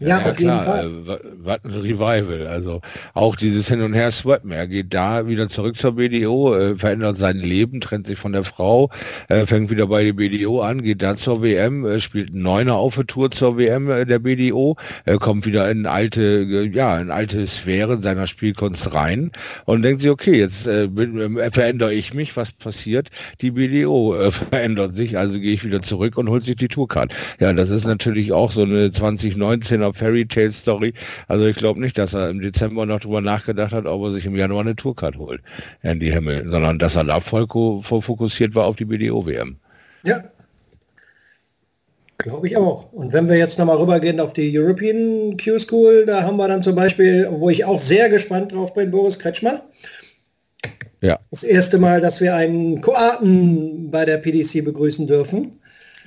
Ja, 0.00 0.20
auf 0.22 0.38
jeden 0.38 0.60
Fall. 0.60 0.86
Äh, 0.86 1.06
wa- 1.08 1.18
was 1.42 1.58
ein 1.64 1.70
Revival. 1.72 2.46
Also 2.46 2.80
auch 3.14 3.34
dieses 3.34 3.66
Hin 3.68 3.82
und 3.82 3.94
Her 3.94 4.12
swappen. 4.12 4.52
Er 4.52 4.68
geht 4.68 4.94
da 4.94 5.26
wieder 5.26 5.48
zurück 5.48 5.76
zur 5.76 5.92
BDO, 5.96 6.54
äh, 6.54 6.76
verändert 6.76 7.16
sein 7.18 7.38
Leben, 7.38 7.80
trennt 7.80 8.06
sich 8.06 8.16
von 8.16 8.32
der 8.32 8.44
Frau, 8.44 8.90
äh, 9.28 9.44
fängt 9.46 9.70
wieder 9.70 9.88
bei 9.88 10.04
der 10.04 10.12
BDO 10.12 10.60
an, 10.62 10.82
geht 10.82 11.02
da 11.02 11.16
zur 11.16 11.42
WM, 11.42 11.84
äh, 11.84 11.98
spielt 12.00 12.32
Neuner 12.32 12.76
auf 12.76 12.94
der 12.94 13.06
Tour 13.08 13.32
zur 13.32 13.58
WM 13.58 13.90
äh, 13.90 14.04
der 14.06 14.20
BDO, 14.20 14.76
äh, 15.04 15.16
kommt 15.16 15.46
wieder 15.46 15.68
in 15.68 15.84
alte, 15.86 16.22
äh, 16.22 16.68
ja, 16.68 16.98
in 17.00 17.10
alte 17.10 17.44
Sphäre 17.48 18.00
seiner 18.00 18.28
Spielkunst 18.28 18.94
rein 18.94 19.32
und 19.64 19.82
denkt 19.82 20.02
sich, 20.02 20.10
okay, 20.10 20.38
jetzt 20.38 20.68
äh, 20.68 20.86
bin, 20.86 21.38
äh, 21.38 21.50
verändere 21.50 21.92
ich 21.92 22.14
mich, 22.14 22.36
was 22.36 22.52
passiert? 22.52 23.08
Die 23.40 23.50
BDO 23.50 24.14
äh, 24.16 24.30
verändert 24.30 24.94
sich, 24.96 25.18
also 25.18 25.40
gehe 25.40 25.54
ich 25.54 25.64
wieder 25.64 25.82
zurück 25.82 26.16
und 26.18 26.28
holt 26.28 26.44
sich 26.44 26.54
die 26.54 26.68
Tourcard. 26.68 27.12
Ja, 27.40 27.52
das 27.52 27.70
ist 27.70 27.84
natürlich 27.86 28.32
auch 28.32 28.52
so 28.52 28.62
eine 28.62 28.90
2019er 28.90 29.87
Fairy 29.94 30.26
Tale 30.26 30.52
Story. 30.52 30.94
Also 31.26 31.46
ich 31.46 31.56
glaube 31.56 31.80
nicht, 31.80 31.98
dass 31.98 32.14
er 32.14 32.30
im 32.30 32.40
Dezember 32.40 32.86
noch 32.86 33.00
drüber 33.00 33.20
nachgedacht 33.20 33.72
hat, 33.72 33.86
ob 33.86 34.02
er 34.04 34.12
sich 34.12 34.26
im 34.26 34.36
Januar 34.36 34.62
eine 34.62 34.76
Tourcard 34.76 35.16
holt, 35.16 35.40
Andy 35.82 36.10
Hamilton, 36.10 36.50
sondern 36.50 36.78
dass 36.78 36.96
er 36.96 37.04
da 37.04 37.20
voll, 37.20 37.46
voll 37.48 38.02
fokussiert 38.02 38.54
war 38.54 38.66
auf 38.66 38.76
die 38.76 38.84
BDO-WM. 38.84 39.56
Ja. 40.04 40.22
Glaube 42.18 42.48
ich 42.48 42.56
auch. 42.56 42.92
Und 42.92 43.12
wenn 43.12 43.28
wir 43.28 43.36
jetzt 43.36 43.58
nochmal 43.58 43.76
rübergehen 43.76 44.18
auf 44.18 44.32
die 44.32 44.58
European 44.58 45.36
Q-School, 45.36 46.04
da 46.04 46.22
haben 46.22 46.36
wir 46.36 46.48
dann 46.48 46.62
zum 46.62 46.74
Beispiel, 46.74 47.28
wo 47.30 47.48
ich 47.48 47.64
auch 47.64 47.78
sehr 47.78 48.08
gespannt 48.08 48.52
drauf 48.52 48.74
bin, 48.74 48.90
Boris 48.90 49.18
Kretschmann. 49.18 49.60
Ja. 51.00 51.20
Das 51.30 51.44
erste 51.44 51.78
Mal, 51.78 52.00
dass 52.00 52.20
wir 52.20 52.34
einen 52.34 52.80
Kroaten 52.80 53.90
bei 53.90 54.04
der 54.04 54.18
PDC 54.18 54.64
begrüßen 54.64 55.06
dürfen. 55.06 55.60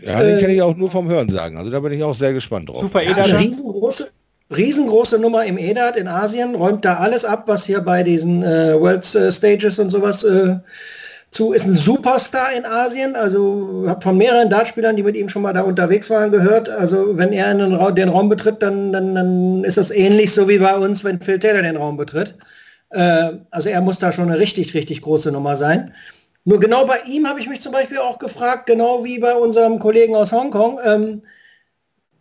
Ja, 0.04 0.22
den 0.22 0.40
kenne 0.40 0.54
ich 0.54 0.62
auch 0.62 0.76
nur 0.76 0.90
vom 0.90 1.08
Hören 1.10 1.30
sagen. 1.30 1.58
Also 1.58 1.72
da 1.72 1.80
bin 1.80 1.92
ich 1.94 2.04
auch 2.04 2.16
sehr 2.16 2.34
gespannt 2.34 2.70
drauf. 2.70 2.82
Super 2.82 3.04
Ja, 3.04 3.12
Eder. 3.12 3.24
eine 3.24 3.40
riesengroße, 3.40 4.08
riesengroße 4.56 5.20
Nummer 5.20 5.46
im 5.46 5.58
EDAT 5.58 5.98
in 5.98 6.08
Asien, 6.08 6.56
räumt 6.56 6.86
da 6.86 6.98
alles 6.98 7.26
ab, 7.26 7.44
was 7.48 7.66
hier 7.66 7.82
bei 7.82 8.04
diesen 8.04 8.44
äh, 8.44 8.80
World 8.80 9.14
äh, 9.16 9.32
Stages 9.32 9.80
und 9.80 9.90
sowas 9.90 10.24
äh, 10.24 10.56
zu, 11.32 11.54
ist 11.54 11.66
ein 11.66 11.74
Superstar 11.74 12.52
in 12.54 12.66
Asien, 12.66 13.16
also 13.16 13.86
habe 13.88 14.02
von 14.02 14.18
mehreren 14.18 14.50
Dartspielern, 14.50 14.98
die 14.98 15.04
mit 15.04 15.16
ihm 15.16 15.30
schon 15.30 15.44
mal 15.44 15.54
da 15.54 15.62
unterwegs 15.62 16.10
waren, 16.10 16.30
gehört, 16.30 16.68
also 16.68 17.18
wenn 17.18 17.32
er 17.32 17.54
den, 17.54 17.74
Ra 17.74 17.92
den 17.92 18.10
Raum 18.10 18.28
betritt, 18.28 18.62
dann, 18.62 18.92
dann, 18.92 19.16
dann 19.16 19.64
ist 19.64 19.78
das 19.78 19.92
ähnlich 19.92 20.34
so 20.34 20.50
wie 20.50 20.58
bei 20.58 20.76
uns, 20.76 21.06
wenn 21.06 21.22
Phil 21.22 21.40
Taylor 21.40 21.62
den 21.62 21.78
Raum 21.78 21.96
betritt. 21.96 22.36
Äh, 22.90 23.34
also 23.50 23.70
er 23.70 23.80
muss 23.80 24.00
da 24.00 24.12
schon 24.12 24.30
eine 24.30 24.40
richtig, 24.40 24.74
richtig 24.74 25.02
große 25.02 25.32
Nummer 25.32 25.56
sein. 25.56 25.94
Nur 26.44 26.60
genau 26.60 26.86
bei 26.86 27.00
ihm 27.06 27.28
habe 27.28 27.40
ich 27.40 27.48
mich 27.48 27.62
zum 27.62 27.72
Beispiel 27.72 28.00
auch 28.00 28.18
gefragt, 28.18 28.66
genau 28.66 29.04
wie 29.04 29.20
bei 29.20 29.36
unserem 29.36 29.80
Kollegen 29.80 30.16
aus 30.16 30.32
Hongkong, 30.32 30.80
ähm, 30.84 31.22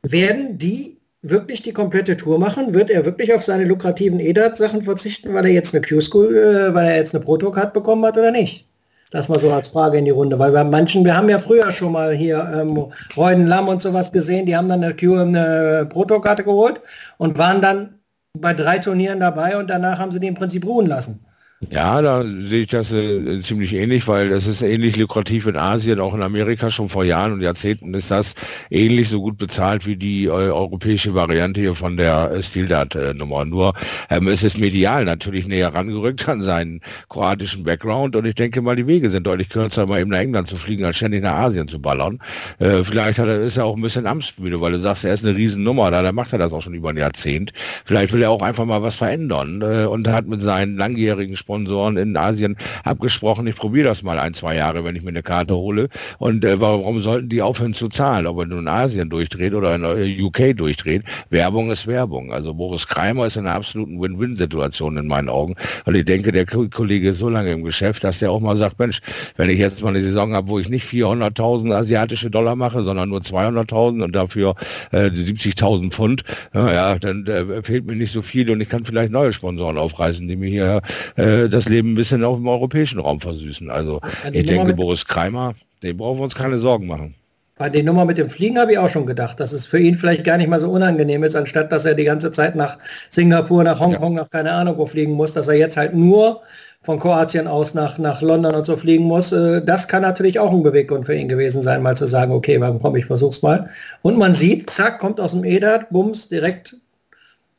werden 0.02 0.58
die 0.58 1.00
wirklich 1.22 1.62
die 1.62 1.72
komplette 1.72 2.16
Tour 2.16 2.38
machen? 2.38 2.74
Wird 2.74 2.90
er 2.90 3.04
wirklich 3.04 3.32
auf 3.34 3.44
seine 3.44 3.64
lukrativen 3.64 4.20
EDAT-Sachen 4.20 4.82
verzichten, 4.82 5.34
weil 5.34 5.46
er 5.46 5.52
jetzt 5.52 5.74
eine 5.74 5.84
Q-School, 5.84 6.36
äh, 6.36 6.74
weil 6.74 6.86
er 6.86 6.96
jetzt 6.96 7.14
eine 7.14 7.24
Proto-Card 7.24 7.72
bekommen 7.72 8.04
hat 8.04 8.16
oder 8.16 8.30
nicht? 8.30 8.66
Das 9.10 9.28
mal 9.28 9.40
so 9.40 9.50
als 9.50 9.68
Frage 9.68 9.98
in 9.98 10.04
die 10.04 10.12
Runde, 10.12 10.38
weil 10.38 10.52
bei 10.52 10.62
manchen, 10.62 11.04
wir 11.04 11.16
haben 11.16 11.28
ja 11.28 11.40
früher 11.40 11.72
schon 11.72 11.92
mal 11.92 12.12
hier 12.12 12.48
ähm, 12.54 12.92
Reuden 13.16 13.46
Lamm 13.48 13.66
und 13.66 13.82
sowas 13.82 14.12
gesehen, 14.12 14.46
die 14.46 14.56
haben 14.56 14.68
dann 14.68 14.84
eine 14.84 14.94
Q 14.94 15.16
eine 15.16 15.86
Proto-Karte 15.90 16.44
geholt 16.44 16.80
und 17.18 17.36
waren 17.36 17.60
dann 17.60 17.98
bei 18.38 18.54
drei 18.54 18.78
Turnieren 18.78 19.18
dabei 19.18 19.56
und 19.56 19.68
danach 19.68 19.98
haben 19.98 20.12
sie 20.12 20.20
die 20.20 20.28
im 20.28 20.36
Prinzip 20.36 20.64
ruhen 20.64 20.86
lassen. 20.86 21.26
Ja, 21.68 22.00
da 22.00 22.22
sehe 22.22 22.62
ich 22.62 22.68
das 22.68 22.90
äh, 22.90 23.42
ziemlich 23.42 23.74
ähnlich, 23.74 24.08
weil 24.08 24.30
das 24.30 24.46
ist 24.46 24.62
ähnlich 24.62 24.96
lukrativ 24.96 25.44
in 25.44 25.56
Asien, 25.58 26.00
auch 26.00 26.14
in 26.14 26.22
Amerika 26.22 26.70
schon 26.70 26.88
vor 26.88 27.04
Jahren 27.04 27.34
und 27.34 27.42
Jahrzehnten 27.42 27.92
ist 27.92 28.10
das 28.10 28.34
ähnlich 28.70 29.10
so 29.10 29.20
gut 29.20 29.36
bezahlt 29.36 29.84
wie 29.84 29.94
die 29.94 30.24
äh, 30.24 30.30
europäische 30.30 31.14
Variante 31.14 31.60
hier 31.60 31.74
von 31.74 31.98
der 31.98 32.30
äh, 32.32 32.42
Stildart-Nummer. 32.42 33.44
Nur 33.44 33.74
ähm, 34.08 34.28
es 34.28 34.56
medial 34.56 35.04
natürlich 35.04 35.46
näher 35.46 35.74
rangerückt 35.74 36.26
an 36.30 36.42
seinen 36.42 36.80
kroatischen 37.10 37.62
Background 37.62 38.16
und 38.16 38.24
ich 38.24 38.36
denke 38.36 38.62
mal, 38.62 38.74
die 38.74 38.86
Wege 38.86 39.10
sind 39.10 39.26
deutlich 39.26 39.50
kürzer, 39.50 39.84
mal 39.84 40.00
eben 40.00 40.10
nach 40.10 40.20
England 40.20 40.48
zu 40.48 40.56
fliegen, 40.56 40.86
als 40.86 40.96
ständig 40.96 41.22
nach 41.22 41.34
Asien 41.40 41.68
zu 41.68 41.78
ballern. 41.78 42.20
Äh, 42.58 42.84
vielleicht 42.84 43.18
hat 43.18 43.28
er, 43.28 43.42
ist 43.42 43.58
er 43.58 43.66
auch 43.66 43.76
ein 43.76 43.82
bisschen 43.82 44.06
amtsmüde, 44.06 44.62
weil 44.62 44.72
du 44.72 44.80
sagst, 44.80 45.04
er 45.04 45.12
ist 45.12 45.26
eine 45.26 45.36
Riesennummer, 45.36 45.90
da, 45.90 46.00
da 46.00 46.12
macht 46.12 46.32
er 46.32 46.38
das 46.38 46.54
auch 46.54 46.62
schon 46.62 46.72
über 46.72 46.88
ein 46.88 46.96
Jahrzehnt. 46.96 47.52
Vielleicht 47.84 48.14
will 48.14 48.22
er 48.22 48.30
auch 48.30 48.40
einfach 48.40 48.64
mal 48.64 48.82
was 48.82 48.96
verändern 48.96 49.60
äh, 49.60 49.84
und 49.84 50.08
hat 50.08 50.26
mit 50.26 50.40
seinen 50.40 50.78
langjährigen 50.78 51.36
Sponsoren 51.50 51.96
in 51.96 52.16
Asien 52.16 52.56
abgesprochen, 52.84 53.44
ich 53.48 53.56
probiere 53.56 53.88
das 53.88 54.04
mal 54.04 54.20
ein, 54.20 54.34
zwei 54.34 54.54
Jahre, 54.54 54.84
wenn 54.84 54.94
ich 54.94 55.02
mir 55.02 55.08
eine 55.08 55.22
Karte 55.22 55.56
hole. 55.56 55.88
Und 56.18 56.44
äh, 56.44 56.60
warum 56.60 57.02
sollten 57.02 57.28
die 57.28 57.42
aufhören 57.42 57.74
zu 57.74 57.88
zahlen? 57.88 58.28
Ob 58.28 58.38
er 58.38 58.46
nun 58.46 58.68
Asien 58.68 59.10
durchdreht 59.10 59.52
oder 59.54 59.74
in 59.74 59.82
äh, 59.82 60.22
UK 60.22 60.56
durchdreht. 60.56 61.02
Werbung 61.30 61.72
ist 61.72 61.88
Werbung. 61.88 62.32
Also 62.32 62.54
Boris 62.54 62.86
Kreimer 62.86 63.26
ist 63.26 63.36
in 63.36 63.46
einer 63.46 63.56
absoluten 63.56 64.00
Win-Win-Situation 64.00 64.96
in 64.96 65.08
meinen 65.08 65.28
Augen. 65.28 65.56
Weil 65.84 65.96
ich 65.96 66.04
denke, 66.04 66.30
der 66.30 66.46
Ko- 66.46 66.68
Kollege 66.68 67.10
ist 67.10 67.18
so 67.18 67.28
lange 67.28 67.50
im 67.50 67.64
Geschäft, 67.64 68.04
dass 68.04 68.20
der 68.20 68.30
auch 68.30 68.40
mal 68.40 68.56
sagt, 68.56 68.78
Mensch, 68.78 69.00
wenn 69.36 69.50
ich 69.50 69.58
jetzt 69.58 69.82
mal 69.82 69.88
eine 69.88 70.02
Saison 70.02 70.32
habe, 70.34 70.46
wo 70.46 70.60
ich 70.60 70.68
nicht 70.68 70.86
400.000 70.86 71.74
asiatische 71.74 72.30
Dollar 72.30 72.54
mache, 72.54 72.84
sondern 72.84 73.08
nur 73.08 73.20
200.000 73.20 74.04
und 74.04 74.14
dafür 74.14 74.54
äh, 74.92 75.06
70.000 75.06 75.90
Pfund, 75.90 76.22
ja 76.54 76.96
dann 76.98 77.26
äh, 77.26 77.62
fehlt 77.64 77.86
mir 77.86 77.96
nicht 77.96 78.12
so 78.12 78.22
viel 78.22 78.50
und 78.50 78.60
ich 78.60 78.68
kann 78.68 78.84
vielleicht 78.84 79.10
neue 79.10 79.32
Sponsoren 79.32 79.78
aufreißen, 79.78 80.28
die 80.28 80.36
mir 80.36 80.48
hier 80.48 80.80
äh, 81.16 81.39
das 81.48 81.68
Leben 81.68 81.92
ein 81.92 81.94
bisschen 81.94 82.24
auf 82.24 82.36
dem 82.36 82.48
europäischen 82.48 83.00
Raum 83.00 83.20
versüßen. 83.20 83.70
Also 83.70 84.00
Ja, 84.24 84.30
ich 84.32 84.46
Nummer 84.46 84.64
denke, 84.64 84.74
Boris 84.74 85.04
Kreimer, 85.06 85.54
dem 85.82 85.96
brauchen 85.96 86.18
wir 86.18 86.24
uns 86.24 86.34
keine 86.34 86.58
Sorgen 86.58 86.86
machen. 86.86 87.14
Bei 87.56 87.68
der 87.68 87.82
Nummer 87.82 88.06
mit 88.06 88.16
dem 88.16 88.30
Fliegen 88.30 88.58
habe 88.58 88.72
ich 88.72 88.78
auch 88.78 88.88
schon 88.88 89.04
gedacht, 89.04 89.38
dass 89.38 89.52
es 89.52 89.66
für 89.66 89.78
ihn 89.78 89.98
vielleicht 89.98 90.24
gar 90.24 90.38
nicht 90.38 90.48
mal 90.48 90.60
so 90.60 90.70
unangenehm 90.70 91.22
ist, 91.24 91.36
anstatt 91.36 91.70
dass 91.70 91.84
er 91.84 91.94
die 91.94 92.04
ganze 92.04 92.32
Zeit 92.32 92.56
nach 92.56 92.78
Singapur, 93.10 93.62
nach 93.64 93.78
Hongkong, 93.78 94.14
nach 94.14 94.30
keine 94.30 94.52
Ahnung 94.52 94.78
wo 94.78 94.86
fliegen 94.86 95.12
muss, 95.12 95.34
dass 95.34 95.46
er 95.46 95.56
jetzt 95.56 95.76
halt 95.76 95.94
nur 95.94 96.40
von 96.82 96.98
Kroatien 96.98 97.46
aus 97.46 97.74
nach, 97.74 97.98
nach 97.98 98.22
London 98.22 98.54
und 98.54 98.64
so 98.64 98.76
fliegen 98.76 99.04
muss. 99.04 99.32
Äh, 99.32 99.60
Das 99.62 99.86
kann 99.86 100.00
natürlich 100.02 100.38
auch 100.38 100.50
ein 100.50 100.62
Beweggrund 100.62 101.04
für 101.04 101.14
ihn 101.14 101.28
gewesen 101.28 101.60
sein, 101.60 101.82
mal 101.82 101.96
zu 101.96 102.06
sagen, 102.06 102.32
okay, 102.32 102.58
warum 102.60 102.80
komm, 102.80 102.96
ich 102.96 103.04
versuch's 103.04 103.42
mal. 103.42 103.68
Und 104.00 104.16
man 104.16 104.34
sieht, 104.34 104.70
zack, 104.70 104.98
kommt 104.98 105.20
aus 105.20 105.32
dem 105.32 105.44
EDAT, 105.44 105.90
bums, 105.90 106.28
direkt 106.28 106.76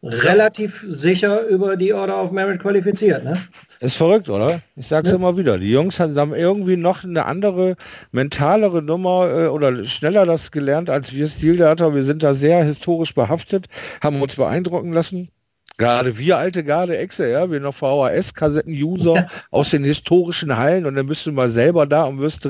relativ 0.03 0.83
sicher 0.87 1.45
über 1.47 1.77
die 1.77 1.93
Order 1.93 2.23
of 2.23 2.31
Merit 2.31 2.61
qualifiziert. 2.61 3.23
Ne? 3.23 3.37
Ist 3.79 3.95
verrückt, 3.95 4.29
oder? 4.29 4.61
Ich 4.75 4.87
sag's 4.87 5.09
Ja. 5.09 5.15
immer 5.15 5.37
wieder. 5.37 5.57
Die 5.57 5.71
Jungs 5.71 5.99
haben 5.99 6.33
irgendwie 6.33 6.77
noch 6.77 7.03
eine 7.03 7.25
andere, 7.25 7.75
mentalere 8.11 8.81
Nummer 8.81 9.29
äh, 9.29 9.47
oder 9.47 9.85
schneller 9.85 10.25
das 10.25 10.51
gelernt 10.51 10.89
als 10.89 11.13
wir 11.13 11.27
Stildater. 11.27 11.93
Wir 11.95 12.03
sind 12.03 12.21
da 12.23 12.33
sehr 12.33 12.63
historisch 12.63 13.13
behaftet, 13.15 13.67
haben 14.01 14.21
uns 14.21 14.35
beeindrucken 14.35 14.93
lassen. 14.93 15.29
Gerade 15.81 16.15
wir 16.19 16.37
alte 16.37 16.63
Garde 16.63 16.95
Exe, 16.95 17.27
ja, 17.27 17.49
wir 17.49 17.59
noch 17.59 17.73
VHS-Kassetten-User 17.73 19.27
aus 19.49 19.71
den 19.71 19.83
historischen 19.83 20.55
Hallen 20.55 20.85
und 20.85 20.93
dann 20.93 21.07
bist 21.07 21.25
du 21.25 21.31
mal 21.31 21.49
selber 21.49 21.87
da 21.87 22.03
und 22.03 22.19
wirst 22.19 22.47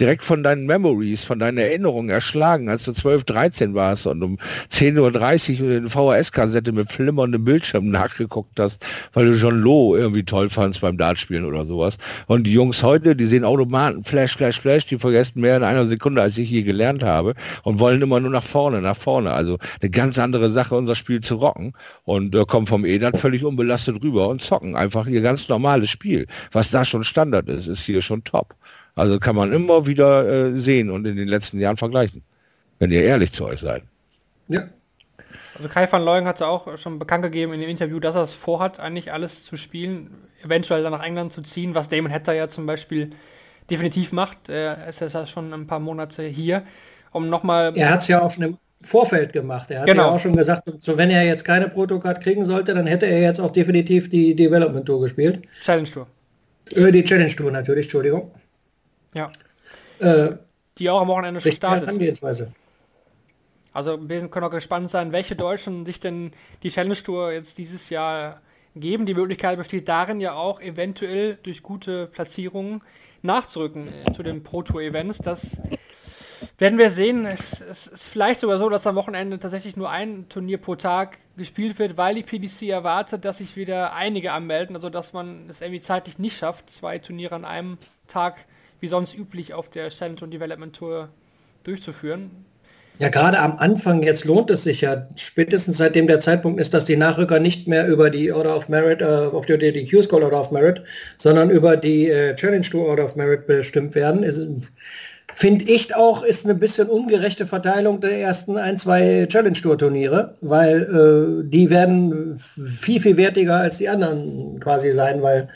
direkt 0.00 0.24
von 0.24 0.42
deinen 0.42 0.66
Memories, 0.66 1.22
von 1.22 1.38
deinen 1.38 1.58
Erinnerungen 1.58 2.10
erschlagen, 2.10 2.68
als 2.68 2.82
du 2.82 2.90
12, 2.92 3.22
13 3.22 3.74
warst 3.76 4.08
und 4.08 4.24
um 4.24 4.38
10.30 4.72 5.62
Uhr 5.62 5.76
eine 5.76 5.88
VHS-Kassette 5.88 6.72
mit 6.72 6.90
flimmerndem 6.90 7.44
Bildschirm 7.44 7.90
nachgeguckt 7.90 8.58
hast, 8.58 8.84
weil 9.12 9.26
du 9.26 9.34
John 9.34 9.60
Lowe 9.60 9.96
irgendwie 9.96 10.24
toll 10.24 10.50
fandst 10.50 10.80
beim 10.80 10.98
Dartspielen 10.98 11.44
oder 11.44 11.64
sowas. 11.66 11.96
Und 12.26 12.42
die 12.42 12.54
Jungs 12.54 12.82
heute, 12.82 13.14
die 13.14 13.26
sehen 13.26 13.44
Automaten, 13.44 14.02
Flash, 14.02 14.36
Flash, 14.36 14.60
Flash, 14.60 14.84
die 14.86 14.98
vergessen 14.98 15.40
mehr 15.40 15.58
in 15.58 15.62
einer 15.62 15.86
Sekunde, 15.86 16.22
als 16.22 16.36
ich 16.38 16.50
je 16.50 16.62
gelernt 16.62 17.04
habe 17.04 17.34
und 17.62 17.78
wollen 17.78 18.02
immer 18.02 18.18
nur 18.18 18.32
nach 18.32 18.42
vorne, 18.42 18.80
nach 18.80 18.96
vorne. 18.96 19.30
Also 19.30 19.58
eine 19.80 19.90
ganz 19.90 20.18
andere 20.18 20.50
Sache, 20.50 20.74
unser 20.74 20.96
Spiel 20.96 21.20
zu 21.20 21.36
rocken 21.36 21.72
und 22.02 22.34
äh, 22.34 22.44
kommen 22.64 22.82
vom 22.82 22.84
EDAT 22.84 23.18
völlig 23.18 23.44
unbelastet 23.44 24.02
rüber 24.02 24.28
und 24.28 24.42
zocken 24.42 24.76
einfach 24.76 25.06
ihr 25.06 25.20
ganz 25.20 25.48
normales 25.48 25.90
Spiel. 25.90 26.26
Was 26.52 26.70
da 26.70 26.84
schon 26.84 27.04
Standard 27.04 27.48
ist, 27.48 27.66
ist 27.66 27.82
hier 27.82 28.02
schon 28.02 28.24
top. 28.24 28.54
Also 28.94 29.18
kann 29.18 29.36
man 29.36 29.52
immer 29.52 29.86
wieder 29.86 30.26
äh, 30.26 30.58
sehen 30.58 30.90
und 30.90 31.06
in 31.06 31.16
den 31.16 31.28
letzten 31.28 31.58
Jahren 31.60 31.76
vergleichen, 31.76 32.22
wenn 32.78 32.90
ihr 32.90 33.02
ehrlich 33.02 33.32
zu 33.32 33.44
euch 33.44 33.60
seid. 33.60 33.82
Ja. 34.48 34.62
Also 35.56 35.68
Kai 35.68 35.90
van 35.90 36.04
Looyen 36.04 36.26
hat 36.26 36.40
ja 36.40 36.46
auch 36.46 36.76
schon 36.78 36.98
bekannt 36.98 37.22
gegeben 37.22 37.52
in 37.52 37.60
dem 37.60 37.70
Interview, 37.70 38.00
dass 38.00 38.16
er 38.16 38.22
es 38.22 38.32
vorhat, 38.32 38.80
eigentlich 38.80 39.12
alles 39.12 39.44
zu 39.44 39.56
spielen, 39.56 40.10
eventuell 40.42 40.82
dann 40.82 40.92
nach 40.92 41.04
England 41.04 41.32
zu 41.32 41.42
ziehen, 41.42 41.74
was 41.74 41.88
Damon 41.88 42.12
Hatter 42.12 42.32
ja 42.32 42.48
zum 42.48 42.66
Beispiel 42.66 43.10
definitiv 43.70 44.12
macht. 44.12 44.48
Er 44.48 44.88
ist 44.88 45.00
ja 45.00 45.26
schon 45.26 45.52
ein 45.52 45.66
paar 45.66 45.80
Monate 45.80 46.24
hier, 46.24 46.64
um 47.12 47.28
nochmal 47.28 47.72
Er 47.76 47.90
hat 47.90 48.00
es 48.00 48.08
ja 48.08 48.20
auch 48.22 48.30
schon 48.30 48.44
im 48.44 48.58
Vorfeld 48.84 49.32
gemacht. 49.32 49.70
Er 49.70 49.80
hat 49.80 49.86
Genau. 49.86 50.04
ja 50.04 50.10
auch 50.10 50.18
schon 50.20 50.36
gesagt, 50.36 50.62
so 50.80 50.96
wenn 50.96 51.10
er 51.10 51.24
jetzt 51.24 51.44
keine 51.44 51.68
Protocard 51.68 52.20
kriegen 52.22 52.44
sollte, 52.44 52.74
dann 52.74 52.86
hätte 52.86 53.06
er 53.06 53.20
jetzt 53.20 53.40
auch 53.40 53.50
definitiv 53.50 54.10
die 54.10 54.34
Development 54.34 54.84
Tour 54.86 55.00
gespielt. 55.02 55.42
Challenge 55.62 55.88
Tour. 55.90 56.06
Äh, 56.74 56.92
die 56.92 57.04
Challenge 57.04 57.34
Tour 57.34 57.50
natürlich, 57.50 57.86
Entschuldigung. 57.86 58.30
Ja. 59.14 59.30
Äh, 60.00 60.32
Die 60.78 60.90
auch 60.90 61.00
am 61.00 61.08
Wochenende 61.08 61.40
schon 61.40 61.52
startet. 61.52 61.86
Herangehensweise. 61.86 62.52
Also 63.72 63.98
wir 64.08 64.28
können 64.28 64.46
auch 64.46 64.50
gespannt 64.50 64.88
sein, 64.90 65.12
welche 65.12 65.34
Deutschen 65.34 65.84
sich 65.84 65.98
denn 65.98 66.30
die 66.62 66.68
Challenge 66.70 66.94
Tour 66.94 67.32
jetzt 67.32 67.58
dieses 67.58 67.90
Jahr 67.90 68.40
geben. 68.76 69.04
Die 69.06 69.14
Möglichkeit 69.14 69.56
besteht 69.58 69.88
darin 69.88 70.20
ja 70.20 70.34
auch 70.34 70.60
eventuell 70.60 71.38
durch 71.42 71.62
gute 71.62 72.06
Platzierungen 72.06 72.82
nachzurücken 73.22 73.88
äh, 73.88 74.12
zu 74.12 74.22
den 74.22 74.42
Pro 74.42 74.62
Tour 74.62 74.80
Events. 74.82 75.18
Das 75.18 75.60
werden 76.58 76.78
wir 76.78 76.90
sehen. 76.90 77.24
Es, 77.26 77.60
es 77.60 77.86
ist 77.86 78.04
vielleicht 78.04 78.40
sogar 78.40 78.58
so, 78.58 78.68
dass 78.68 78.86
am 78.86 78.96
Wochenende 78.96 79.38
tatsächlich 79.38 79.76
nur 79.76 79.90
ein 79.90 80.28
Turnier 80.28 80.58
pro 80.58 80.74
Tag 80.76 81.18
gespielt 81.36 81.78
wird, 81.78 81.96
weil 81.96 82.14
die 82.14 82.22
PDC 82.22 82.68
erwartet, 82.68 83.24
dass 83.24 83.38
sich 83.38 83.56
wieder 83.56 83.92
einige 83.94 84.32
anmelden, 84.32 84.76
also 84.76 84.90
dass 84.90 85.12
man 85.12 85.48
es 85.48 85.60
irgendwie 85.60 85.80
zeitlich 85.80 86.18
nicht 86.18 86.36
schafft, 86.36 86.70
zwei 86.70 86.98
Turniere 86.98 87.34
an 87.34 87.44
einem 87.44 87.78
Tag 88.06 88.44
wie 88.80 88.88
sonst 88.88 89.16
üblich 89.16 89.54
auf 89.54 89.68
der 89.68 89.88
Challenge 89.90 90.20
und 90.22 90.30
Development 90.30 90.74
Tour 90.74 91.08
durchzuführen. 91.64 92.30
Ja, 93.00 93.08
gerade 93.08 93.40
am 93.40 93.56
Anfang 93.56 94.04
jetzt 94.04 94.24
lohnt 94.24 94.50
es 94.50 94.62
sich 94.62 94.82
ja, 94.82 95.08
spätestens 95.16 95.78
seitdem 95.78 96.06
der 96.06 96.20
Zeitpunkt 96.20 96.60
ist, 96.60 96.74
dass 96.74 96.84
die 96.84 96.96
Nachrücker 96.96 97.40
nicht 97.40 97.66
mehr 97.66 97.88
über 97.88 98.08
die 98.08 98.30
Order 98.30 98.56
of 98.56 98.68
Merit, 98.68 99.02
äh, 99.02 99.04
auf 99.04 99.46
die, 99.46 99.58
die 99.58 99.88
Q-School 99.90 100.22
Order 100.22 100.40
of 100.40 100.52
Merit, 100.52 100.84
sondern 101.18 101.50
über 101.50 101.76
die 101.76 102.08
äh, 102.08 102.36
Challenge 102.36 102.64
Tour 102.64 102.86
Order 102.86 103.06
of 103.06 103.16
Merit 103.16 103.48
bestimmt 103.48 103.96
werden. 103.96 104.22
Ist- 104.22 104.72
Finde 105.36 105.64
ich 105.64 105.94
auch, 105.96 106.22
ist 106.22 106.44
eine 106.44 106.54
bisschen 106.54 106.88
ungerechte 106.88 107.46
Verteilung 107.46 108.00
der 108.00 108.20
ersten 108.20 108.56
ein, 108.56 108.78
zwei 108.78 109.26
Challenge 109.28 109.60
Tour 109.60 109.76
Turniere, 109.76 110.34
weil 110.40 110.82
äh, 110.82 111.50
die 111.50 111.70
werden 111.70 112.38
viel, 112.38 113.00
viel 113.00 113.16
wertiger 113.16 113.56
als 113.56 113.78
die 113.78 113.88
anderen 113.88 114.60
quasi 114.60 114.92
sein, 114.92 115.22
weil 115.22 115.48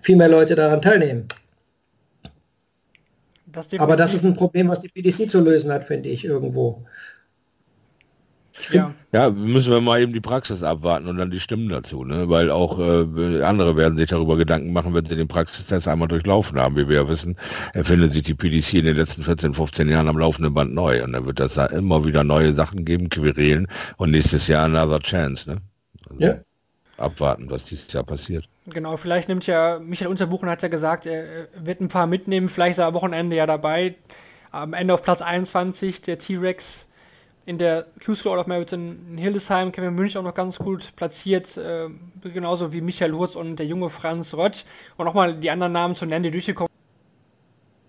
viel 0.00 0.16
mehr 0.16 0.28
Leute 0.28 0.54
daran 0.54 0.80
teilnehmen. 0.80 1.28
Das 3.46 3.68
Aber 3.78 3.96
das 3.96 4.14
ist 4.14 4.24
ein 4.24 4.34
Problem, 4.34 4.68
was 4.68 4.80
die 4.80 4.88
PDC 4.88 5.28
zu 5.28 5.40
lösen 5.40 5.70
hat, 5.70 5.84
finde 5.84 6.08
ich 6.08 6.24
irgendwo. 6.24 6.86
Ja. 8.70 8.94
Ja, 9.12 9.30
müssen 9.30 9.72
wir 9.72 9.80
mal 9.80 10.00
eben 10.00 10.12
die 10.12 10.20
Praxis 10.20 10.62
abwarten 10.62 11.08
und 11.08 11.18
dann 11.18 11.30
die 11.30 11.40
Stimmen 11.40 11.68
dazu, 11.68 12.04
ne? 12.04 12.28
Weil 12.28 12.50
auch 12.50 12.78
äh, 12.78 13.42
andere 13.42 13.76
werden 13.76 13.98
sich 13.98 14.08
darüber 14.08 14.36
Gedanken 14.36 14.72
machen, 14.72 14.94
wenn 14.94 15.04
sie 15.04 15.16
den 15.16 15.26
Praxistest 15.26 15.88
einmal 15.88 16.08
durchlaufen 16.08 16.60
haben. 16.60 16.76
Wie 16.76 16.88
wir 16.88 16.96
ja 16.96 17.08
wissen, 17.08 17.36
erfindet 17.72 18.12
sich 18.12 18.22
die 18.22 18.34
PDC 18.34 18.74
in 18.74 18.84
den 18.84 18.96
letzten 18.96 19.24
14, 19.24 19.54
15 19.54 19.88
Jahren 19.88 20.08
am 20.08 20.18
laufenden 20.18 20.54
Band 20.54 20.74
neu. 20.74 21.02
Und 21.02 21.12
dann 21.12 21.26
wird 21.26 21.40
das 21.40 21.54
da 21.54 21.66
immer 21.66 22.04
wieder 22.04 22.22
neue 22.22 22.54
Sachen 22.54 22.84
geben, 22.84 23.08
Querelen 23.08 23.66
und 23.96 24.12
nächstes 24.12 24.46
Jahr 24.46 24.66
another 24.66 25.00
chance, 25.00 25.48
ne? 25.50 25.56
Also 26.08 26.22
Ja. 26.22 26.34
Abwarten, 26.96 27.50
was 27.50 27.64
dieses 27.64 27.90
Jahr 27.92 28.04
passiert. 28.04 28.46
Genau, 28.66 28.96
vielleicht 28.96 29.28
nimmt 29.28 29.46
ja, 29.46 29.78
Michael 29.78 30.10
Unterbuchen 30.10 30.48
hat 30.48 30.62
ja 30.62 30.68
gesagt, 30.68 31.06
er 31.06 31.48
wird 31.58 31.80
ein 31.80 31.88
paar 31.88 32.06
mitnehmen, 32.06 32.48
vielleicht 32.48 32.72
ist 32.72 32.78
er 32.78 32.86
am 32.86 32.94
Wochenende 32.94 33.34
ja 33.34 33.46
dabei. 33.46 33.96
Am 34.52 34.74
Ende 34.74 34.92
auf 34.94 35.02
Platz 35.02 35.22
21 35.22 36.02
der 36.02 36.18
T-Rex 36.18 36.88
in 37.50 37.58
der 37.58 37.86
Q-School 38.04 38.38
of 38.38 38.46
Merit 38.46 38.72
in 38.72 39.18
Hildesheim, 39.18 39.72
Kevin 39.72 39.96
Münch 39.96 40.16
auch 40.16 40.22
noch 40.22 40.34
ganz 40.34 40.56
gut 40.56 40.94
platziert, 40.94 41.56
äh, 41.56 41.88
genauso 42.22 42.72
wie 42.72 42.80
Michael 42.80 43.12
Hurz 43.12 43.34
und 43.34 43.56
der 43.56 43.66
junge 43.66 43.90
Franz 43.90 44.34
Rötsch. 44.34 44.64
Und 44.96 45.04
nochmal 45.04 45.34
die 45.34 45.50
anderen 45.50 45.72
Namen 45.72 45.96
zu 45.96 46.06
nennen, 46.06 46.22
die 46.22 46.30
durchgekommen 46.30 46.70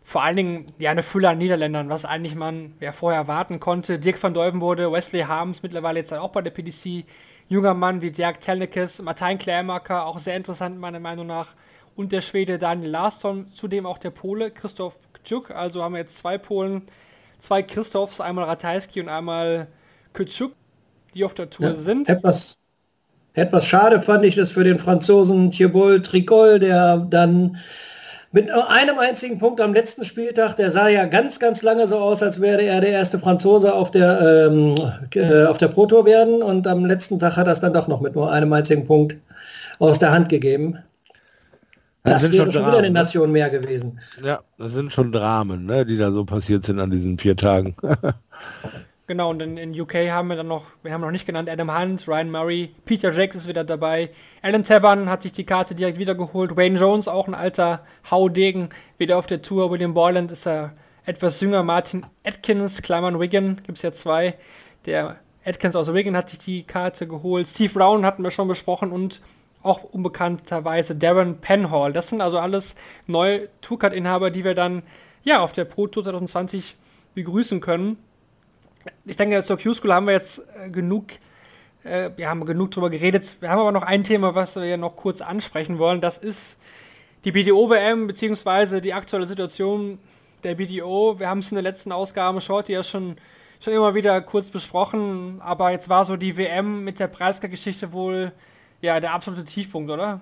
vor 0.03 0.24
allen 0.24 0.36
Dingen 0.36 0.66
ja 0.78 0.91
eine 0.91 1.03
Fülle 1.03 1.30
an 1.30 1.38
Niederländern, 1.38 1.89
was 1.89 2.03
eigentlich 2.03 2.36
man 2.36 2.74
ja 2.82 2.91
vorher 2.91 3.22
erwarten 3.22 3.62
konnte. 3.62 3.97
Dirk 3.97 4.22
van 4.22 4.34
Deuven 4.34 4.59
wurde, 4.59 4.91
Wesley 4.91 5.22
Harms 5.22 5.64
mittlerweile 5.64 5.99
jetzt 5.99 6.12
auch 6.12 6.32
bei 6.32 6.41
der 6.41 6.51
PDC, 6.51 7.05
junger 7.47 7.74
Mann 7.76 8.01
wie 8.01 8.12
Dirk 8.12 8.41
Telnikes, 8.41 9.01
Martijn 9.01 9.38
Klärmacker, 9.38 10.05
auch 10.05 10.20
sehr 10.20 10.36
interessant 10.36 10.80
meiner 10.80 10.99
Meinung 10.99 11.28
nach, 11.28 11.49
und 11.95 12.12
der 12.12 12.20
Schwede 12.20 12.57
Daniel 12.57 12.89
Larsson, 12.89 13.53
zudem 13.53 13.86
auch 13.86 13.99
der 13.99 14.09
Pole 14.09 14.51
Christoph 14.51 14.97
Kczuk, 15.14 15.51
also 15.51 15.82
haben 15.82 15.93
wir 15.93 15.99
jetzt 15.99 16.18
zwei 16.18 16.38
Polen, 16.38 16.82
zwei 17.41 17.61
Christophs, 17.63 18.21
einmal 18.21 18.45
Ratajski 18.45 19.01
und 19.01 19.09
einmal 19.09 19.67
Kczuk, 20.13 20.53
die 21.13 21.25
auf 21.25 21.33
der 21.33 21.49
Tour 21.49 21.67
Ja, 21.67 21.73
sind. 21.73 22.07
Etwas, 22.07 22.57
etwas 23.33 23.67
schade 23.67 24.01
fand 24.01 24.23
ich 24.23 24.35
das 24.35 24.51
für 24.51 24.63
den 24.63 24.79
Franzosen 24.79 25.51
Thibault 25.51 26.05
Tricol, 26.05 26.59
der 26.59 26.97
dann 27.09 27.57
mit 28.33 28.47
nur 28.47 28.69
einem 28.69 28.97
einzigen 28.97 29.39
Punkt 29.39 29.59
am 29.59 29.73
letzten 29.73 30.05
Spieltag, 30.05 30.55
der 30.55 30.71
sah 30.71 30.87
ja 30.87 31.05
ganz, 31.05 31.39
ganz 31.39 31.61
lange 31.63 31.85
so 31.85 31.97
aus, 31.97 32.23
als 32.23 32.39
wäre 32.39 32.61
er 32.61 32.79
der 32.79 32.91
erste 32.91 33.19
Franzose 33.19 33.73
auf 33.73 33.91
der, 33.91 34.49
ähm, 34.49 34.75
äh, 35.15 35.45
auf 35.45 35.57
der 35.57 35.67
Pro 35.67 35.85
Tour 35.85 36.05
werden 36.05 36.41
und 36.41 36.65
am 36.65 36.85
letzten 36.85 37.19
Tag 37.19 37.35
hat 37.35 37.47
er 37.47 37.53
es 37.53 37.59
dann 37.59 37.73
doch 37.73 37.89
noch 37.89 37.99
mit 37.99 38.15
nur 38.15 38.31
einem 38.31 38.53
einzigen 38.53 38.85
Punkt 38.85 39.17
aus 39.79 39.99
der 39.99 40.13
Hand 40.13 40.29
gegeben. 40.29 40.77
Das, 42.03 42.23
sind 42.23 42.33
wäre 42.33 42.45
schon 42.45 42.51
schon 42.51 42.61
wieder 42.61 42.71
Dramen, 42.71 42.85
eine 42.85 42.93
ne? 42.93 42.99
Nation 42.99 43.31
mehr 43.31 43.49
gewesen. 43.49 43.99
Ja, 44.23 44.39
das 44.57 44.73
sind 44.73 44.91
schon 44.91 45.11
Dramen, 45.11 45.65
ne, 45.65 45.85
die 45.85 45.97
da 45.97 46.11
so 46.11 46.25
passiert 46.25 46.65
sind 46.65 46.79
an 46.79 46.89
diesen 46.89 47.17
vier 47.17 47.35
Tagen. 47.35 47.75
Genau, 49.11 49.29
und 49.29 49.41
in, 49.41 49.57
in 49.57 49.77
UK 49.77 50.09
haben 50.09 50.29
wir 50.29 50.37
dann 50.37 50.47
noch, 50.47 50.67
wir 50.83 50.93
haben 50.93 51.01
noch 51.01 51.11
nicht 51.11 51.25
genannt, 51.25 51.49
Adam 51.49 51.77
Hunt, 51.77 52.07
Ryan 52.07 52.31
Murray, 52.31 52.73
Peter 52.85 53.11
Jacks 53.11 53.35
ist 53.35 53.45
wieder 53.45 53.65
dabei, 53.65 54.09
Alan 54.41 54.63
Taban 54.63 55.09
hat 55.09 55.23
sich 55.23 55.33
die 55.33 55.43
Karte 55.43 55.75
direkt 55.75 55.99
wiedergeholt, 55.99 56.55
Wayne 56.55 56.79
Jones, 56.79 57.09
auch 57.09 57.27
ein 57.27 57.35
alter 57.35 57.83
Haudegen, 58.09 58.69
wieder 58.97 59.17
auf 59.17 59.27
der 59.27 59.41
Tour, 59.41 59.69
William 59.69 59.93
Borland 59.93 60.31
ist 60.31 60.47
er 60.47 60.75
etwas 61.03 61.41
jünger, 61.41 61.61
Martin 61.61 62.05
Atkins, 62.25 62.81
Klammern 62.81 63.19
Wigan, 63.19 63.57
gibt 63.63 63.79
es 63.79 63.81
ja 63.81 63.91
zwei, 63.91 64.35
der 64.85 65.17
Atkins 65.43 65.75
aus 65.75 65.93
Wigan 65.93 66.15
hat 66.15 66.29
sich 66.29 66.39
die 66.39 66.63
Karte 66.63 67.05
geholt, 67.05 67.49
Steve 67.49 67.73
Brown 67.73 68.05
hatten 68.05 68.23
wir 68.23 68.31
schon 68.31 68.47
besprochen 68.47 68.93
und 68.93 69.19
auch 69.64 69.84
unbekannterweise 69.84 70.95
Darren 70.95 71.39
Penhall. 71.39 71.93
Das 71.93 72.09
sind 72.09 72.22
also 72.22 72.39
alles 72.39 72.76
neue 73.07 73.49
Tourcard-Inhaber, 73.62 74.32
die 74.32 74.43
wir 74.43 74.55
dann 74.55 74.84
ja 75.24 75.39
auf 75.39 75.53
der 75.53 75.66
Pro 75.66 75.88
Tour 75.88 76.03
2020 76.03 76.76
begrüßen 77.14 77.62
können 77.62 77.97
ich 79.05 79.18
denke, 79.18 79.41
zur 79.43 79.57
Q-School 79.57 79.93
haben 79.93 80.07
wir 80.07 80.14
jetzt 80.14 80.41
äh, 80.57 80.70
genug, 80.70 81.05
äh, 81.84 82.09
wir 82.16 82.30
haben 82.30 82.45
genug 82.45 82.72
drüber 82.72 82.89
geredet. 82.89 83.38
Wir 83.39 83.49
haben 83.49 83.59
aber 83.59 83.72
noch 83.72 83.84
ein 83.84 84.03
Thema, 84.03 84.36
was 84.36 84.55
wir 84.55 84.78
noch 84.78 84.95
kurz 84.95 85.22
ansprechen 85.22 85.80
wollen. 85.80 86.01
Das 86.01 86.18
ist 86.18 86.59
die 87.24 87.32
BDO-WM, 87.32 88.07
beziehungsweise 88.07 88.82
die 88.82 88.93
aktuelle 88.93 89.28
Situation 89.28 89.99
der 90.43 90.55
BDO. 90.55 91.20
Wir 91.20 91.30
haben 91.30 91.39
es 91.39 91.51
in 91.51 91.55
der 91.55 91.64
letzten 91.64 91.91
Ausgabe 91.91 92.41
Shorty 92.41 92.74
ja 92.74 92.84
schon, 92.84 93.18
schon 93.59 93.74
immer 93.74 93.93
wieder 93.93 94.22
kurz 94.22 94.49
besprochen, 94.49 95.39
aber 95.41 95.72
jetzt 95.72 95.89
war 95.89 96.05
so 96.05 96.18
die 96.18 96.38
WM 96.38 96.84
mit 96.84 96.99
der 96.99 97.07
Preisgeschichte 97.07 97.93
wohl 97.93 98.32
ja 98.82 98.99
der 98.99 99.13
absolute 99.13 99.45
Tiefpunkt, 99.45 99.91
oder? 99.91 100.21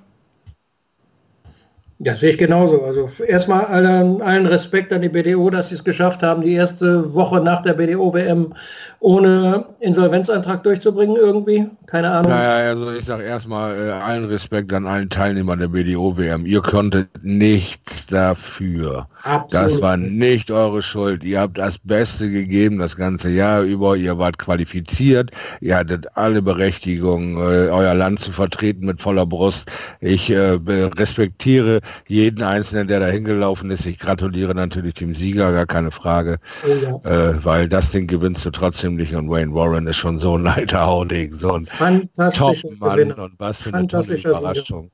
Ja, 2.02 2.16
sehe 2.16 2.30
ich 2.30 2.38
genauso. 2.38 2.82
Also 2.82 3.10
erstmal 3.28 3.66
allen, 3.66 4.22
allen 4.22 4.45
Respekt 4.45 4.93
an 4.93 5.02
die 5.02 5.10
BDO, 5.10 5.50
dass 5.50 5.68
sie 5.68 5.76
es 5.76 5.84
geschafft 5.84 6.24
haben, 6.24 6.43
die 6.43 6.54
erste 6.54 7.14
Woche 7.14 7.41
nach 7.41 7.62
der 7.62 7.74
BDO-WM 7.74 8.54
ohne 9.02 9.66
Insolvenzantrag 9.82 10.64
durchzubringen 10.64 11.18
irgendwie. 11.18 11.70
Keine 11.88 12.10
Ahnung. 12.10 12.32
Naja, 12.32 12.70
also 12.70 12.93
ich 12.93 13.04
sage 13.04 13.24
erstmal 13.24 13.76
äh, 13.76 13.91
allen 13.91 14.26
Respekt 14.26 14.72
an 14.72 14.88
allen 14.88 15.10
Teilnehmern 15.10 15.60
der 15.60 15.68
BDO-WM. 15.68 16.45
Ihr 16.45 16.62
konntet 16.62 17.10
nichts 17.22 18.06
dafür. 18.08 19.08
Absolut. 19.24 19.52
Das 19.54 19.82
war 19.82 19.97
nicht 19.97 20.52
eure 20.52 20.82
Schuld. 20.82 21.26
Ihr 21.26 21.41
habt 21.41 21.58
das 21.58 21.78
Beste 21.78 22.32
gegeben 22.32 22.80
das 22.80 22.95
ganze 22.95 23.30
Jahr 23.30 23.64
über. 23.64 23.97
Ihr 23.97 24.18
wart 24.18 24.38
qualifiziert. 24.38 25.32
Ihr 25.60 25.76
hattet 25.76 26.06
alle 26.16 26.41
Berechtigung, 26.41 27.36
äh, 27.36 27.68
euer 27.70 27.93
Land 27.93 28.20
zu 28.20 28.32
vertreten 28.32 28.86
mit 28.86 29.02
voller 29.02 29.26
Brust. 29.26 29.70
Ich 30.00 30.30
äh, 30.30 30.58
respektiere 30.97 31.82
jeden 32.08 32.44
Einzelnen, 32.44 32.88
der 32.88 33.00
da 33.00 33.08
hingelaufen 33.08 33.72
ist. 33.72 33.86
Ich 33.86 34.00
gratuliere 34.00 34.56
natürlich 34.56 34.96
dem 34.96 35.16
Sieger, 35.16 35.52
gar 35.52 35.66
keine 35.66 35.92
Frage. 35.92 36.38
Oh 36.66 37.04
ja. 37.04 37.30
Äh, 37.30 37.46
weil 37.46 37.70
das 37.70 37.92
Ding 37.92 38.08
gewinnst 38.08 38.46
du 38.46 38.52
trotzdem 38.52 38.96
nicht. 38.96 39.14
Und 39.16 39.30
Wayne 39.30 39.54
Warren 39.54 39.88
ist 39.88 39.98
schon 39.98 40.20
so 40.20 40.38
ein 40.38 40.48
alter 40.48 40.86
Hauding, 40.86 41.34
so 41.34 41.54
ein 41.54 41.66
Fantastischer 41.66 42.54
Top-Mann 42.62 43.12
und 43.12 43.34
was 43.38 43.62
für 43.62 43.74
eine 43.74 43.88
tolle 43.88 44.04
Fantastischer 44.04 44.34
Sieger. 44.34 44.40
Überraschung. 44.40 44.92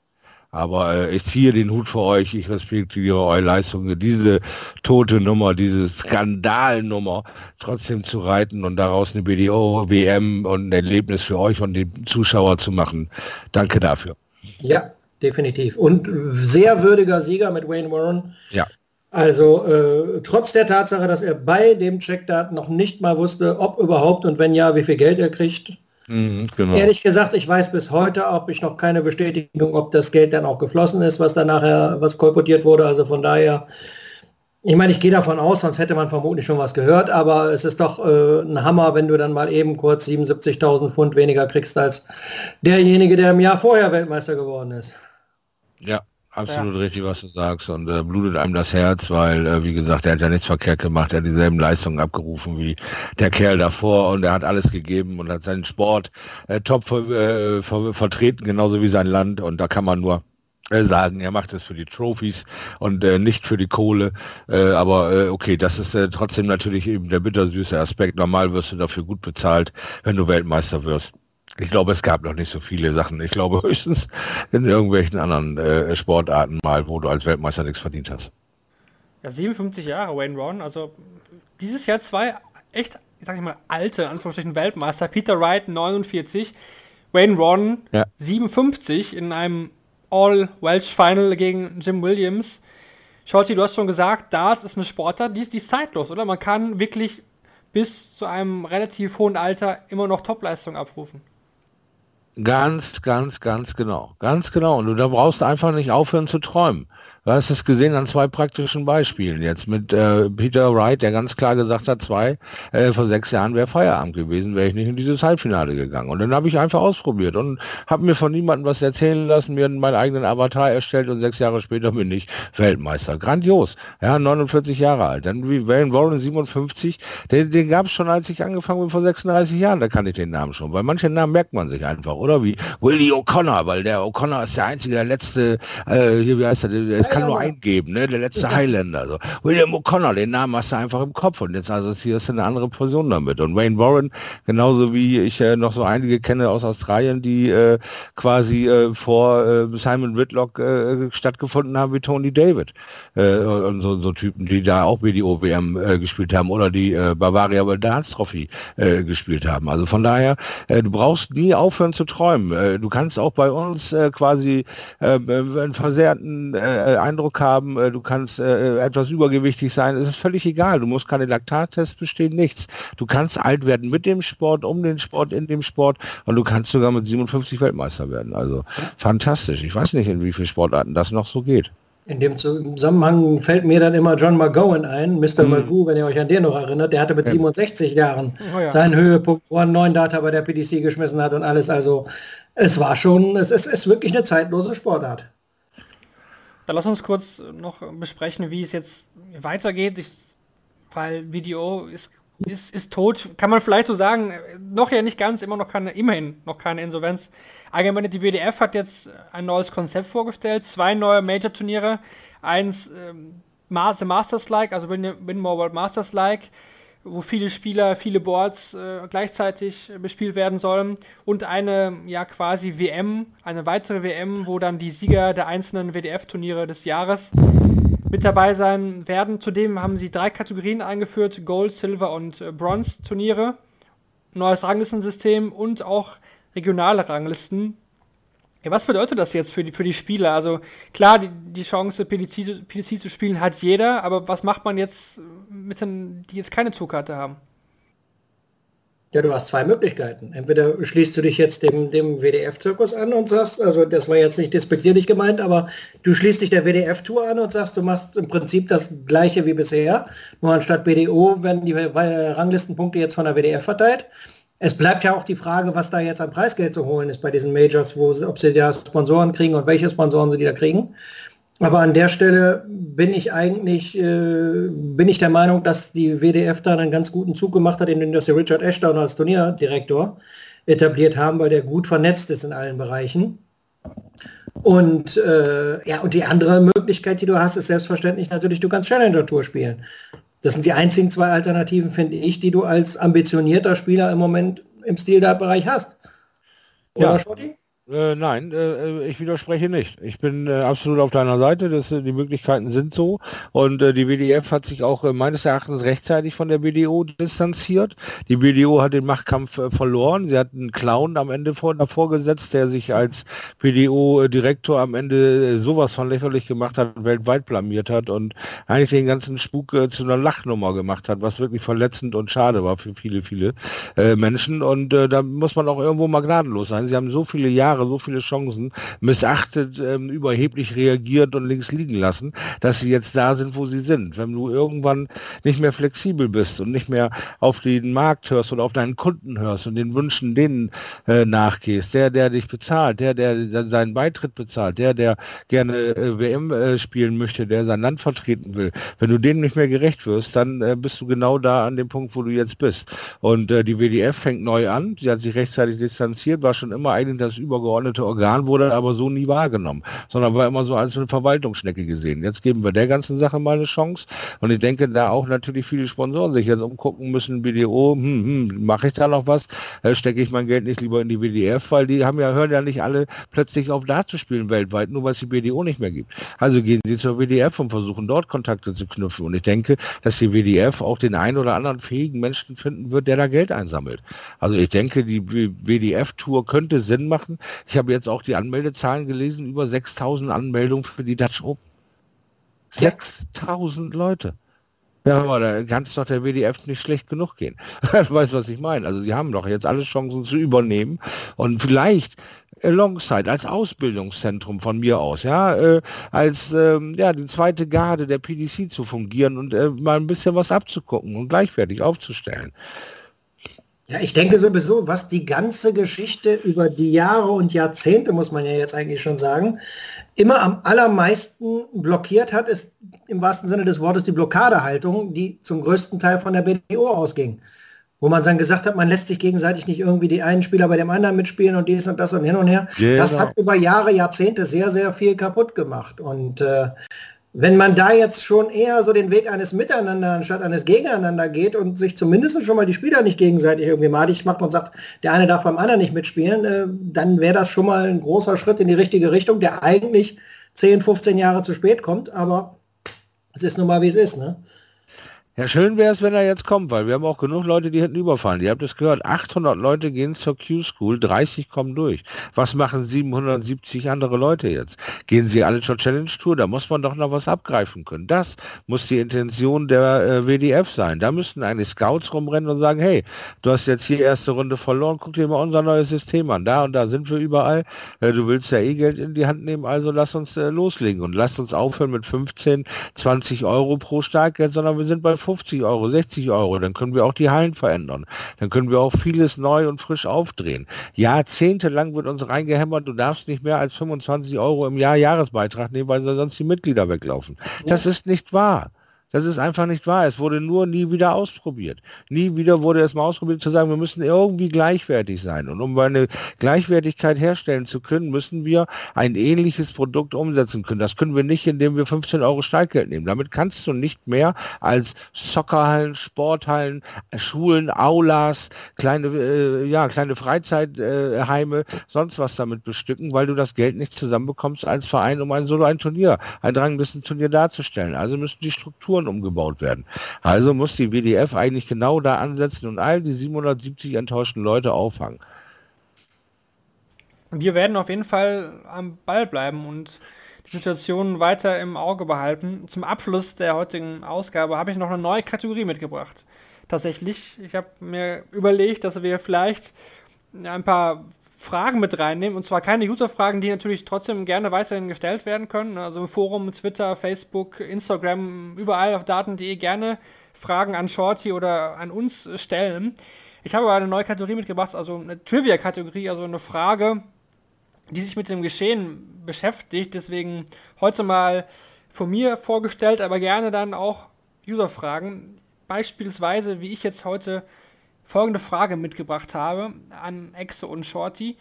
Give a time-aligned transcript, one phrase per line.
[0.56, 4.40] Aber äh, ich ziehe den Hut für euch, ich respektiere eure Leistungen, diese
[4.84, 7.24] tote Nummer, diese Skandalnummer
[7.60, 11.92] trotzdem zu reiten und daraus eine BDO, WM und ein Erlebnis für euch und die
[12.06, 13.10] Zuschauer zu machen.
[13.52, 14.16] Danke dafür.
[14.62, 14.92] Ja,
[15.22, 15.78] definitiv.
[15.78, 18.36] Und sehr würdiger Sieger mit Wayne Warren.
[18.52, 18.68] Ja.
[19.12, 23.80] Also äh, trotz der Tatsache, dass er bei dem Checkdaten noch nicht mal wusste, ob
[23.80, 25.72] überhaupt und wenn ja, wie viel Geld er kriegt.
[26.08, 26.76] Mhm, genau.
[26.76, 30.46] Ehrlich gesagt, ich weiß bis heute, ob ich noch keine Bestätigung, ob das Geld dann
[30.46, 32.86] auch geflossen ist, was dann nachher, was kolportiert wurde.
[32.86, 33.68] Also von daher
[34.68, 37.64] Ich meine, ich gehe davon aus, sonst hätte man vermutlich schon was gehört, aber es
[37.66, 41.78] ist doch äh, ein Hammer, wenn du dann mal eben kurz 77.000 Pfund weniger kriegst
[41.78, 42.06] als
[42.64, 44.96] derjenige, der im Jahr vorher Weltmeister geworden ist.
[45.80, 46.02] Ja,
[46.32, 46.80] absolut ja.
[46.80, 47.70] richtig, was du sagst.
[47.70, 50.80] Und äh, blutet einem das Herz, weil, äh, wie gesagt, er hat ja nichts verkehrt
[50.80, 51.14] gemacht.
[51.14, 52.76] Er hat dieselben Leistungen abgerufen wie
[53.20, 56.12] der Kerl davor und er hat alles gegeben und hat seinen Sport
[56.48, 59.42] äh, top äh, ver vertreten, genauso wie sein Land.
[59.42, 60.24] Und da kann man nur
[60.72, 62.44] äh, sagen, er macht es für die Trophies
[62.80, 64.12] und äh, nicht für die Kohle.
[64.50, 68.18] Äh, aber äh, okay, das ist äh, trotzdem natürlich eben der bittersüße Aspekt.
[68.18, 69.74] Normal wirst du dafür gut bezahlt,
[70.04, 71.14] wenn du Weltmeister wirst.
[71.58, 73.22] Ich glaube, es gab noch nicht so viele Sachen.
[73.22, 74.08] Ich glaube höchstens
[74.52, 78.32] in irgendwelchen anderen äh, Sportarten mal, wo du als Weltmeister nichts verdient hast.
[79.24, 80.62] Ja, 57 Jahre Wayne Ron.
[80.62, 80.92] Also
[81.62, 82.36] dieses Jahr zwei
[82.72, 85.08] echt, sag ich mal, alte, Anführungsstrichen Weltmeister.
[85.08, 86.54] Peter Wright 49,
[87.14, 88.06] Wayne Ron ja.
[88.18, 89.72] 57 in einem
[90.10, 92.62] All-Welsh Final gegen Jim Williams.
[93.26, 96.26] Scholzi, du hast schon gesagt, Dart ist eine Sportart, die ist, die ist zeitlos, oder?
[96.26, 97.24] Man kann wirklich
[97.74, 101.22] bis zu einem relativ hohen Alter immer noch Topleistung abrufen.
[102.44, 104.16] Ganz, ganz, ganz genau.
[104.20, 104.80] Ganz genau.
[104.80, 106.88] Und du da brauchst einfach nicht aufhören zu träumen.
[107.28, 109.42] Du hast es gesehen an zwei praktischen Beispielen.
[109.42, 112.38] Jetzt mit äh, Peter Wright, der ganz klar gesagt hat, zwei,
[112.72, 116.12] äh, vor sechs Jahren wäre Feierabend gewesen, wäre ich nicht in dieses Halbfinale gegangen.
[116.12, 117.58] Und dann habe ich einfach ausprobiert und
[117.88, 121.64] habe mir von niemandem was erzählen lassen, mir meinen eigenen Avatar erstellt und sechs Jahre
[121.64, 123.18] später bin ich Weltmeister.
[123.18, 123.76] Grandios.
[124.04, 125.26] Ja, 49 Jahre alt.
[125.26, 127.00] Dann wie Wayne Warren 57,
[127.32, 130.14] den, den gab es schon, als ich angefangen bin vor 36 Jahren, da kann ich
[130.14, 130.72] den Namen schon.
[130.74, 132.44] Weil manche Namen merkt man sich einfach, oder?
[132.44, 135.58] Wie Willie O'Connor, weil der O'Connor ist der einzige, der letzte,
[135.88, 138.08] äh, hier, wie heißt er, der, der kann nur eingeben, ne?
[138.08, 139.08] Der letzte Highlander.
[139.08, 139.18] So.
[139.44, 142.70] William O'Connor, den Namen hast du einfach im Kopf und jetzt assoziierst du eine andere
[142.70, 143.40] Person damit.
[143.40, 144.12] Und Wayne Warren,
[144.46, 147.80] genauso wie ich äh, noch so einige kenne aus Australien, die äh,
[148.16, 152.74] quasi äh, vor äh, Simon Whitlock äh, stattgefunden haben wie Tony David.
[153.16, 156.96] Äh, und so, so Typen, die da auch BDO WM äh, gespielt haben oder die
[157.16, 158.48] Bavaria Dance Trophy
[158.78, 159.70] gespielt haben.
[159.70, 160.36] Also von daher,
[160.68, 162.82] du brauchst nie aufhören zu träumen.
[162.82, 164.66] Du kannst auch bei uns äh, quasi
[165.00, 170.46] einen versehrten äh, Eindruck haben, äh, du kannst äh, etwas übergewichtig sein, es ist völlig
[170.46, 170.80] egal.
[170.80, 172.68] Du musst keine Laktattests bestehen, nichts.
[172.98, 176.44] Du kannst alt werden mit dem Sport, um den Sport, in dem Sport und du
[176.44, 178.36] kannst sogar mit 57 Weltmeister werden.
[178.36, 178.64] Also
[178.98, 179.64] fantastisch.
[179.64, 181.72] Ich weiß nicht, in wie vielen Sportarten das noch so geht.
[182.08, 185.44] In dem Zusammenhang fällt mir dann immer John McGowan ein, Mr.
[185.44, 185.50] Mhm.
[185.50, 187.34] Magoo, wenn ihr euch an den noch erinnert, der hatte mit ja.
[187.34, 188.70] 67 Jahren oh ja.
[188.70, 191.68] seinen Höhepunkt, wo er einen neuen Data bei der PDC geschmissen hat und alles.
[191.68, 192.06] Also
[192.54, 195.26] es war schon, es ist, ist wirklich eine zeitlose Sportart.
[196.66, 199.06] Dann lass uns kurz noch besprechen, wie es jetzt
[199.40, 199.98] weitergeht.
[199.98, 200.10] Ich,
[200.92, 204.34] weil Video ist, ist, ist tot, kann man vielleicht so sagen.
[204.60, 207.30] Noch ja nicht ganz, immer noch keine, immerhin noch keine Insolvenz.
[207.72, 210.66] Allgemein, die WDF hat jetzt ein neues Konzept vorgestellt.
[210.66, 212.00] Zwei neue Major-Turniere.
[212.42, 216.50] Eins ähm, Masters-like, also Winmore World Masters-like
[217.06, 223.28] wo viele Spieler, viele Boards äh, gleichzeitig bespielt werden sollen und eine ja quasi WM,
[223.44, 227.32] eine weitere WM, wo dann die Sieger der einzelnen WDF-Turniere des Jahres
[228.10, 229.40] mit dabei sein werden.
[229.40, 233.58] Zudem haben sie drei Kategorien eingeführt: Gold, Silver und äh, Bronze-Turniere,
[234.34, 236.18] neues Ranglistensystem und auch
[236.56, 237.78] regionale Ranglisten.
[238.66, 240.32] Ja, was bedeutet das jetzt für die, für die Spieler?
[240.32, 240.60] Also
[240.92, 245.20] klar, die, die Chance, PDC, PDC zu spielen, hat jeder, aber was macht man jetzt
[245.52, 247.36] mit den, die jetzt keine Zugkarte haben?
[249.14, 250.34] Ja, du hast zwei Möglichkeiten.
[250.34, 254.40] Entweder schließt du dich jetzt dem, dem WDF-Zirkus an und sagst, also das war jetzt
[254.40, 255.70] nicht despektierlich gemeint, aber
[256.02, 259.54] du schließt dich der WDF-Tour an und sagst, du machst im Prinzip das gleiche wie
[259.54, 260.08] bisher,
[260.42, 264.08] nur anstatt BDO werden die Ranglistenpunkte jetzt von der WDF verteilt.
[264.60, 267.30] Es bleibt ja auch die Frage, was da jetzt an Preisgeld zu holen ist bei
[267.30, 270.96] diesen Majors, wo, ob sie da Sponsoren kriegen und welche Sponsoren sie da kriegen.
[271.60, 276.62] Aber an der Stelle bin ich eigentlich, äh, bin ich der Meinung, dass die WDF
[276.62, 280.18] da einen ganz guten Zug gemacht hat, indem sie Richard Ashdown als Turnierdirektor
[280.66, 283.38] etabliert haben, weil der gut vernetzt ist in allen Bereichen.
[284.64, 288.90] Und äh, ja, und die andere Möglichkeit, die du hast, ist selbstverständlich natürlich, du kannst
[288.90, 289.84] Challenger Tour spielen.
[290.46, 294.64] Das sind die einzigen zwei Alternativen, finde ich, die du als ambitionierter Spieler im Moment
[294.84, 295.98] im Stil-Bereich hast.
[296.94, 297.18] Oder, ja.
[297.20, 297.58] Schotti?
[297.88, 300.02] Äh, nein, äh, äh, ich widerspreche nicht.
[300.02, 301.70] Ich bin äh, absolut auf deiner Seite.
[301.70, 303.20] Das, äh, die Möglichkeiten sind so.
[303.52, 307.96] Und äh, die WDF hat sich auch meines Erachtens rechtzeitig von der BDO distanziert.
[308.28, 310.28] Die BDO hat den Machtkampf verloren.
[310.28, 313.24] Sie hat einen Clown am Ende vor, davor gesetzt, der sich als
[313.60, 318.34] BDO-Direktor am Ende sowas von lächerlich gemacht hat, weltweit blamiert hat und
[318.66, 322.78] eigentlich den ganzen Spuk zu einer Lachnummer gemacht hat, was wirklich verletzend und schade war
[322.78, 323.54] für viele, viele
[324.16, 324.62] Menschen.
[324.64, 326.88] Und da muss man auch irgendwo mal gnadenlos sein.
[326.88, 328.72] Sie haben so viele Jahre Jahre so viele Chancen
[329.02, 333.80] missachtet, ähm, überheblich reagiert und links liegen lassen, dass sie jetzt da sind, wo sie
[333.80, 334.18] sind.
[334.18, 335.08] Wenn du irgendwann
[335.44, 337.10] nicht mehr flexibel bist und nicht mehr
[337.40, 340.72] auf den Markt hörst oder auf deinen Kunden hörst und den Wünschen denen
[341.08, 345.18] äh, nachgehst, der, der dich bezahlt, der, der seinen Beitritt bezahlt, der, der
[345.50, 349.56] gerne äh, WM äh, spielen möchte, der sein Land vertreten will, wenn du denen nicht
[349.56, 352.58] mehr gerecht wirst, dann äh, bist du genau da an dem Punkt, wo du jetzt
[352.58, 352.90] bist.
[353.20, 356.92] Und äh, die WDF fängt neu an, sie hat sich rechtzeitig distanziert, war schon immer
[356.92, 361.08] eigentlich das übergeordnete Organ, wurde aber so nie wahrgenommen, sondern war immer so als eine
[361.08, 362.24] Verwaltungsschnecke gesehen.
[362.24, 364.06] Jetzt geben wir der ganzen Sache mal eine Chance
[364.40, 368.66] und ich denke, da auch natürlich viele Sponsoren sich jetzt umgucken müssen, BDO, hm, hm,
[368.66, 369.48] mache ich da noch was,
[369.84, 372.52] äh, stecke ich mein Geld nicht lieber in die WDF, weil die haben ja, hören
[372.52, 375.80] ja nicht alle plötzlich auf da zu spielen weltweit, nur weil es die BDO nicht
[375.80, 376.12] mehr gibt.
[376.38, 380.18] Also gehen sie zur WDF und versuchen dort Kontakte zu knüpfen und ich denke, dass
[380.20, 384.02] die WDF auch den einen oder anderen fähigen Menschen finden wird, der da Geld einsammelt.
[384.40, 387.38] Also ich denke, die WDF-Tour könnte Sinn machen.
[387.68, 391.64] Ich habe jetzt auch die Anmeldezahlen gelesen, über 6000 Anmeldungen für die Dutch Open.
[392.70, 394.34] 6000 Leute.
[395.08, 397.56] Ja, aber da kann es doch der WDF nicht schlecht genug gehen.
[397.92, 398.88] du weißt, was ich meine.
[398.88, 401.00] Also sie haben doch jetzt alle Chancen zu übernehmen
[401.36, 402.16] und vielleicht
[402.64, 405.82] alongside als Ausbildungszentrum von mir aus, ja, äh,
[406.12, 410.34] als ähm, ja die zweite Garde der PDC zu fungieren und äh, mal ein bisschen
[410.36, 412.52] was abzugucken und gleichwertig aufzustellen.
[413.88, 418.44] Ja, ich denke sowieso, was die ganze Geschichte über die Jahre und Jahrzehnte, muss man
[418.44, 419.60] ja jetzt eigentlich schon sagen,
[420.16, 422.78] immer am allermeisten blockiert hat, ist
[423.08, 427.42] im wahrsten Sinne des Wortes die Blockadehaltung, die zum größten Teil von der BDO ausging.
[428.00, 430.78] Wo man dann gesagt hat, man lässt sich gegenseitig nicht irgendwie die einen Spieler bei
[430.78, 432.68] dem anderen mitspielen und dies und das und hin und her.
[432.78, 432.98] Genau.
[432.98, 436.02] Das hat über Jahre, Jahrzehnte sehr, sehr viel kaputt gemacht.
[436.02, 436.70] Und äh,
[437.38, 441.58] wenn man da jetzt schon eher so den Weg eines Miteinander anstatt eines Gegeneinander geht
[441.58, 444.74] und sich zumindest schon mal die Spieler nicht gegenseitig irgendwie madig macht und sagt,
[445.04, 448.38] der eine darf beim anderen nicht mitspielen, äh, dann wäre das schon mal ein großer
[448.38, 450.18] Schritt in die richtige Richtung, der eigentlich
[450.54, 452.58] 10, 15 Jahre zu spät kommt, aber
[453.34, 454.16] es ist nun mal, wie es ist.
[454.16, 454.38] Ne?
[455.38, 457.82] Ja, schön wäre es, wenn er jetzt kommt, weil wir haben auch genug Leute, die
[457.82, 458.40] hinten überfallen.
[458.40, 462.06] Ihr habt es gehört, 800 Leute gehen zur Q-School, 30 kommen durch.
[462.36, 464.78] Was machen 770 andere Leute jetzt?
[465.08, 466.38] Gehen sie alle zur Challenge Tour?
[466.38, 468.08] Da muss man doch noch was abgreifen können.
[468.08, 471.02] Das muss die Intention der äh, WDF sein.
[471.02, 473.04] Da müssten eigentlich Scouts rumrennen und sagen, hey,
[473.42, 476.46] du hast jetzt hier erste Runde verloren, guck dir mal unser neues System an.
[476.46, 477.66] Da und da sind wir überall.
[478.00, 481.02] Äh, du willst ja eh Geld in die Hand nehmen, also lass uns äh, loslegen
[481.02, 482.64] und lass uns aufhören mit 15,
[482.94, 487.04] 20 Euro pro Startgeld, sondern wir sind bei 50 Euro, 60 Euro, dann können wir
[487.04, 488.06] auch die Hallen verändern.
[488.38, 490.68] Dann können wir auch vieles neu und frisch aufdrehen.
[490.94, 495.90] Jahrzehntelang wird uns reingehämmert, du darfst nicht mehr als 25 Euro im Jahr Jahresbeitrag nehmen,
[495.90, 497.38] weil sonst die Mitglieder weglaufen.
[497.66, 498.72] Das ist nicht wahr.
[499.12, 500.08] Das ist einfach nicht wahr.
[500.08, 501.80] Es wurde nur nie wieder ausprobiert.
[502.10, 505.48] Nie wieder wurde es mal ausprobiert zu sagen, wir müssen irgendwie gleichwertig sein.
[505.48, 506.08] Und um eine
[506.40, 510.80] Gleichwertigkeit herstellen zu können, müssen wir ein ähnliches Produkt umsetzen können.
[510.80, 513.06] Das können wir nicht, indem wir 15 Euro Steiggeld nehmen.
[513.06, 516.84] Damit kannst du nicht mehr als Soccerhallen, Sporthallen,
[517.16, 523.54] Schulen, Aulas, kleine, äh, ja, kleine Freizeitheime, äh, sonst was damit bestücken, weil du das
[523.54, 527.96] Geld nicht zusammenbekommst als Verein, um ein solo ein Turnier, ein Dranglistenturnier darzustellen.
[527.96, 529.86] Also müssen die Strukturen Strukturen umgebaut werden.
[530.22, 535.20] Also muss die WDF eigentlich genau da ansetzen und all die 770 enttäuschten Leute auffangen.
[537.32, 540.00] Wir werden auf jeden Fall am Ball bleiben und
[540.46, 542.68] die Situation weiter im Auge behalten.
[542.68, 546.24] Zum Abschluss der heutigen Ausgabe habe ich noch eine neue Kategorie mitgebracht.
[546.68, 549.74] Tatsächlich, ich habe mir überlegt, dass wir vielleicht
[550.44, 551.06] ein paar
[551.46, 552.36] Fragen mit reinnehmen.
[552.36, 555.78] Und zwar keine User-Fragen, die natürlich trotzdem gerne weiterhin gestellt werden können.
[555.78, 560.00] Also im Forum, Twitter, Facebook, Instagram, überall auf daten.de gerne
[560.34, 562.96] Fragen an Shorty oder an uns stellen.
[563.44, 567.04] Ich habe aber eine neue Kategorie mitgebracht, also eine Trivia-Kategorie, also eine Frage,
[567.92, 569.94] die sich mit dem Geschehen beschäftigt.
[569.94, 570.48] Deswegen
[570.82, 571.46] heute mal
[571.90, 574.08] von mir vorgestellt, aber gerne dann auch
[574.48, 575.40] User-Fragen.
[575.68, 577.44] Beispielsweise, wie ich jetzt heute
[578.06, 581.38] folgende Frage mitgebracht habe an Exe und Shorty.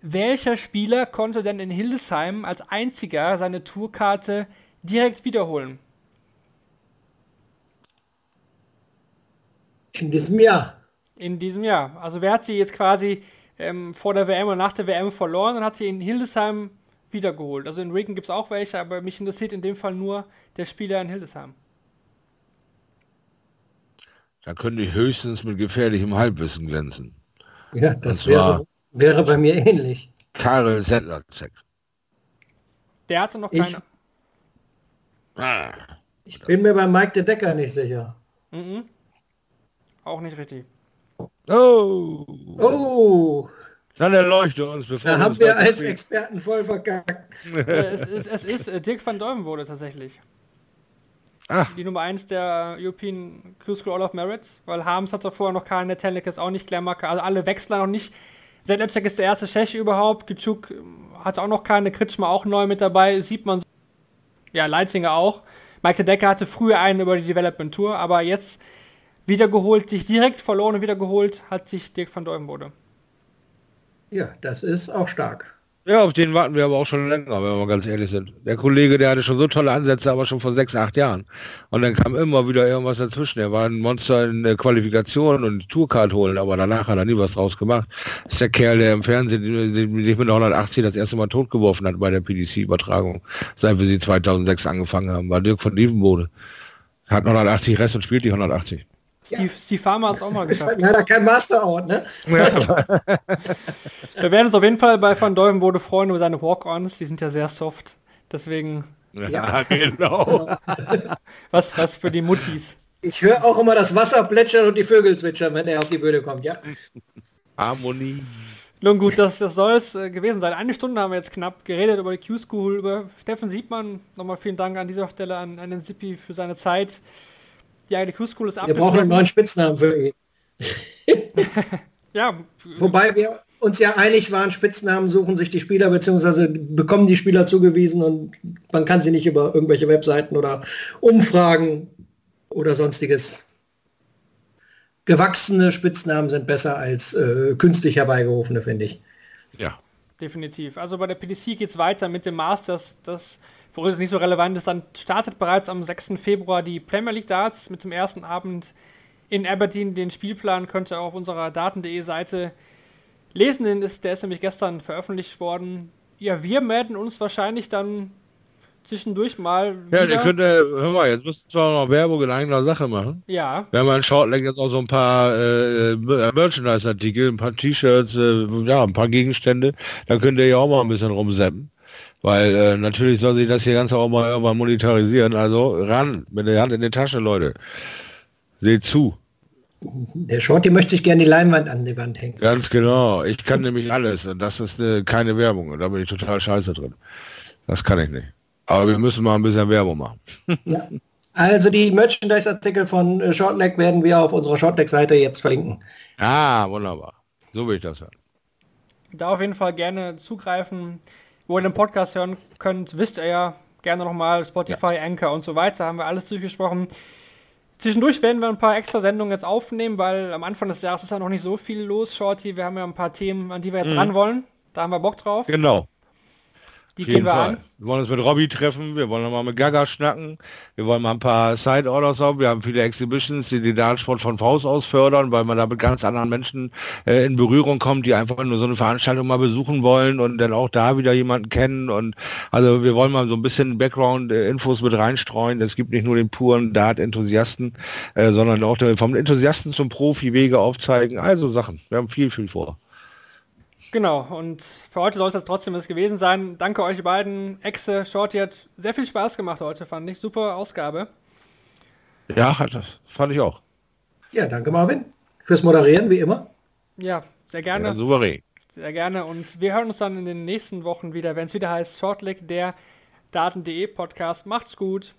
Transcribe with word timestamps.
Welcher 0.00 0.56
Spieler 0.56 1.06
konnte 1.06 1.42
denn 1.42 1.60
in 1.60 1.70
Hildesheim 1.70 2.44
als 2.44 2.60
einziger 2.68 3.38
seine 3.38 3.64
Tourkarte 3.64 4.46
direkt 4.82 5.24
wiederholen? 5.24 5.78
In 9.92 10.10
diesem 10.10 10.40
Jahr. 10.40 10.80
In 11.16 11.38
diesem 11.38 11.62
Jahr. 11.62 11.96
Also 12.00 12.20
wer 12.20 12.32
hat 12.32 12.44
sie 12.44 12.58
jetzt 12.58 12.72
quasi 12.72 13.22
ähm, 13.58 13.94
vor 13.94 14.14
der 14.14 14.26
WM 14.26 14.48
und 14.48 14.58
nach 14.58 14.72
der 14.72 14.86
WM 14.86 15.12
verloren 15.12 15.56
und 15.56 15.64
hat 15.64 15.76
sie 15.76 15.86
in 15.86 16.00
Hildesheim 16.00 16.70
wiedergeholt? 17.10 17.66
Also 17.66 17.80
in 17.80 17.92
Regan 17.92 18.14
gibt 18.14 18.26
es 18.26 18.30
auch 18.30 18.50
welche, 18.50 18.80
aber 18.80 19.00
mich 19.00 19.20
interessiert 19.20 19.52
in 19.52 19.62
dem 19.62 19.76
Fall 19.76 19.94
nur 19.94 20.26
der 20.56 20.64
Spieler 20.64 21.00
in 21.00 21.08
Hildesheim. 21.08 21.54
Da 24.44 24.52
könnte 24.52 24.82
ich 24.82 24.92
höchstens 24.92 25.42
mit 25.42 25.58
gefährlichem 25.58 26.14
Halbwissen 26.14 26.66
glänzen. 26.66 27.14
Ja, 27.72 27.94
das 27.94 28.26
wäre, 28.26 28.64
wäre 28.92 29.24
bei 29.24 29.36
mir 29.36 29.54
ähnlich. 29.66 30.10
Karel 30.34 30.82
Sedlacek. 30.82 31.52
Der 33.08 33.22
hatte 33.22 33.38
noch 33.38 33.50
keine. 33.50 33.68
Ich, 35.36 35.42
ah. 35.42 35.72
ich 36.24 36.40
bin 36.40 36.62
mir 36.62 36.74
bei 36.74 36.86
Mike 36.86 37.12
de 37.12 37.22
Decker 37.22 37.54
nicht 37.54 37.72
sicher. 37.72 38.14
Mhm. 38.50 38.84
Auch 40.04 40.20
nicht 40.20 40.36
richtig. 40.36 40.66
Oh! 41.48 42.26
Oh! 42.58 43.48
Dann 43.96 44.12
erleuchte 44.12 44.68
uns, 44.68 44.86
bevor 44.86 45.10
Da 45.10 45.18
haben 45.18 45.32
uns 45.32 45.40
wir 45.40 45.56
als. 45.56 45.80
Experten 45.80 46.40
voll 46.40 46.64
verkackt. 46.64 47.34
Äh, 47.54 47.92
es, 47.92 48.02
ist, 48.04 48.26
es 48.26 48.44
ist 48.44 48.68
äh, 48.68 48.80
Dirk 48.80 49.04
van 49.04 49.18
Deuvenbode 49.18 49.64
tatsächlich. 49.64 50.20
Ah. 51.48 51.66
Die 51.76 51.84
Nummer 51.84 52.00
1 52.00 52.26
der 52.26 52.76
European 52.78 53.54
Crew 53.58 53.74
School 53.74 53.92
All 53.92 54.02
of 54.02 54.14
Merits, 54.14 54.62
weil 54.64 54.84
Harms 54.84 55.12
hat 55.12 55.22
vorher 55.22 55.52
noch 55.52 55.64
keinen, 55.64 55.88
der 55.88 55.98
Telek 55.98 56.26
ist 56.26 56.38
auch 56.38 56.50
nicht 56.50 56.66
Klärmarke, 56.66 57.08
also 57.08 57.22
alle 57.22 57.44
Wechsler 57.44 57.78
noch 57.78 57.86
nicht. 57.86 58.14
Sedlacek 58.64 59.04
ist 59.04 59.18
der 59.18 59.26
erste 59.26 59.46
Tscheche 59.46 59.76
überhaupt, 59.76 60.26
Gitschuk 60.26 60.70
ähm, 60.70 61.10
hat 61.22 61.38
auch 61.38 61.46
noch 61.46 61.62
keine, 61.62 61.90
Kritschmer 61.90 62.28
auch 62.28 62.46
neu 62.46 62.66
mit 62.66 62.80
dabei, 62.80 63.20
sieht 63.20 63.44
man 63.44 63.60
so. 63.60 63.66
Ja, 64.52 64.66
Leitzinger 64.66 65.12
auch. 65.12 65.42
Mike 65.82 65.96
de 65.96 66.06
Decker 66.06 66.28
hatte 66.28 66.46
früher 66.46 66.80
einen 66.80 67.00
über 67.00 67.16
die 67.16 67.26
Development 67.26 67.74
Tour, 67.74 67.98
aber 67.98 68.22
jetzt 68.22 68.62
wiedergeholt, 69.26 69.90
sich 69.90 70.06
direkt 70.06 70.40
verloren 70.40 70.76
und 70.76 70.80
wiedergeholt, 70.80 71.42
hat 71.50 71.68
sich 71.68 71.92
Dirk 71.92 72.14
van 72.14 72.24
Deuvenbode. 72.24 72.72
Ja, 74.10 74.30
das 74.40 74.62
ist 74.62 74.88
auch 74.88 75.08
stark. 75.08 75.53
Ja, 75.86 76.02
auf 76.02 76.14
den 76.14 76.32
warten 76.32 76.54
wir 76.54 76.64
aber 76.64 76.76
auch 76.76 76.86
schon 76.86 77.10
länger, 77.10 77.26
wenn 77.26 77.42
wir 77.42 77.56
mal 77.58 77.66
ganz 77.66 77.84
ehrlich 77.86 78.10
sind. 78.10 78.32
Der 78.46 78.56
Kollege, 78.56 78.96
der 78.96 79.10
hatte 79.10 79.22
schon 79.22 79.38
so 79.38 79.46
tolle 79.46 79.70
Ansätze, 79.70 80.10
aber 80.10 80.24
schon 80.24 80.40
vor 80.40 80.54
sechs, 80.54 80.74
acht 80.74 80.96
Jahren. 80.96 81.26
Und 81.68 81.82
dann 81.82 81.94
kam 81.94 82.16
immer 82.16 82.48
wieder 82.48 82.66
irgendwas 82.66 82.96
dazwischen. 82.96 83.40
Er 83.40 83.52
war 83.52 83.66
ein 83.66 83.80
Monster 83.80 84.30
in 84.30 84.44
der 84.44 84.56
Qualifikation 84.56 85.44
und 85.44 85.68
Tourcard 85.68 86.14
holen, 86.14 86.38
aber 86.38 86.56
danach 86.56 86.88
hat 86.88 86.96
er 86.96 87.04
nie 87.04 87.18
was 87.18 87.32
draus 87.32 87.58
gemacht. 87.58 87.86
Das 88.24 88.32
ist 88.32 88.40
der 88.40 88.48
Kerl, 88.48 88.78
der 88.78 88.94
im 88.94 89.02
Fernsehen 89.02 89.42
sich 89.74 90.16
mit 90.16 90.26
der 90.26 90.34
180 90.34 90.84
das 90.84 90.96
erste 90.96 91.16
Mal 91.16 91.26
totgeworfen 91.26 91.86
hat 91.86 91.98
bei 91.98 92.08
der 92.08 92.22
PDC-Übertragung, 92.22 93.20
seit 93.56 93.78
wir 93.78 93.86
sie 93.86 93.98
2006 93.98 94.66
angefangen 94.66 95.10
haben, 95.10 95.28
war 95.28 95.42
Dirk 95.42 95.60
von 95.60 95.76
Dievenbode. 95.76 96.30
Hat 97.08 97.26
180 97.26 97.78
Rest 97.78 97.94
und 97.94 98.02
spielt 98.02 98.24
die 98.24 98.30
180. 98.30 98.86
Steve, 99.24 99.50
Steve 99.58 99.82
Farmer 99.82 100.10
hat 100.10 100.16
es 100.16 100.22
auch 100.22 100.30
mal 100.30 100.42
Ist 100.48 100.48
geschafft. 100.48 100.70
halt 100.70 100.80
leider 100.80 101.04
kein 101.04 101.24
Master-Out, 101.24 101.86
ne? 101.86 102.04
Wir 102.26 104.30
werden 104.30 104.46
uns 104.46 104.54
auf 104.54 104.62
jeden 104.62 104.78
Fall 104.78 104.98
bei 104.98 105.18
Van 105.20 105.34
Deuvenbode 105.34 105.80
freuen 105.80 106.10
über 106.10 106.18
seine 106.18 106.40
Walk-Ons, 106.40 106.98
die 106.98 107.06
sind 107.06 107.20
ja 107.20 107.30
sehr 107.30 107.48
soft. 107.48 107.94
Deswegen, 108.30 108.84
Ja, 109.12 109.62
genau. 109.68 110.56
was, 111.50 111.76
was 111.78 111.96
für 111.96 112.10
die 112.10 112.22
Muttis. 112.22 112.78
Ich 113.02 113.20
höre 113.22 113.44
auch 113.44 113.58
immer 113.58 113.74
das 113.74 113.94
Wasser 113.94 114.24
plätschern 114.24 114.66
und 114.68 114.76
die 114.76 114.84
Vögel 114.84 115.16
zwitschern, 115.18 115.54
wenn 115.54 115.68
er 115.68 115.80
auf 115.80 115.88
die 115.88 115.98
Bühne 115.98 116.22
kommt, 116.22 116.44
ja? 116.44 116.56
Harmonie. 117.56 118.22
Nun 118.80 118.98
gut, 118.98 119.18
das, 119.18 119.38
das 119.38 119.54
soll 119.54 119.72
es 119.72 119.94
äh, 119.94 120.10
gewesen 120.10 120.40
sein. 120.40 120.52
Eine 120.52 120.74
Stunde 120.74 121.00
haben 121.00 121.10
wir 121.12 121.16
jetzt 121.16 121.32
knapp 121.32 121.64
geredet 121.64 121.98
über 121.98 122.16
die 122.16 122.26
Q-School, 122.26 122.76
über 122.76 123.04
Steffen 123.20 123.48
Siebmann. 123.48 124.00
Nochmal 124.16 124.36
vielen 124.36 124.56
Dank 124.56 124.76
an 124.76 124.88
dieser 124.88 125.08
Stelle 125.08 125.36
an, 125.36 125.58
an 125.58 125.70
den 125.70 125.80
Sippi 125.80 126.16
für 126.16 126.34
seine 126.34 126.56
Zeit. 126.56 127.00
Die 127.90 128.12
Q-School 128.12 128.48
ist 128.48 128.56
Wir 128.56 128.74
brauchen 128.74 129.00
einen 129.00 129.08
neuen 129.08 129.26
Spitznamen 129.26 129.78
für 129.78 130.06
ihn. 130.06 130.12
Ja, 132.14 132.38
Wobei 132.78 133.12
wir 133.16 133.40
uns 133.58 133.80
ja 133.80 133.96
einig 133.96 134.30
waren, 134.30 134.52
Spitznamen 134.52 135.08
suchen 135.08 135.36
sich 135.36 135.50
die 135.50 135.58
Spieler 135.58 135.90
beziehungsweise 135.90 136.48
bekommen 136.48 137.08
die 137.08 137.16
Spieler 137.16 137.44
zugewiesen 137.44 138.02
und 138.04 138.32
man 138.72 138.84
kann 138.84 139.02
sie 139.02 139.10
nicht 139.10 139.26
über 139.26 139.52
irgendwelche 139.52 139.88
Webseiten 139.88 140.36
oder 140.36 140.62
Umfragen 141.00 141.88
oder 142.50 142.76
sonstiges. 142.76 143.44
Gewachsene 145.06 145.72
Spitznamen 145.72 146.30
sind 146.30 146.46
besser 146.46 146.78
als 146.78 147.14
äh, 147.14 147.56
künstlich 147.56 147.96
herbeigerufene, 147.96 148.62
finde 148.62 148.84
ich. 148.84 149.02
Ja. 149.58 149.78
definitiv. 150.20 150.78
Also 150.78 150.96
bei 150.96 151.08
der 151.08 151.16
PDC 151.16 151.58
geht 151.58 151.70
es 151.70 151.78
weiter 151.78 152.08
mit 152.08 152.26
dem 152.26 152.36
Masters, 152.36 152.98
das 153.02 153.40
für 153.74 153.80
uns 153.80 153.98
nicht 153.98 154.10
so 154.10 154.18
relevant 154.18 154.56
ist. 154.56 154.68
Dann 154.68 154.82
startet 154.96 155.38
bereits 155.38 155.68
am 155.68 155.82
6. 155.82 156.12
Februar 156.16 156.62
die 156.62 156.78
Premier 156.78 157.10
League 157.12 157.26
Darts 157.26 157.68
mit 157.70 157.82
dem 157.82 157.90
ersten 157.92 158.22
Abend 158.24 158.72
in 159.28 159.46
Aberdeen. 159.46 159.94
Den 159.96 160.10
Spielplan 160.12 160.68
könnt 160.68 160.92
ihr 160.92 161.00
auf 161.00 161.12
unserer 161.14 161.50
daten.de 161.50 162.00
Seite 162.02 162.52
lesen. 163.32 163.64
Den 163.66 163.82
ist, 163.82 164.04
der 164.04 164.12
ist 164.12 164.22
nämlich 164.22 164.40
gestern 164.40 164.80
veröffentlicht 164.80 165.40
worden. 165.40 165.90
Ja, 166.20 166.42
wir 166.44 166.60
melden 166.60 166.94
uns 166.96 167.20
wahrscheinlich 167.20 167.68
dann 167.68 168.12
zwischendurch 168.84 169.38
mal 169.38 169.68
Ja, 169.90 170.02
wieder. 170.02 170.06
der 170.06 170.18
könnte, 170.18 170.42
hör 170.76 170.92
mal, 170.92 171.08
jetzt 171.08 171.24
müssen 171.24 171.42
wir 171.50 171.60
noch 171.72 171.88
Werbung 171.88 172.22
in 172.22 172.30
eigener 172.30 172.62
Sache 172.62 172.86
machen. 172.86 173.22
ja, 173.26 173.66
Wir 173.72 173.80
haben 173.80 173.88
in 173.96 174.02
Shortleg 174.04 174.44
jetzt 174.44 174.58
auch 174.58 174.68
so 174.70 174.78
ein 174.78 174.86
paar 174.86 175.34
äh, 175.36 175.96
Merchandise-Artikel, 175.96 177.28
ein 177.28 177.36
paar 177.38 177.56
T-Shirts, 177.56 178.14
äh, 178.14 178.44
ja, 178.66 178.84
ein 178.84 178.92
paar 178.92 179.08
Gegenstände. 179.08 179.72
Da 180.06 180.18
könnt 180.18 180.38
ihr 180.38 180.46
ja 180.48 180.58
auch 180.58 180.68
mal 180.68 180.82
ein 180.82 180.88
bisschen 180.88 181.10
rumseppen. 181.10 181.70
Weil 182.24 182.54
äh, 182.54 182.76
natürlich 182.78 183.20
soll 183.20 183.34
sich 183.36 183.46
das 183.48 183.64
hier 183.64 183.74
Ganze 183.74 183.98
auch 183.98 184.08
mal 184.08 184.30
irgendwann 184.30 184.56
monetarisieren. 184.56 185.34
Also 185.34 185.84
ran, 185.84 186.26
mit 186.30 186.46
der 186.46 186.62
Hand 186.62 186.72
in 186.72 186.80
die 186.80 186.88
Tasche, 186.90 187.18
Leute. 187.18 187.52
Seht 188.62 188.84
zu. 188.84 189.18
Der 189.82 190.40
Shorty 190.40 190.70
möchte 190.70 190.92
sich 190.92 191.02
gerne 191.04 191.24
die 191.24 191.28
Leinwand 191.28 191.68
an 191.68 191.84
die 191.84 191.94
Wand 191.98 192.20
hängen. 192.22 192.38
Ganz 192.38 192.70
genau. 192.70 193.22
Ich 193.24 193.44
kann 193.44 193.60
nämlich 193.60 193.92
alles. 193.92 194.24
Und 194.26 194.38
das 194.38 194.58
ist 194.58 194.80
äh, 194.80 195.02
keine 195.04 195.36
Werbung. 195.36 195.68
Und 195.68 195.80
da 195.80 195.88
bin 195.88 196.02
ich 196.02 196.08
total 196.08 196.40
scheiße 196.40 196.72
drin. 196.72 196.94
Das 197.66 197.84
kann 197.84 197.98
ich 197.98 198.08
nicht. 198.08 198.26
Aber 198.66 198.88
wir 198.88 198.98
müssen 198.98 199.22
mal 199.22 199.34
ein 199.34 199.42
bisschen 199.42 199.68
Werbung 199.68 199.98
machen. 199.98 200.20
Ja. 200.64 200.88
Also 201.34 201.68
die 201.68 201.90
Merchandise-Artikel 201.90 202.86
von 202.86 203.20
äh, 203.20 203.34
Shortleg 203.34 203.76
werden 203.76 204.02
wir 204.04 204.20
auf 204.20 204.32
unserer 204.32 204.56
Shortleg-Seite 204.56 205.16
jetzt 205.16 205.40
verlinken. 205.40 205.82
Ah, 206.16 206.68
wunderbar. 206.70 207.14
So 207.52 207.66
will 207.68 207.76
ich 207.76 207.82
das 207.82 208.00
hören. 208.00 208.12
da 209.12 209.30
auf 209.30 209.40
jeden 209.40 209.54
Fall 209.54 209.74
gerne 209.74 210.16
zugreifen. 210.16 211.00
Wo 211.46 211.58
ihr 211.58 211.62
den 211.62 211.74
Podcast 211.74 212.14
hören 212.14 212.38
könnt, 212.58 212.96
wisst 212.96 213.18
ihr 213.18 213.26
ja 213.26 213.54
gerne 213.82 214.04
nochmal 214.04 214.44
Spotify, 214.44 214.98
Anchor 214.98 215.32
und 215.32 215.44
so 215.44 215.54
weiter. 215.54 215.84
Haben 215.84 215.98
wir 215.98 216.06
alles 216.06 216.28
durchgesprochen. 216.28 216.88
Zwischendurch 217.78 218.22
werden 218.22 218.40
wir 218.40 218.48
ein 218.48 218.58
paar 218.58 218.76
extra 218.76 219.00
Sendungen 219.00 219.30
jetzt 219.30 219.44
aufnehmen, 219.44 219.98
weil 219.98 220.32
am 220.32 220.42
Anfang 220.42 220.68
des 220.68 220.80
Jahres 220.80 221.02
ist 221.02 221.10
ja 221.10 221.18
noch 221.18 221.28
nicht 221.28 221.42
so 221.42 221.58
viel 221.58 221.82
los, 221.82 222.16
Shorty. 222.16 222.56
Wir 222.56 222.64
haben 222.64 222.78
ja 222.78 222.84
ein 222.84 222.94
paar 222.94 223.12
Themen, 223.12 223.52
an 223.52 223.60
die 223.60 223.72
wir 223.72 223.84
jetzt 223.84 223.94
ran 223.94 224.14
wollen. 224.14 224.44
Da 224.72 224.82
haben 224.82 224.90
wir 224.90 225.00
Bock 225.00 225.18
drauf. 225.18 225.46
Genau. 225.46 225.86
Die 226.96 227.04
gehen 227.04 227.24
wir 227.24 227.32
Fall. 227.32 227.48
an. 227.50 227.58
Wir 227.78 227.88
wollen 227.88 228.00
uns 228.02 228.08
mit 228.08 228.20
Robby 228.20 228.46
treffen, 228.46 228.94
wir 228.94 229.08
wollen 229.08 229.24
noch 229.24 229.32
mal 229.32 229.42
mit 229.42 229.56
Gaga 229.56 229.84
schnacken, 229.84 230.38
wir 230.76 230.86
wollen 230.86 231.02
mal 231.02 231.10
ein 231.10 231.18
paar 231.18 231.56
Side-Orders 231.56 232.20
haben, 232.20 232.38
wir 232.38 232.48
haben 232.48 232.62
viele 232.62 232.82
Exhibitions, 232.82 233.48
die 233.48 233.60
den 233.60 233.74
Dartsport 233.74 234.22
von 234.22 234.38
Faust 234.38 234.64
aus 234.64 234.86
fördern, 234.86 235.32
weil 235.32 235.42
man 235.42 235.56
da 235.56 235.66
mit 235.66 235.80
ganz 235.80 236.04
anderen 236.04 236.28
Menschen 236.28 236.70
äh, 237.04 237.26
in 237.26 237.34
Berührung 237.34 237.80
kommt, 237.80 238.06
die 238.06 238.14
einfach 238.14 238.42
nur 238.44 238.58
so 238.58 238.64
eine 238.64 238.76
Veranstaltung 238.76 239.26
mal 239.26 239.38
besuchen 239.38 239.82
wollen 239.82 240.20
und 240.20 240.38
dann 240.38 240.52
auch 240.52 240.68
da 240.68 240.96
wieder 240.96 241.12
jemanden 241.12 241.48
kennen 241.48 241.90
und 241.90 242.14
also 242.52 242.84
wir 242.84 242.94
wollen 242.94 243.10
mal 243.10 243.26
so 243.26 243.34
ein 243.34 243.42
bisschen 243.42 243.76
Background-Infos 243.76 244.80
mit 244.80 244.92
reinstreuen. 244.92 245.60
Es 245.60 245.74
gibt 245.74 245.90
nicht 245.90 246.04
nur 246.04 246.14
den 246.14 246.28
puren 246.28 246.72
Dart-Enthusiasten, 246.72 247.72
äh, 248.14 248.30
sondern 248.30 248.62
auch 248.62 248.78
vom 248.96 249.16
Enthusiasten 249.16 249.72
zum 249.72 249.88
Profi 249.88 250.32
Wege 250.32 250.60
aufzeigen, 250.60 251.18
also 251.18 251.50
Sachen. 251.50 251.80
Wir 251.88 251.98
haben 251.98 252.08
viel, 252.08 252.30
viel 252.30 252.46
vor. 252.46 252.78
Genau, 253.94 254.26
und 254.28 254.60
für 254.60 255.02
heute 255.02 255.18
soll 255.18 255.28
es 255.28 255.34
jetzt 255.34 255.44
trotzdem 255.44 255.72
das 255.72 255.86
gewesen 255.86 256.18
sein. 256.18 256.58
Danke 256.58 256.82
euch 256.82 257.04
beiden. 257.04 257.62
Exe, 257.62 258.04
Shorty 258.04 258.38
hat 258.38 258.68
sehr 258.76 258.92
viel 258.92 259.06
Spaß 259.06 259.36
gemacht 259.36 259.60
heute, 259.60 259.86
fand 259.86 260.10
ich. 260.10 260.18
Super 260.18 260.56
Ausgabe. 260.56 261.06
Ja, 262.34 262.58
hat 262.58 262.74
das 262.74 262.98
fand 263.06 263.32
ich 263.32 263.38
auch. 263.38 263.60
Ja, 264.32 264.48
danke 264.48 264.72
Marvin 264.72 265.04
fürs 265.44 265.62
Moderieren, 265.62 266.10
wie 266.10 266.18
immer. 266.18 266.50
Ja, 266.96 267.22
sehr 267.46 267.62
gerne. 267.62 267.86
Ja, 267.86 267.94
souverän. 267.94 268.42
Sehr 268.74 268.92
gerne. 268.92 269.26
Und 269.26 269.60
wir 269.60 269.72
hören 269.72 269.86
uns 269.86 269.98
dann 269.98 270.18
in 270.18 270.24
den 270.24 270.44
nächsten 270.44 270.82
Wochen 270.82 271.14
wieder, 271.14 271.36
wenn 271.36 271.46
es 271.46 271.54
wieder 271.54 271.70
heißt 271.70 272.00
Shortleg, 272.00 272.48
der 272.48 272.74
Daten.de 273.30 273.86
Podcast. 273.86 274.44
Macht's 274.44 274.76
gut. 274.76 275.14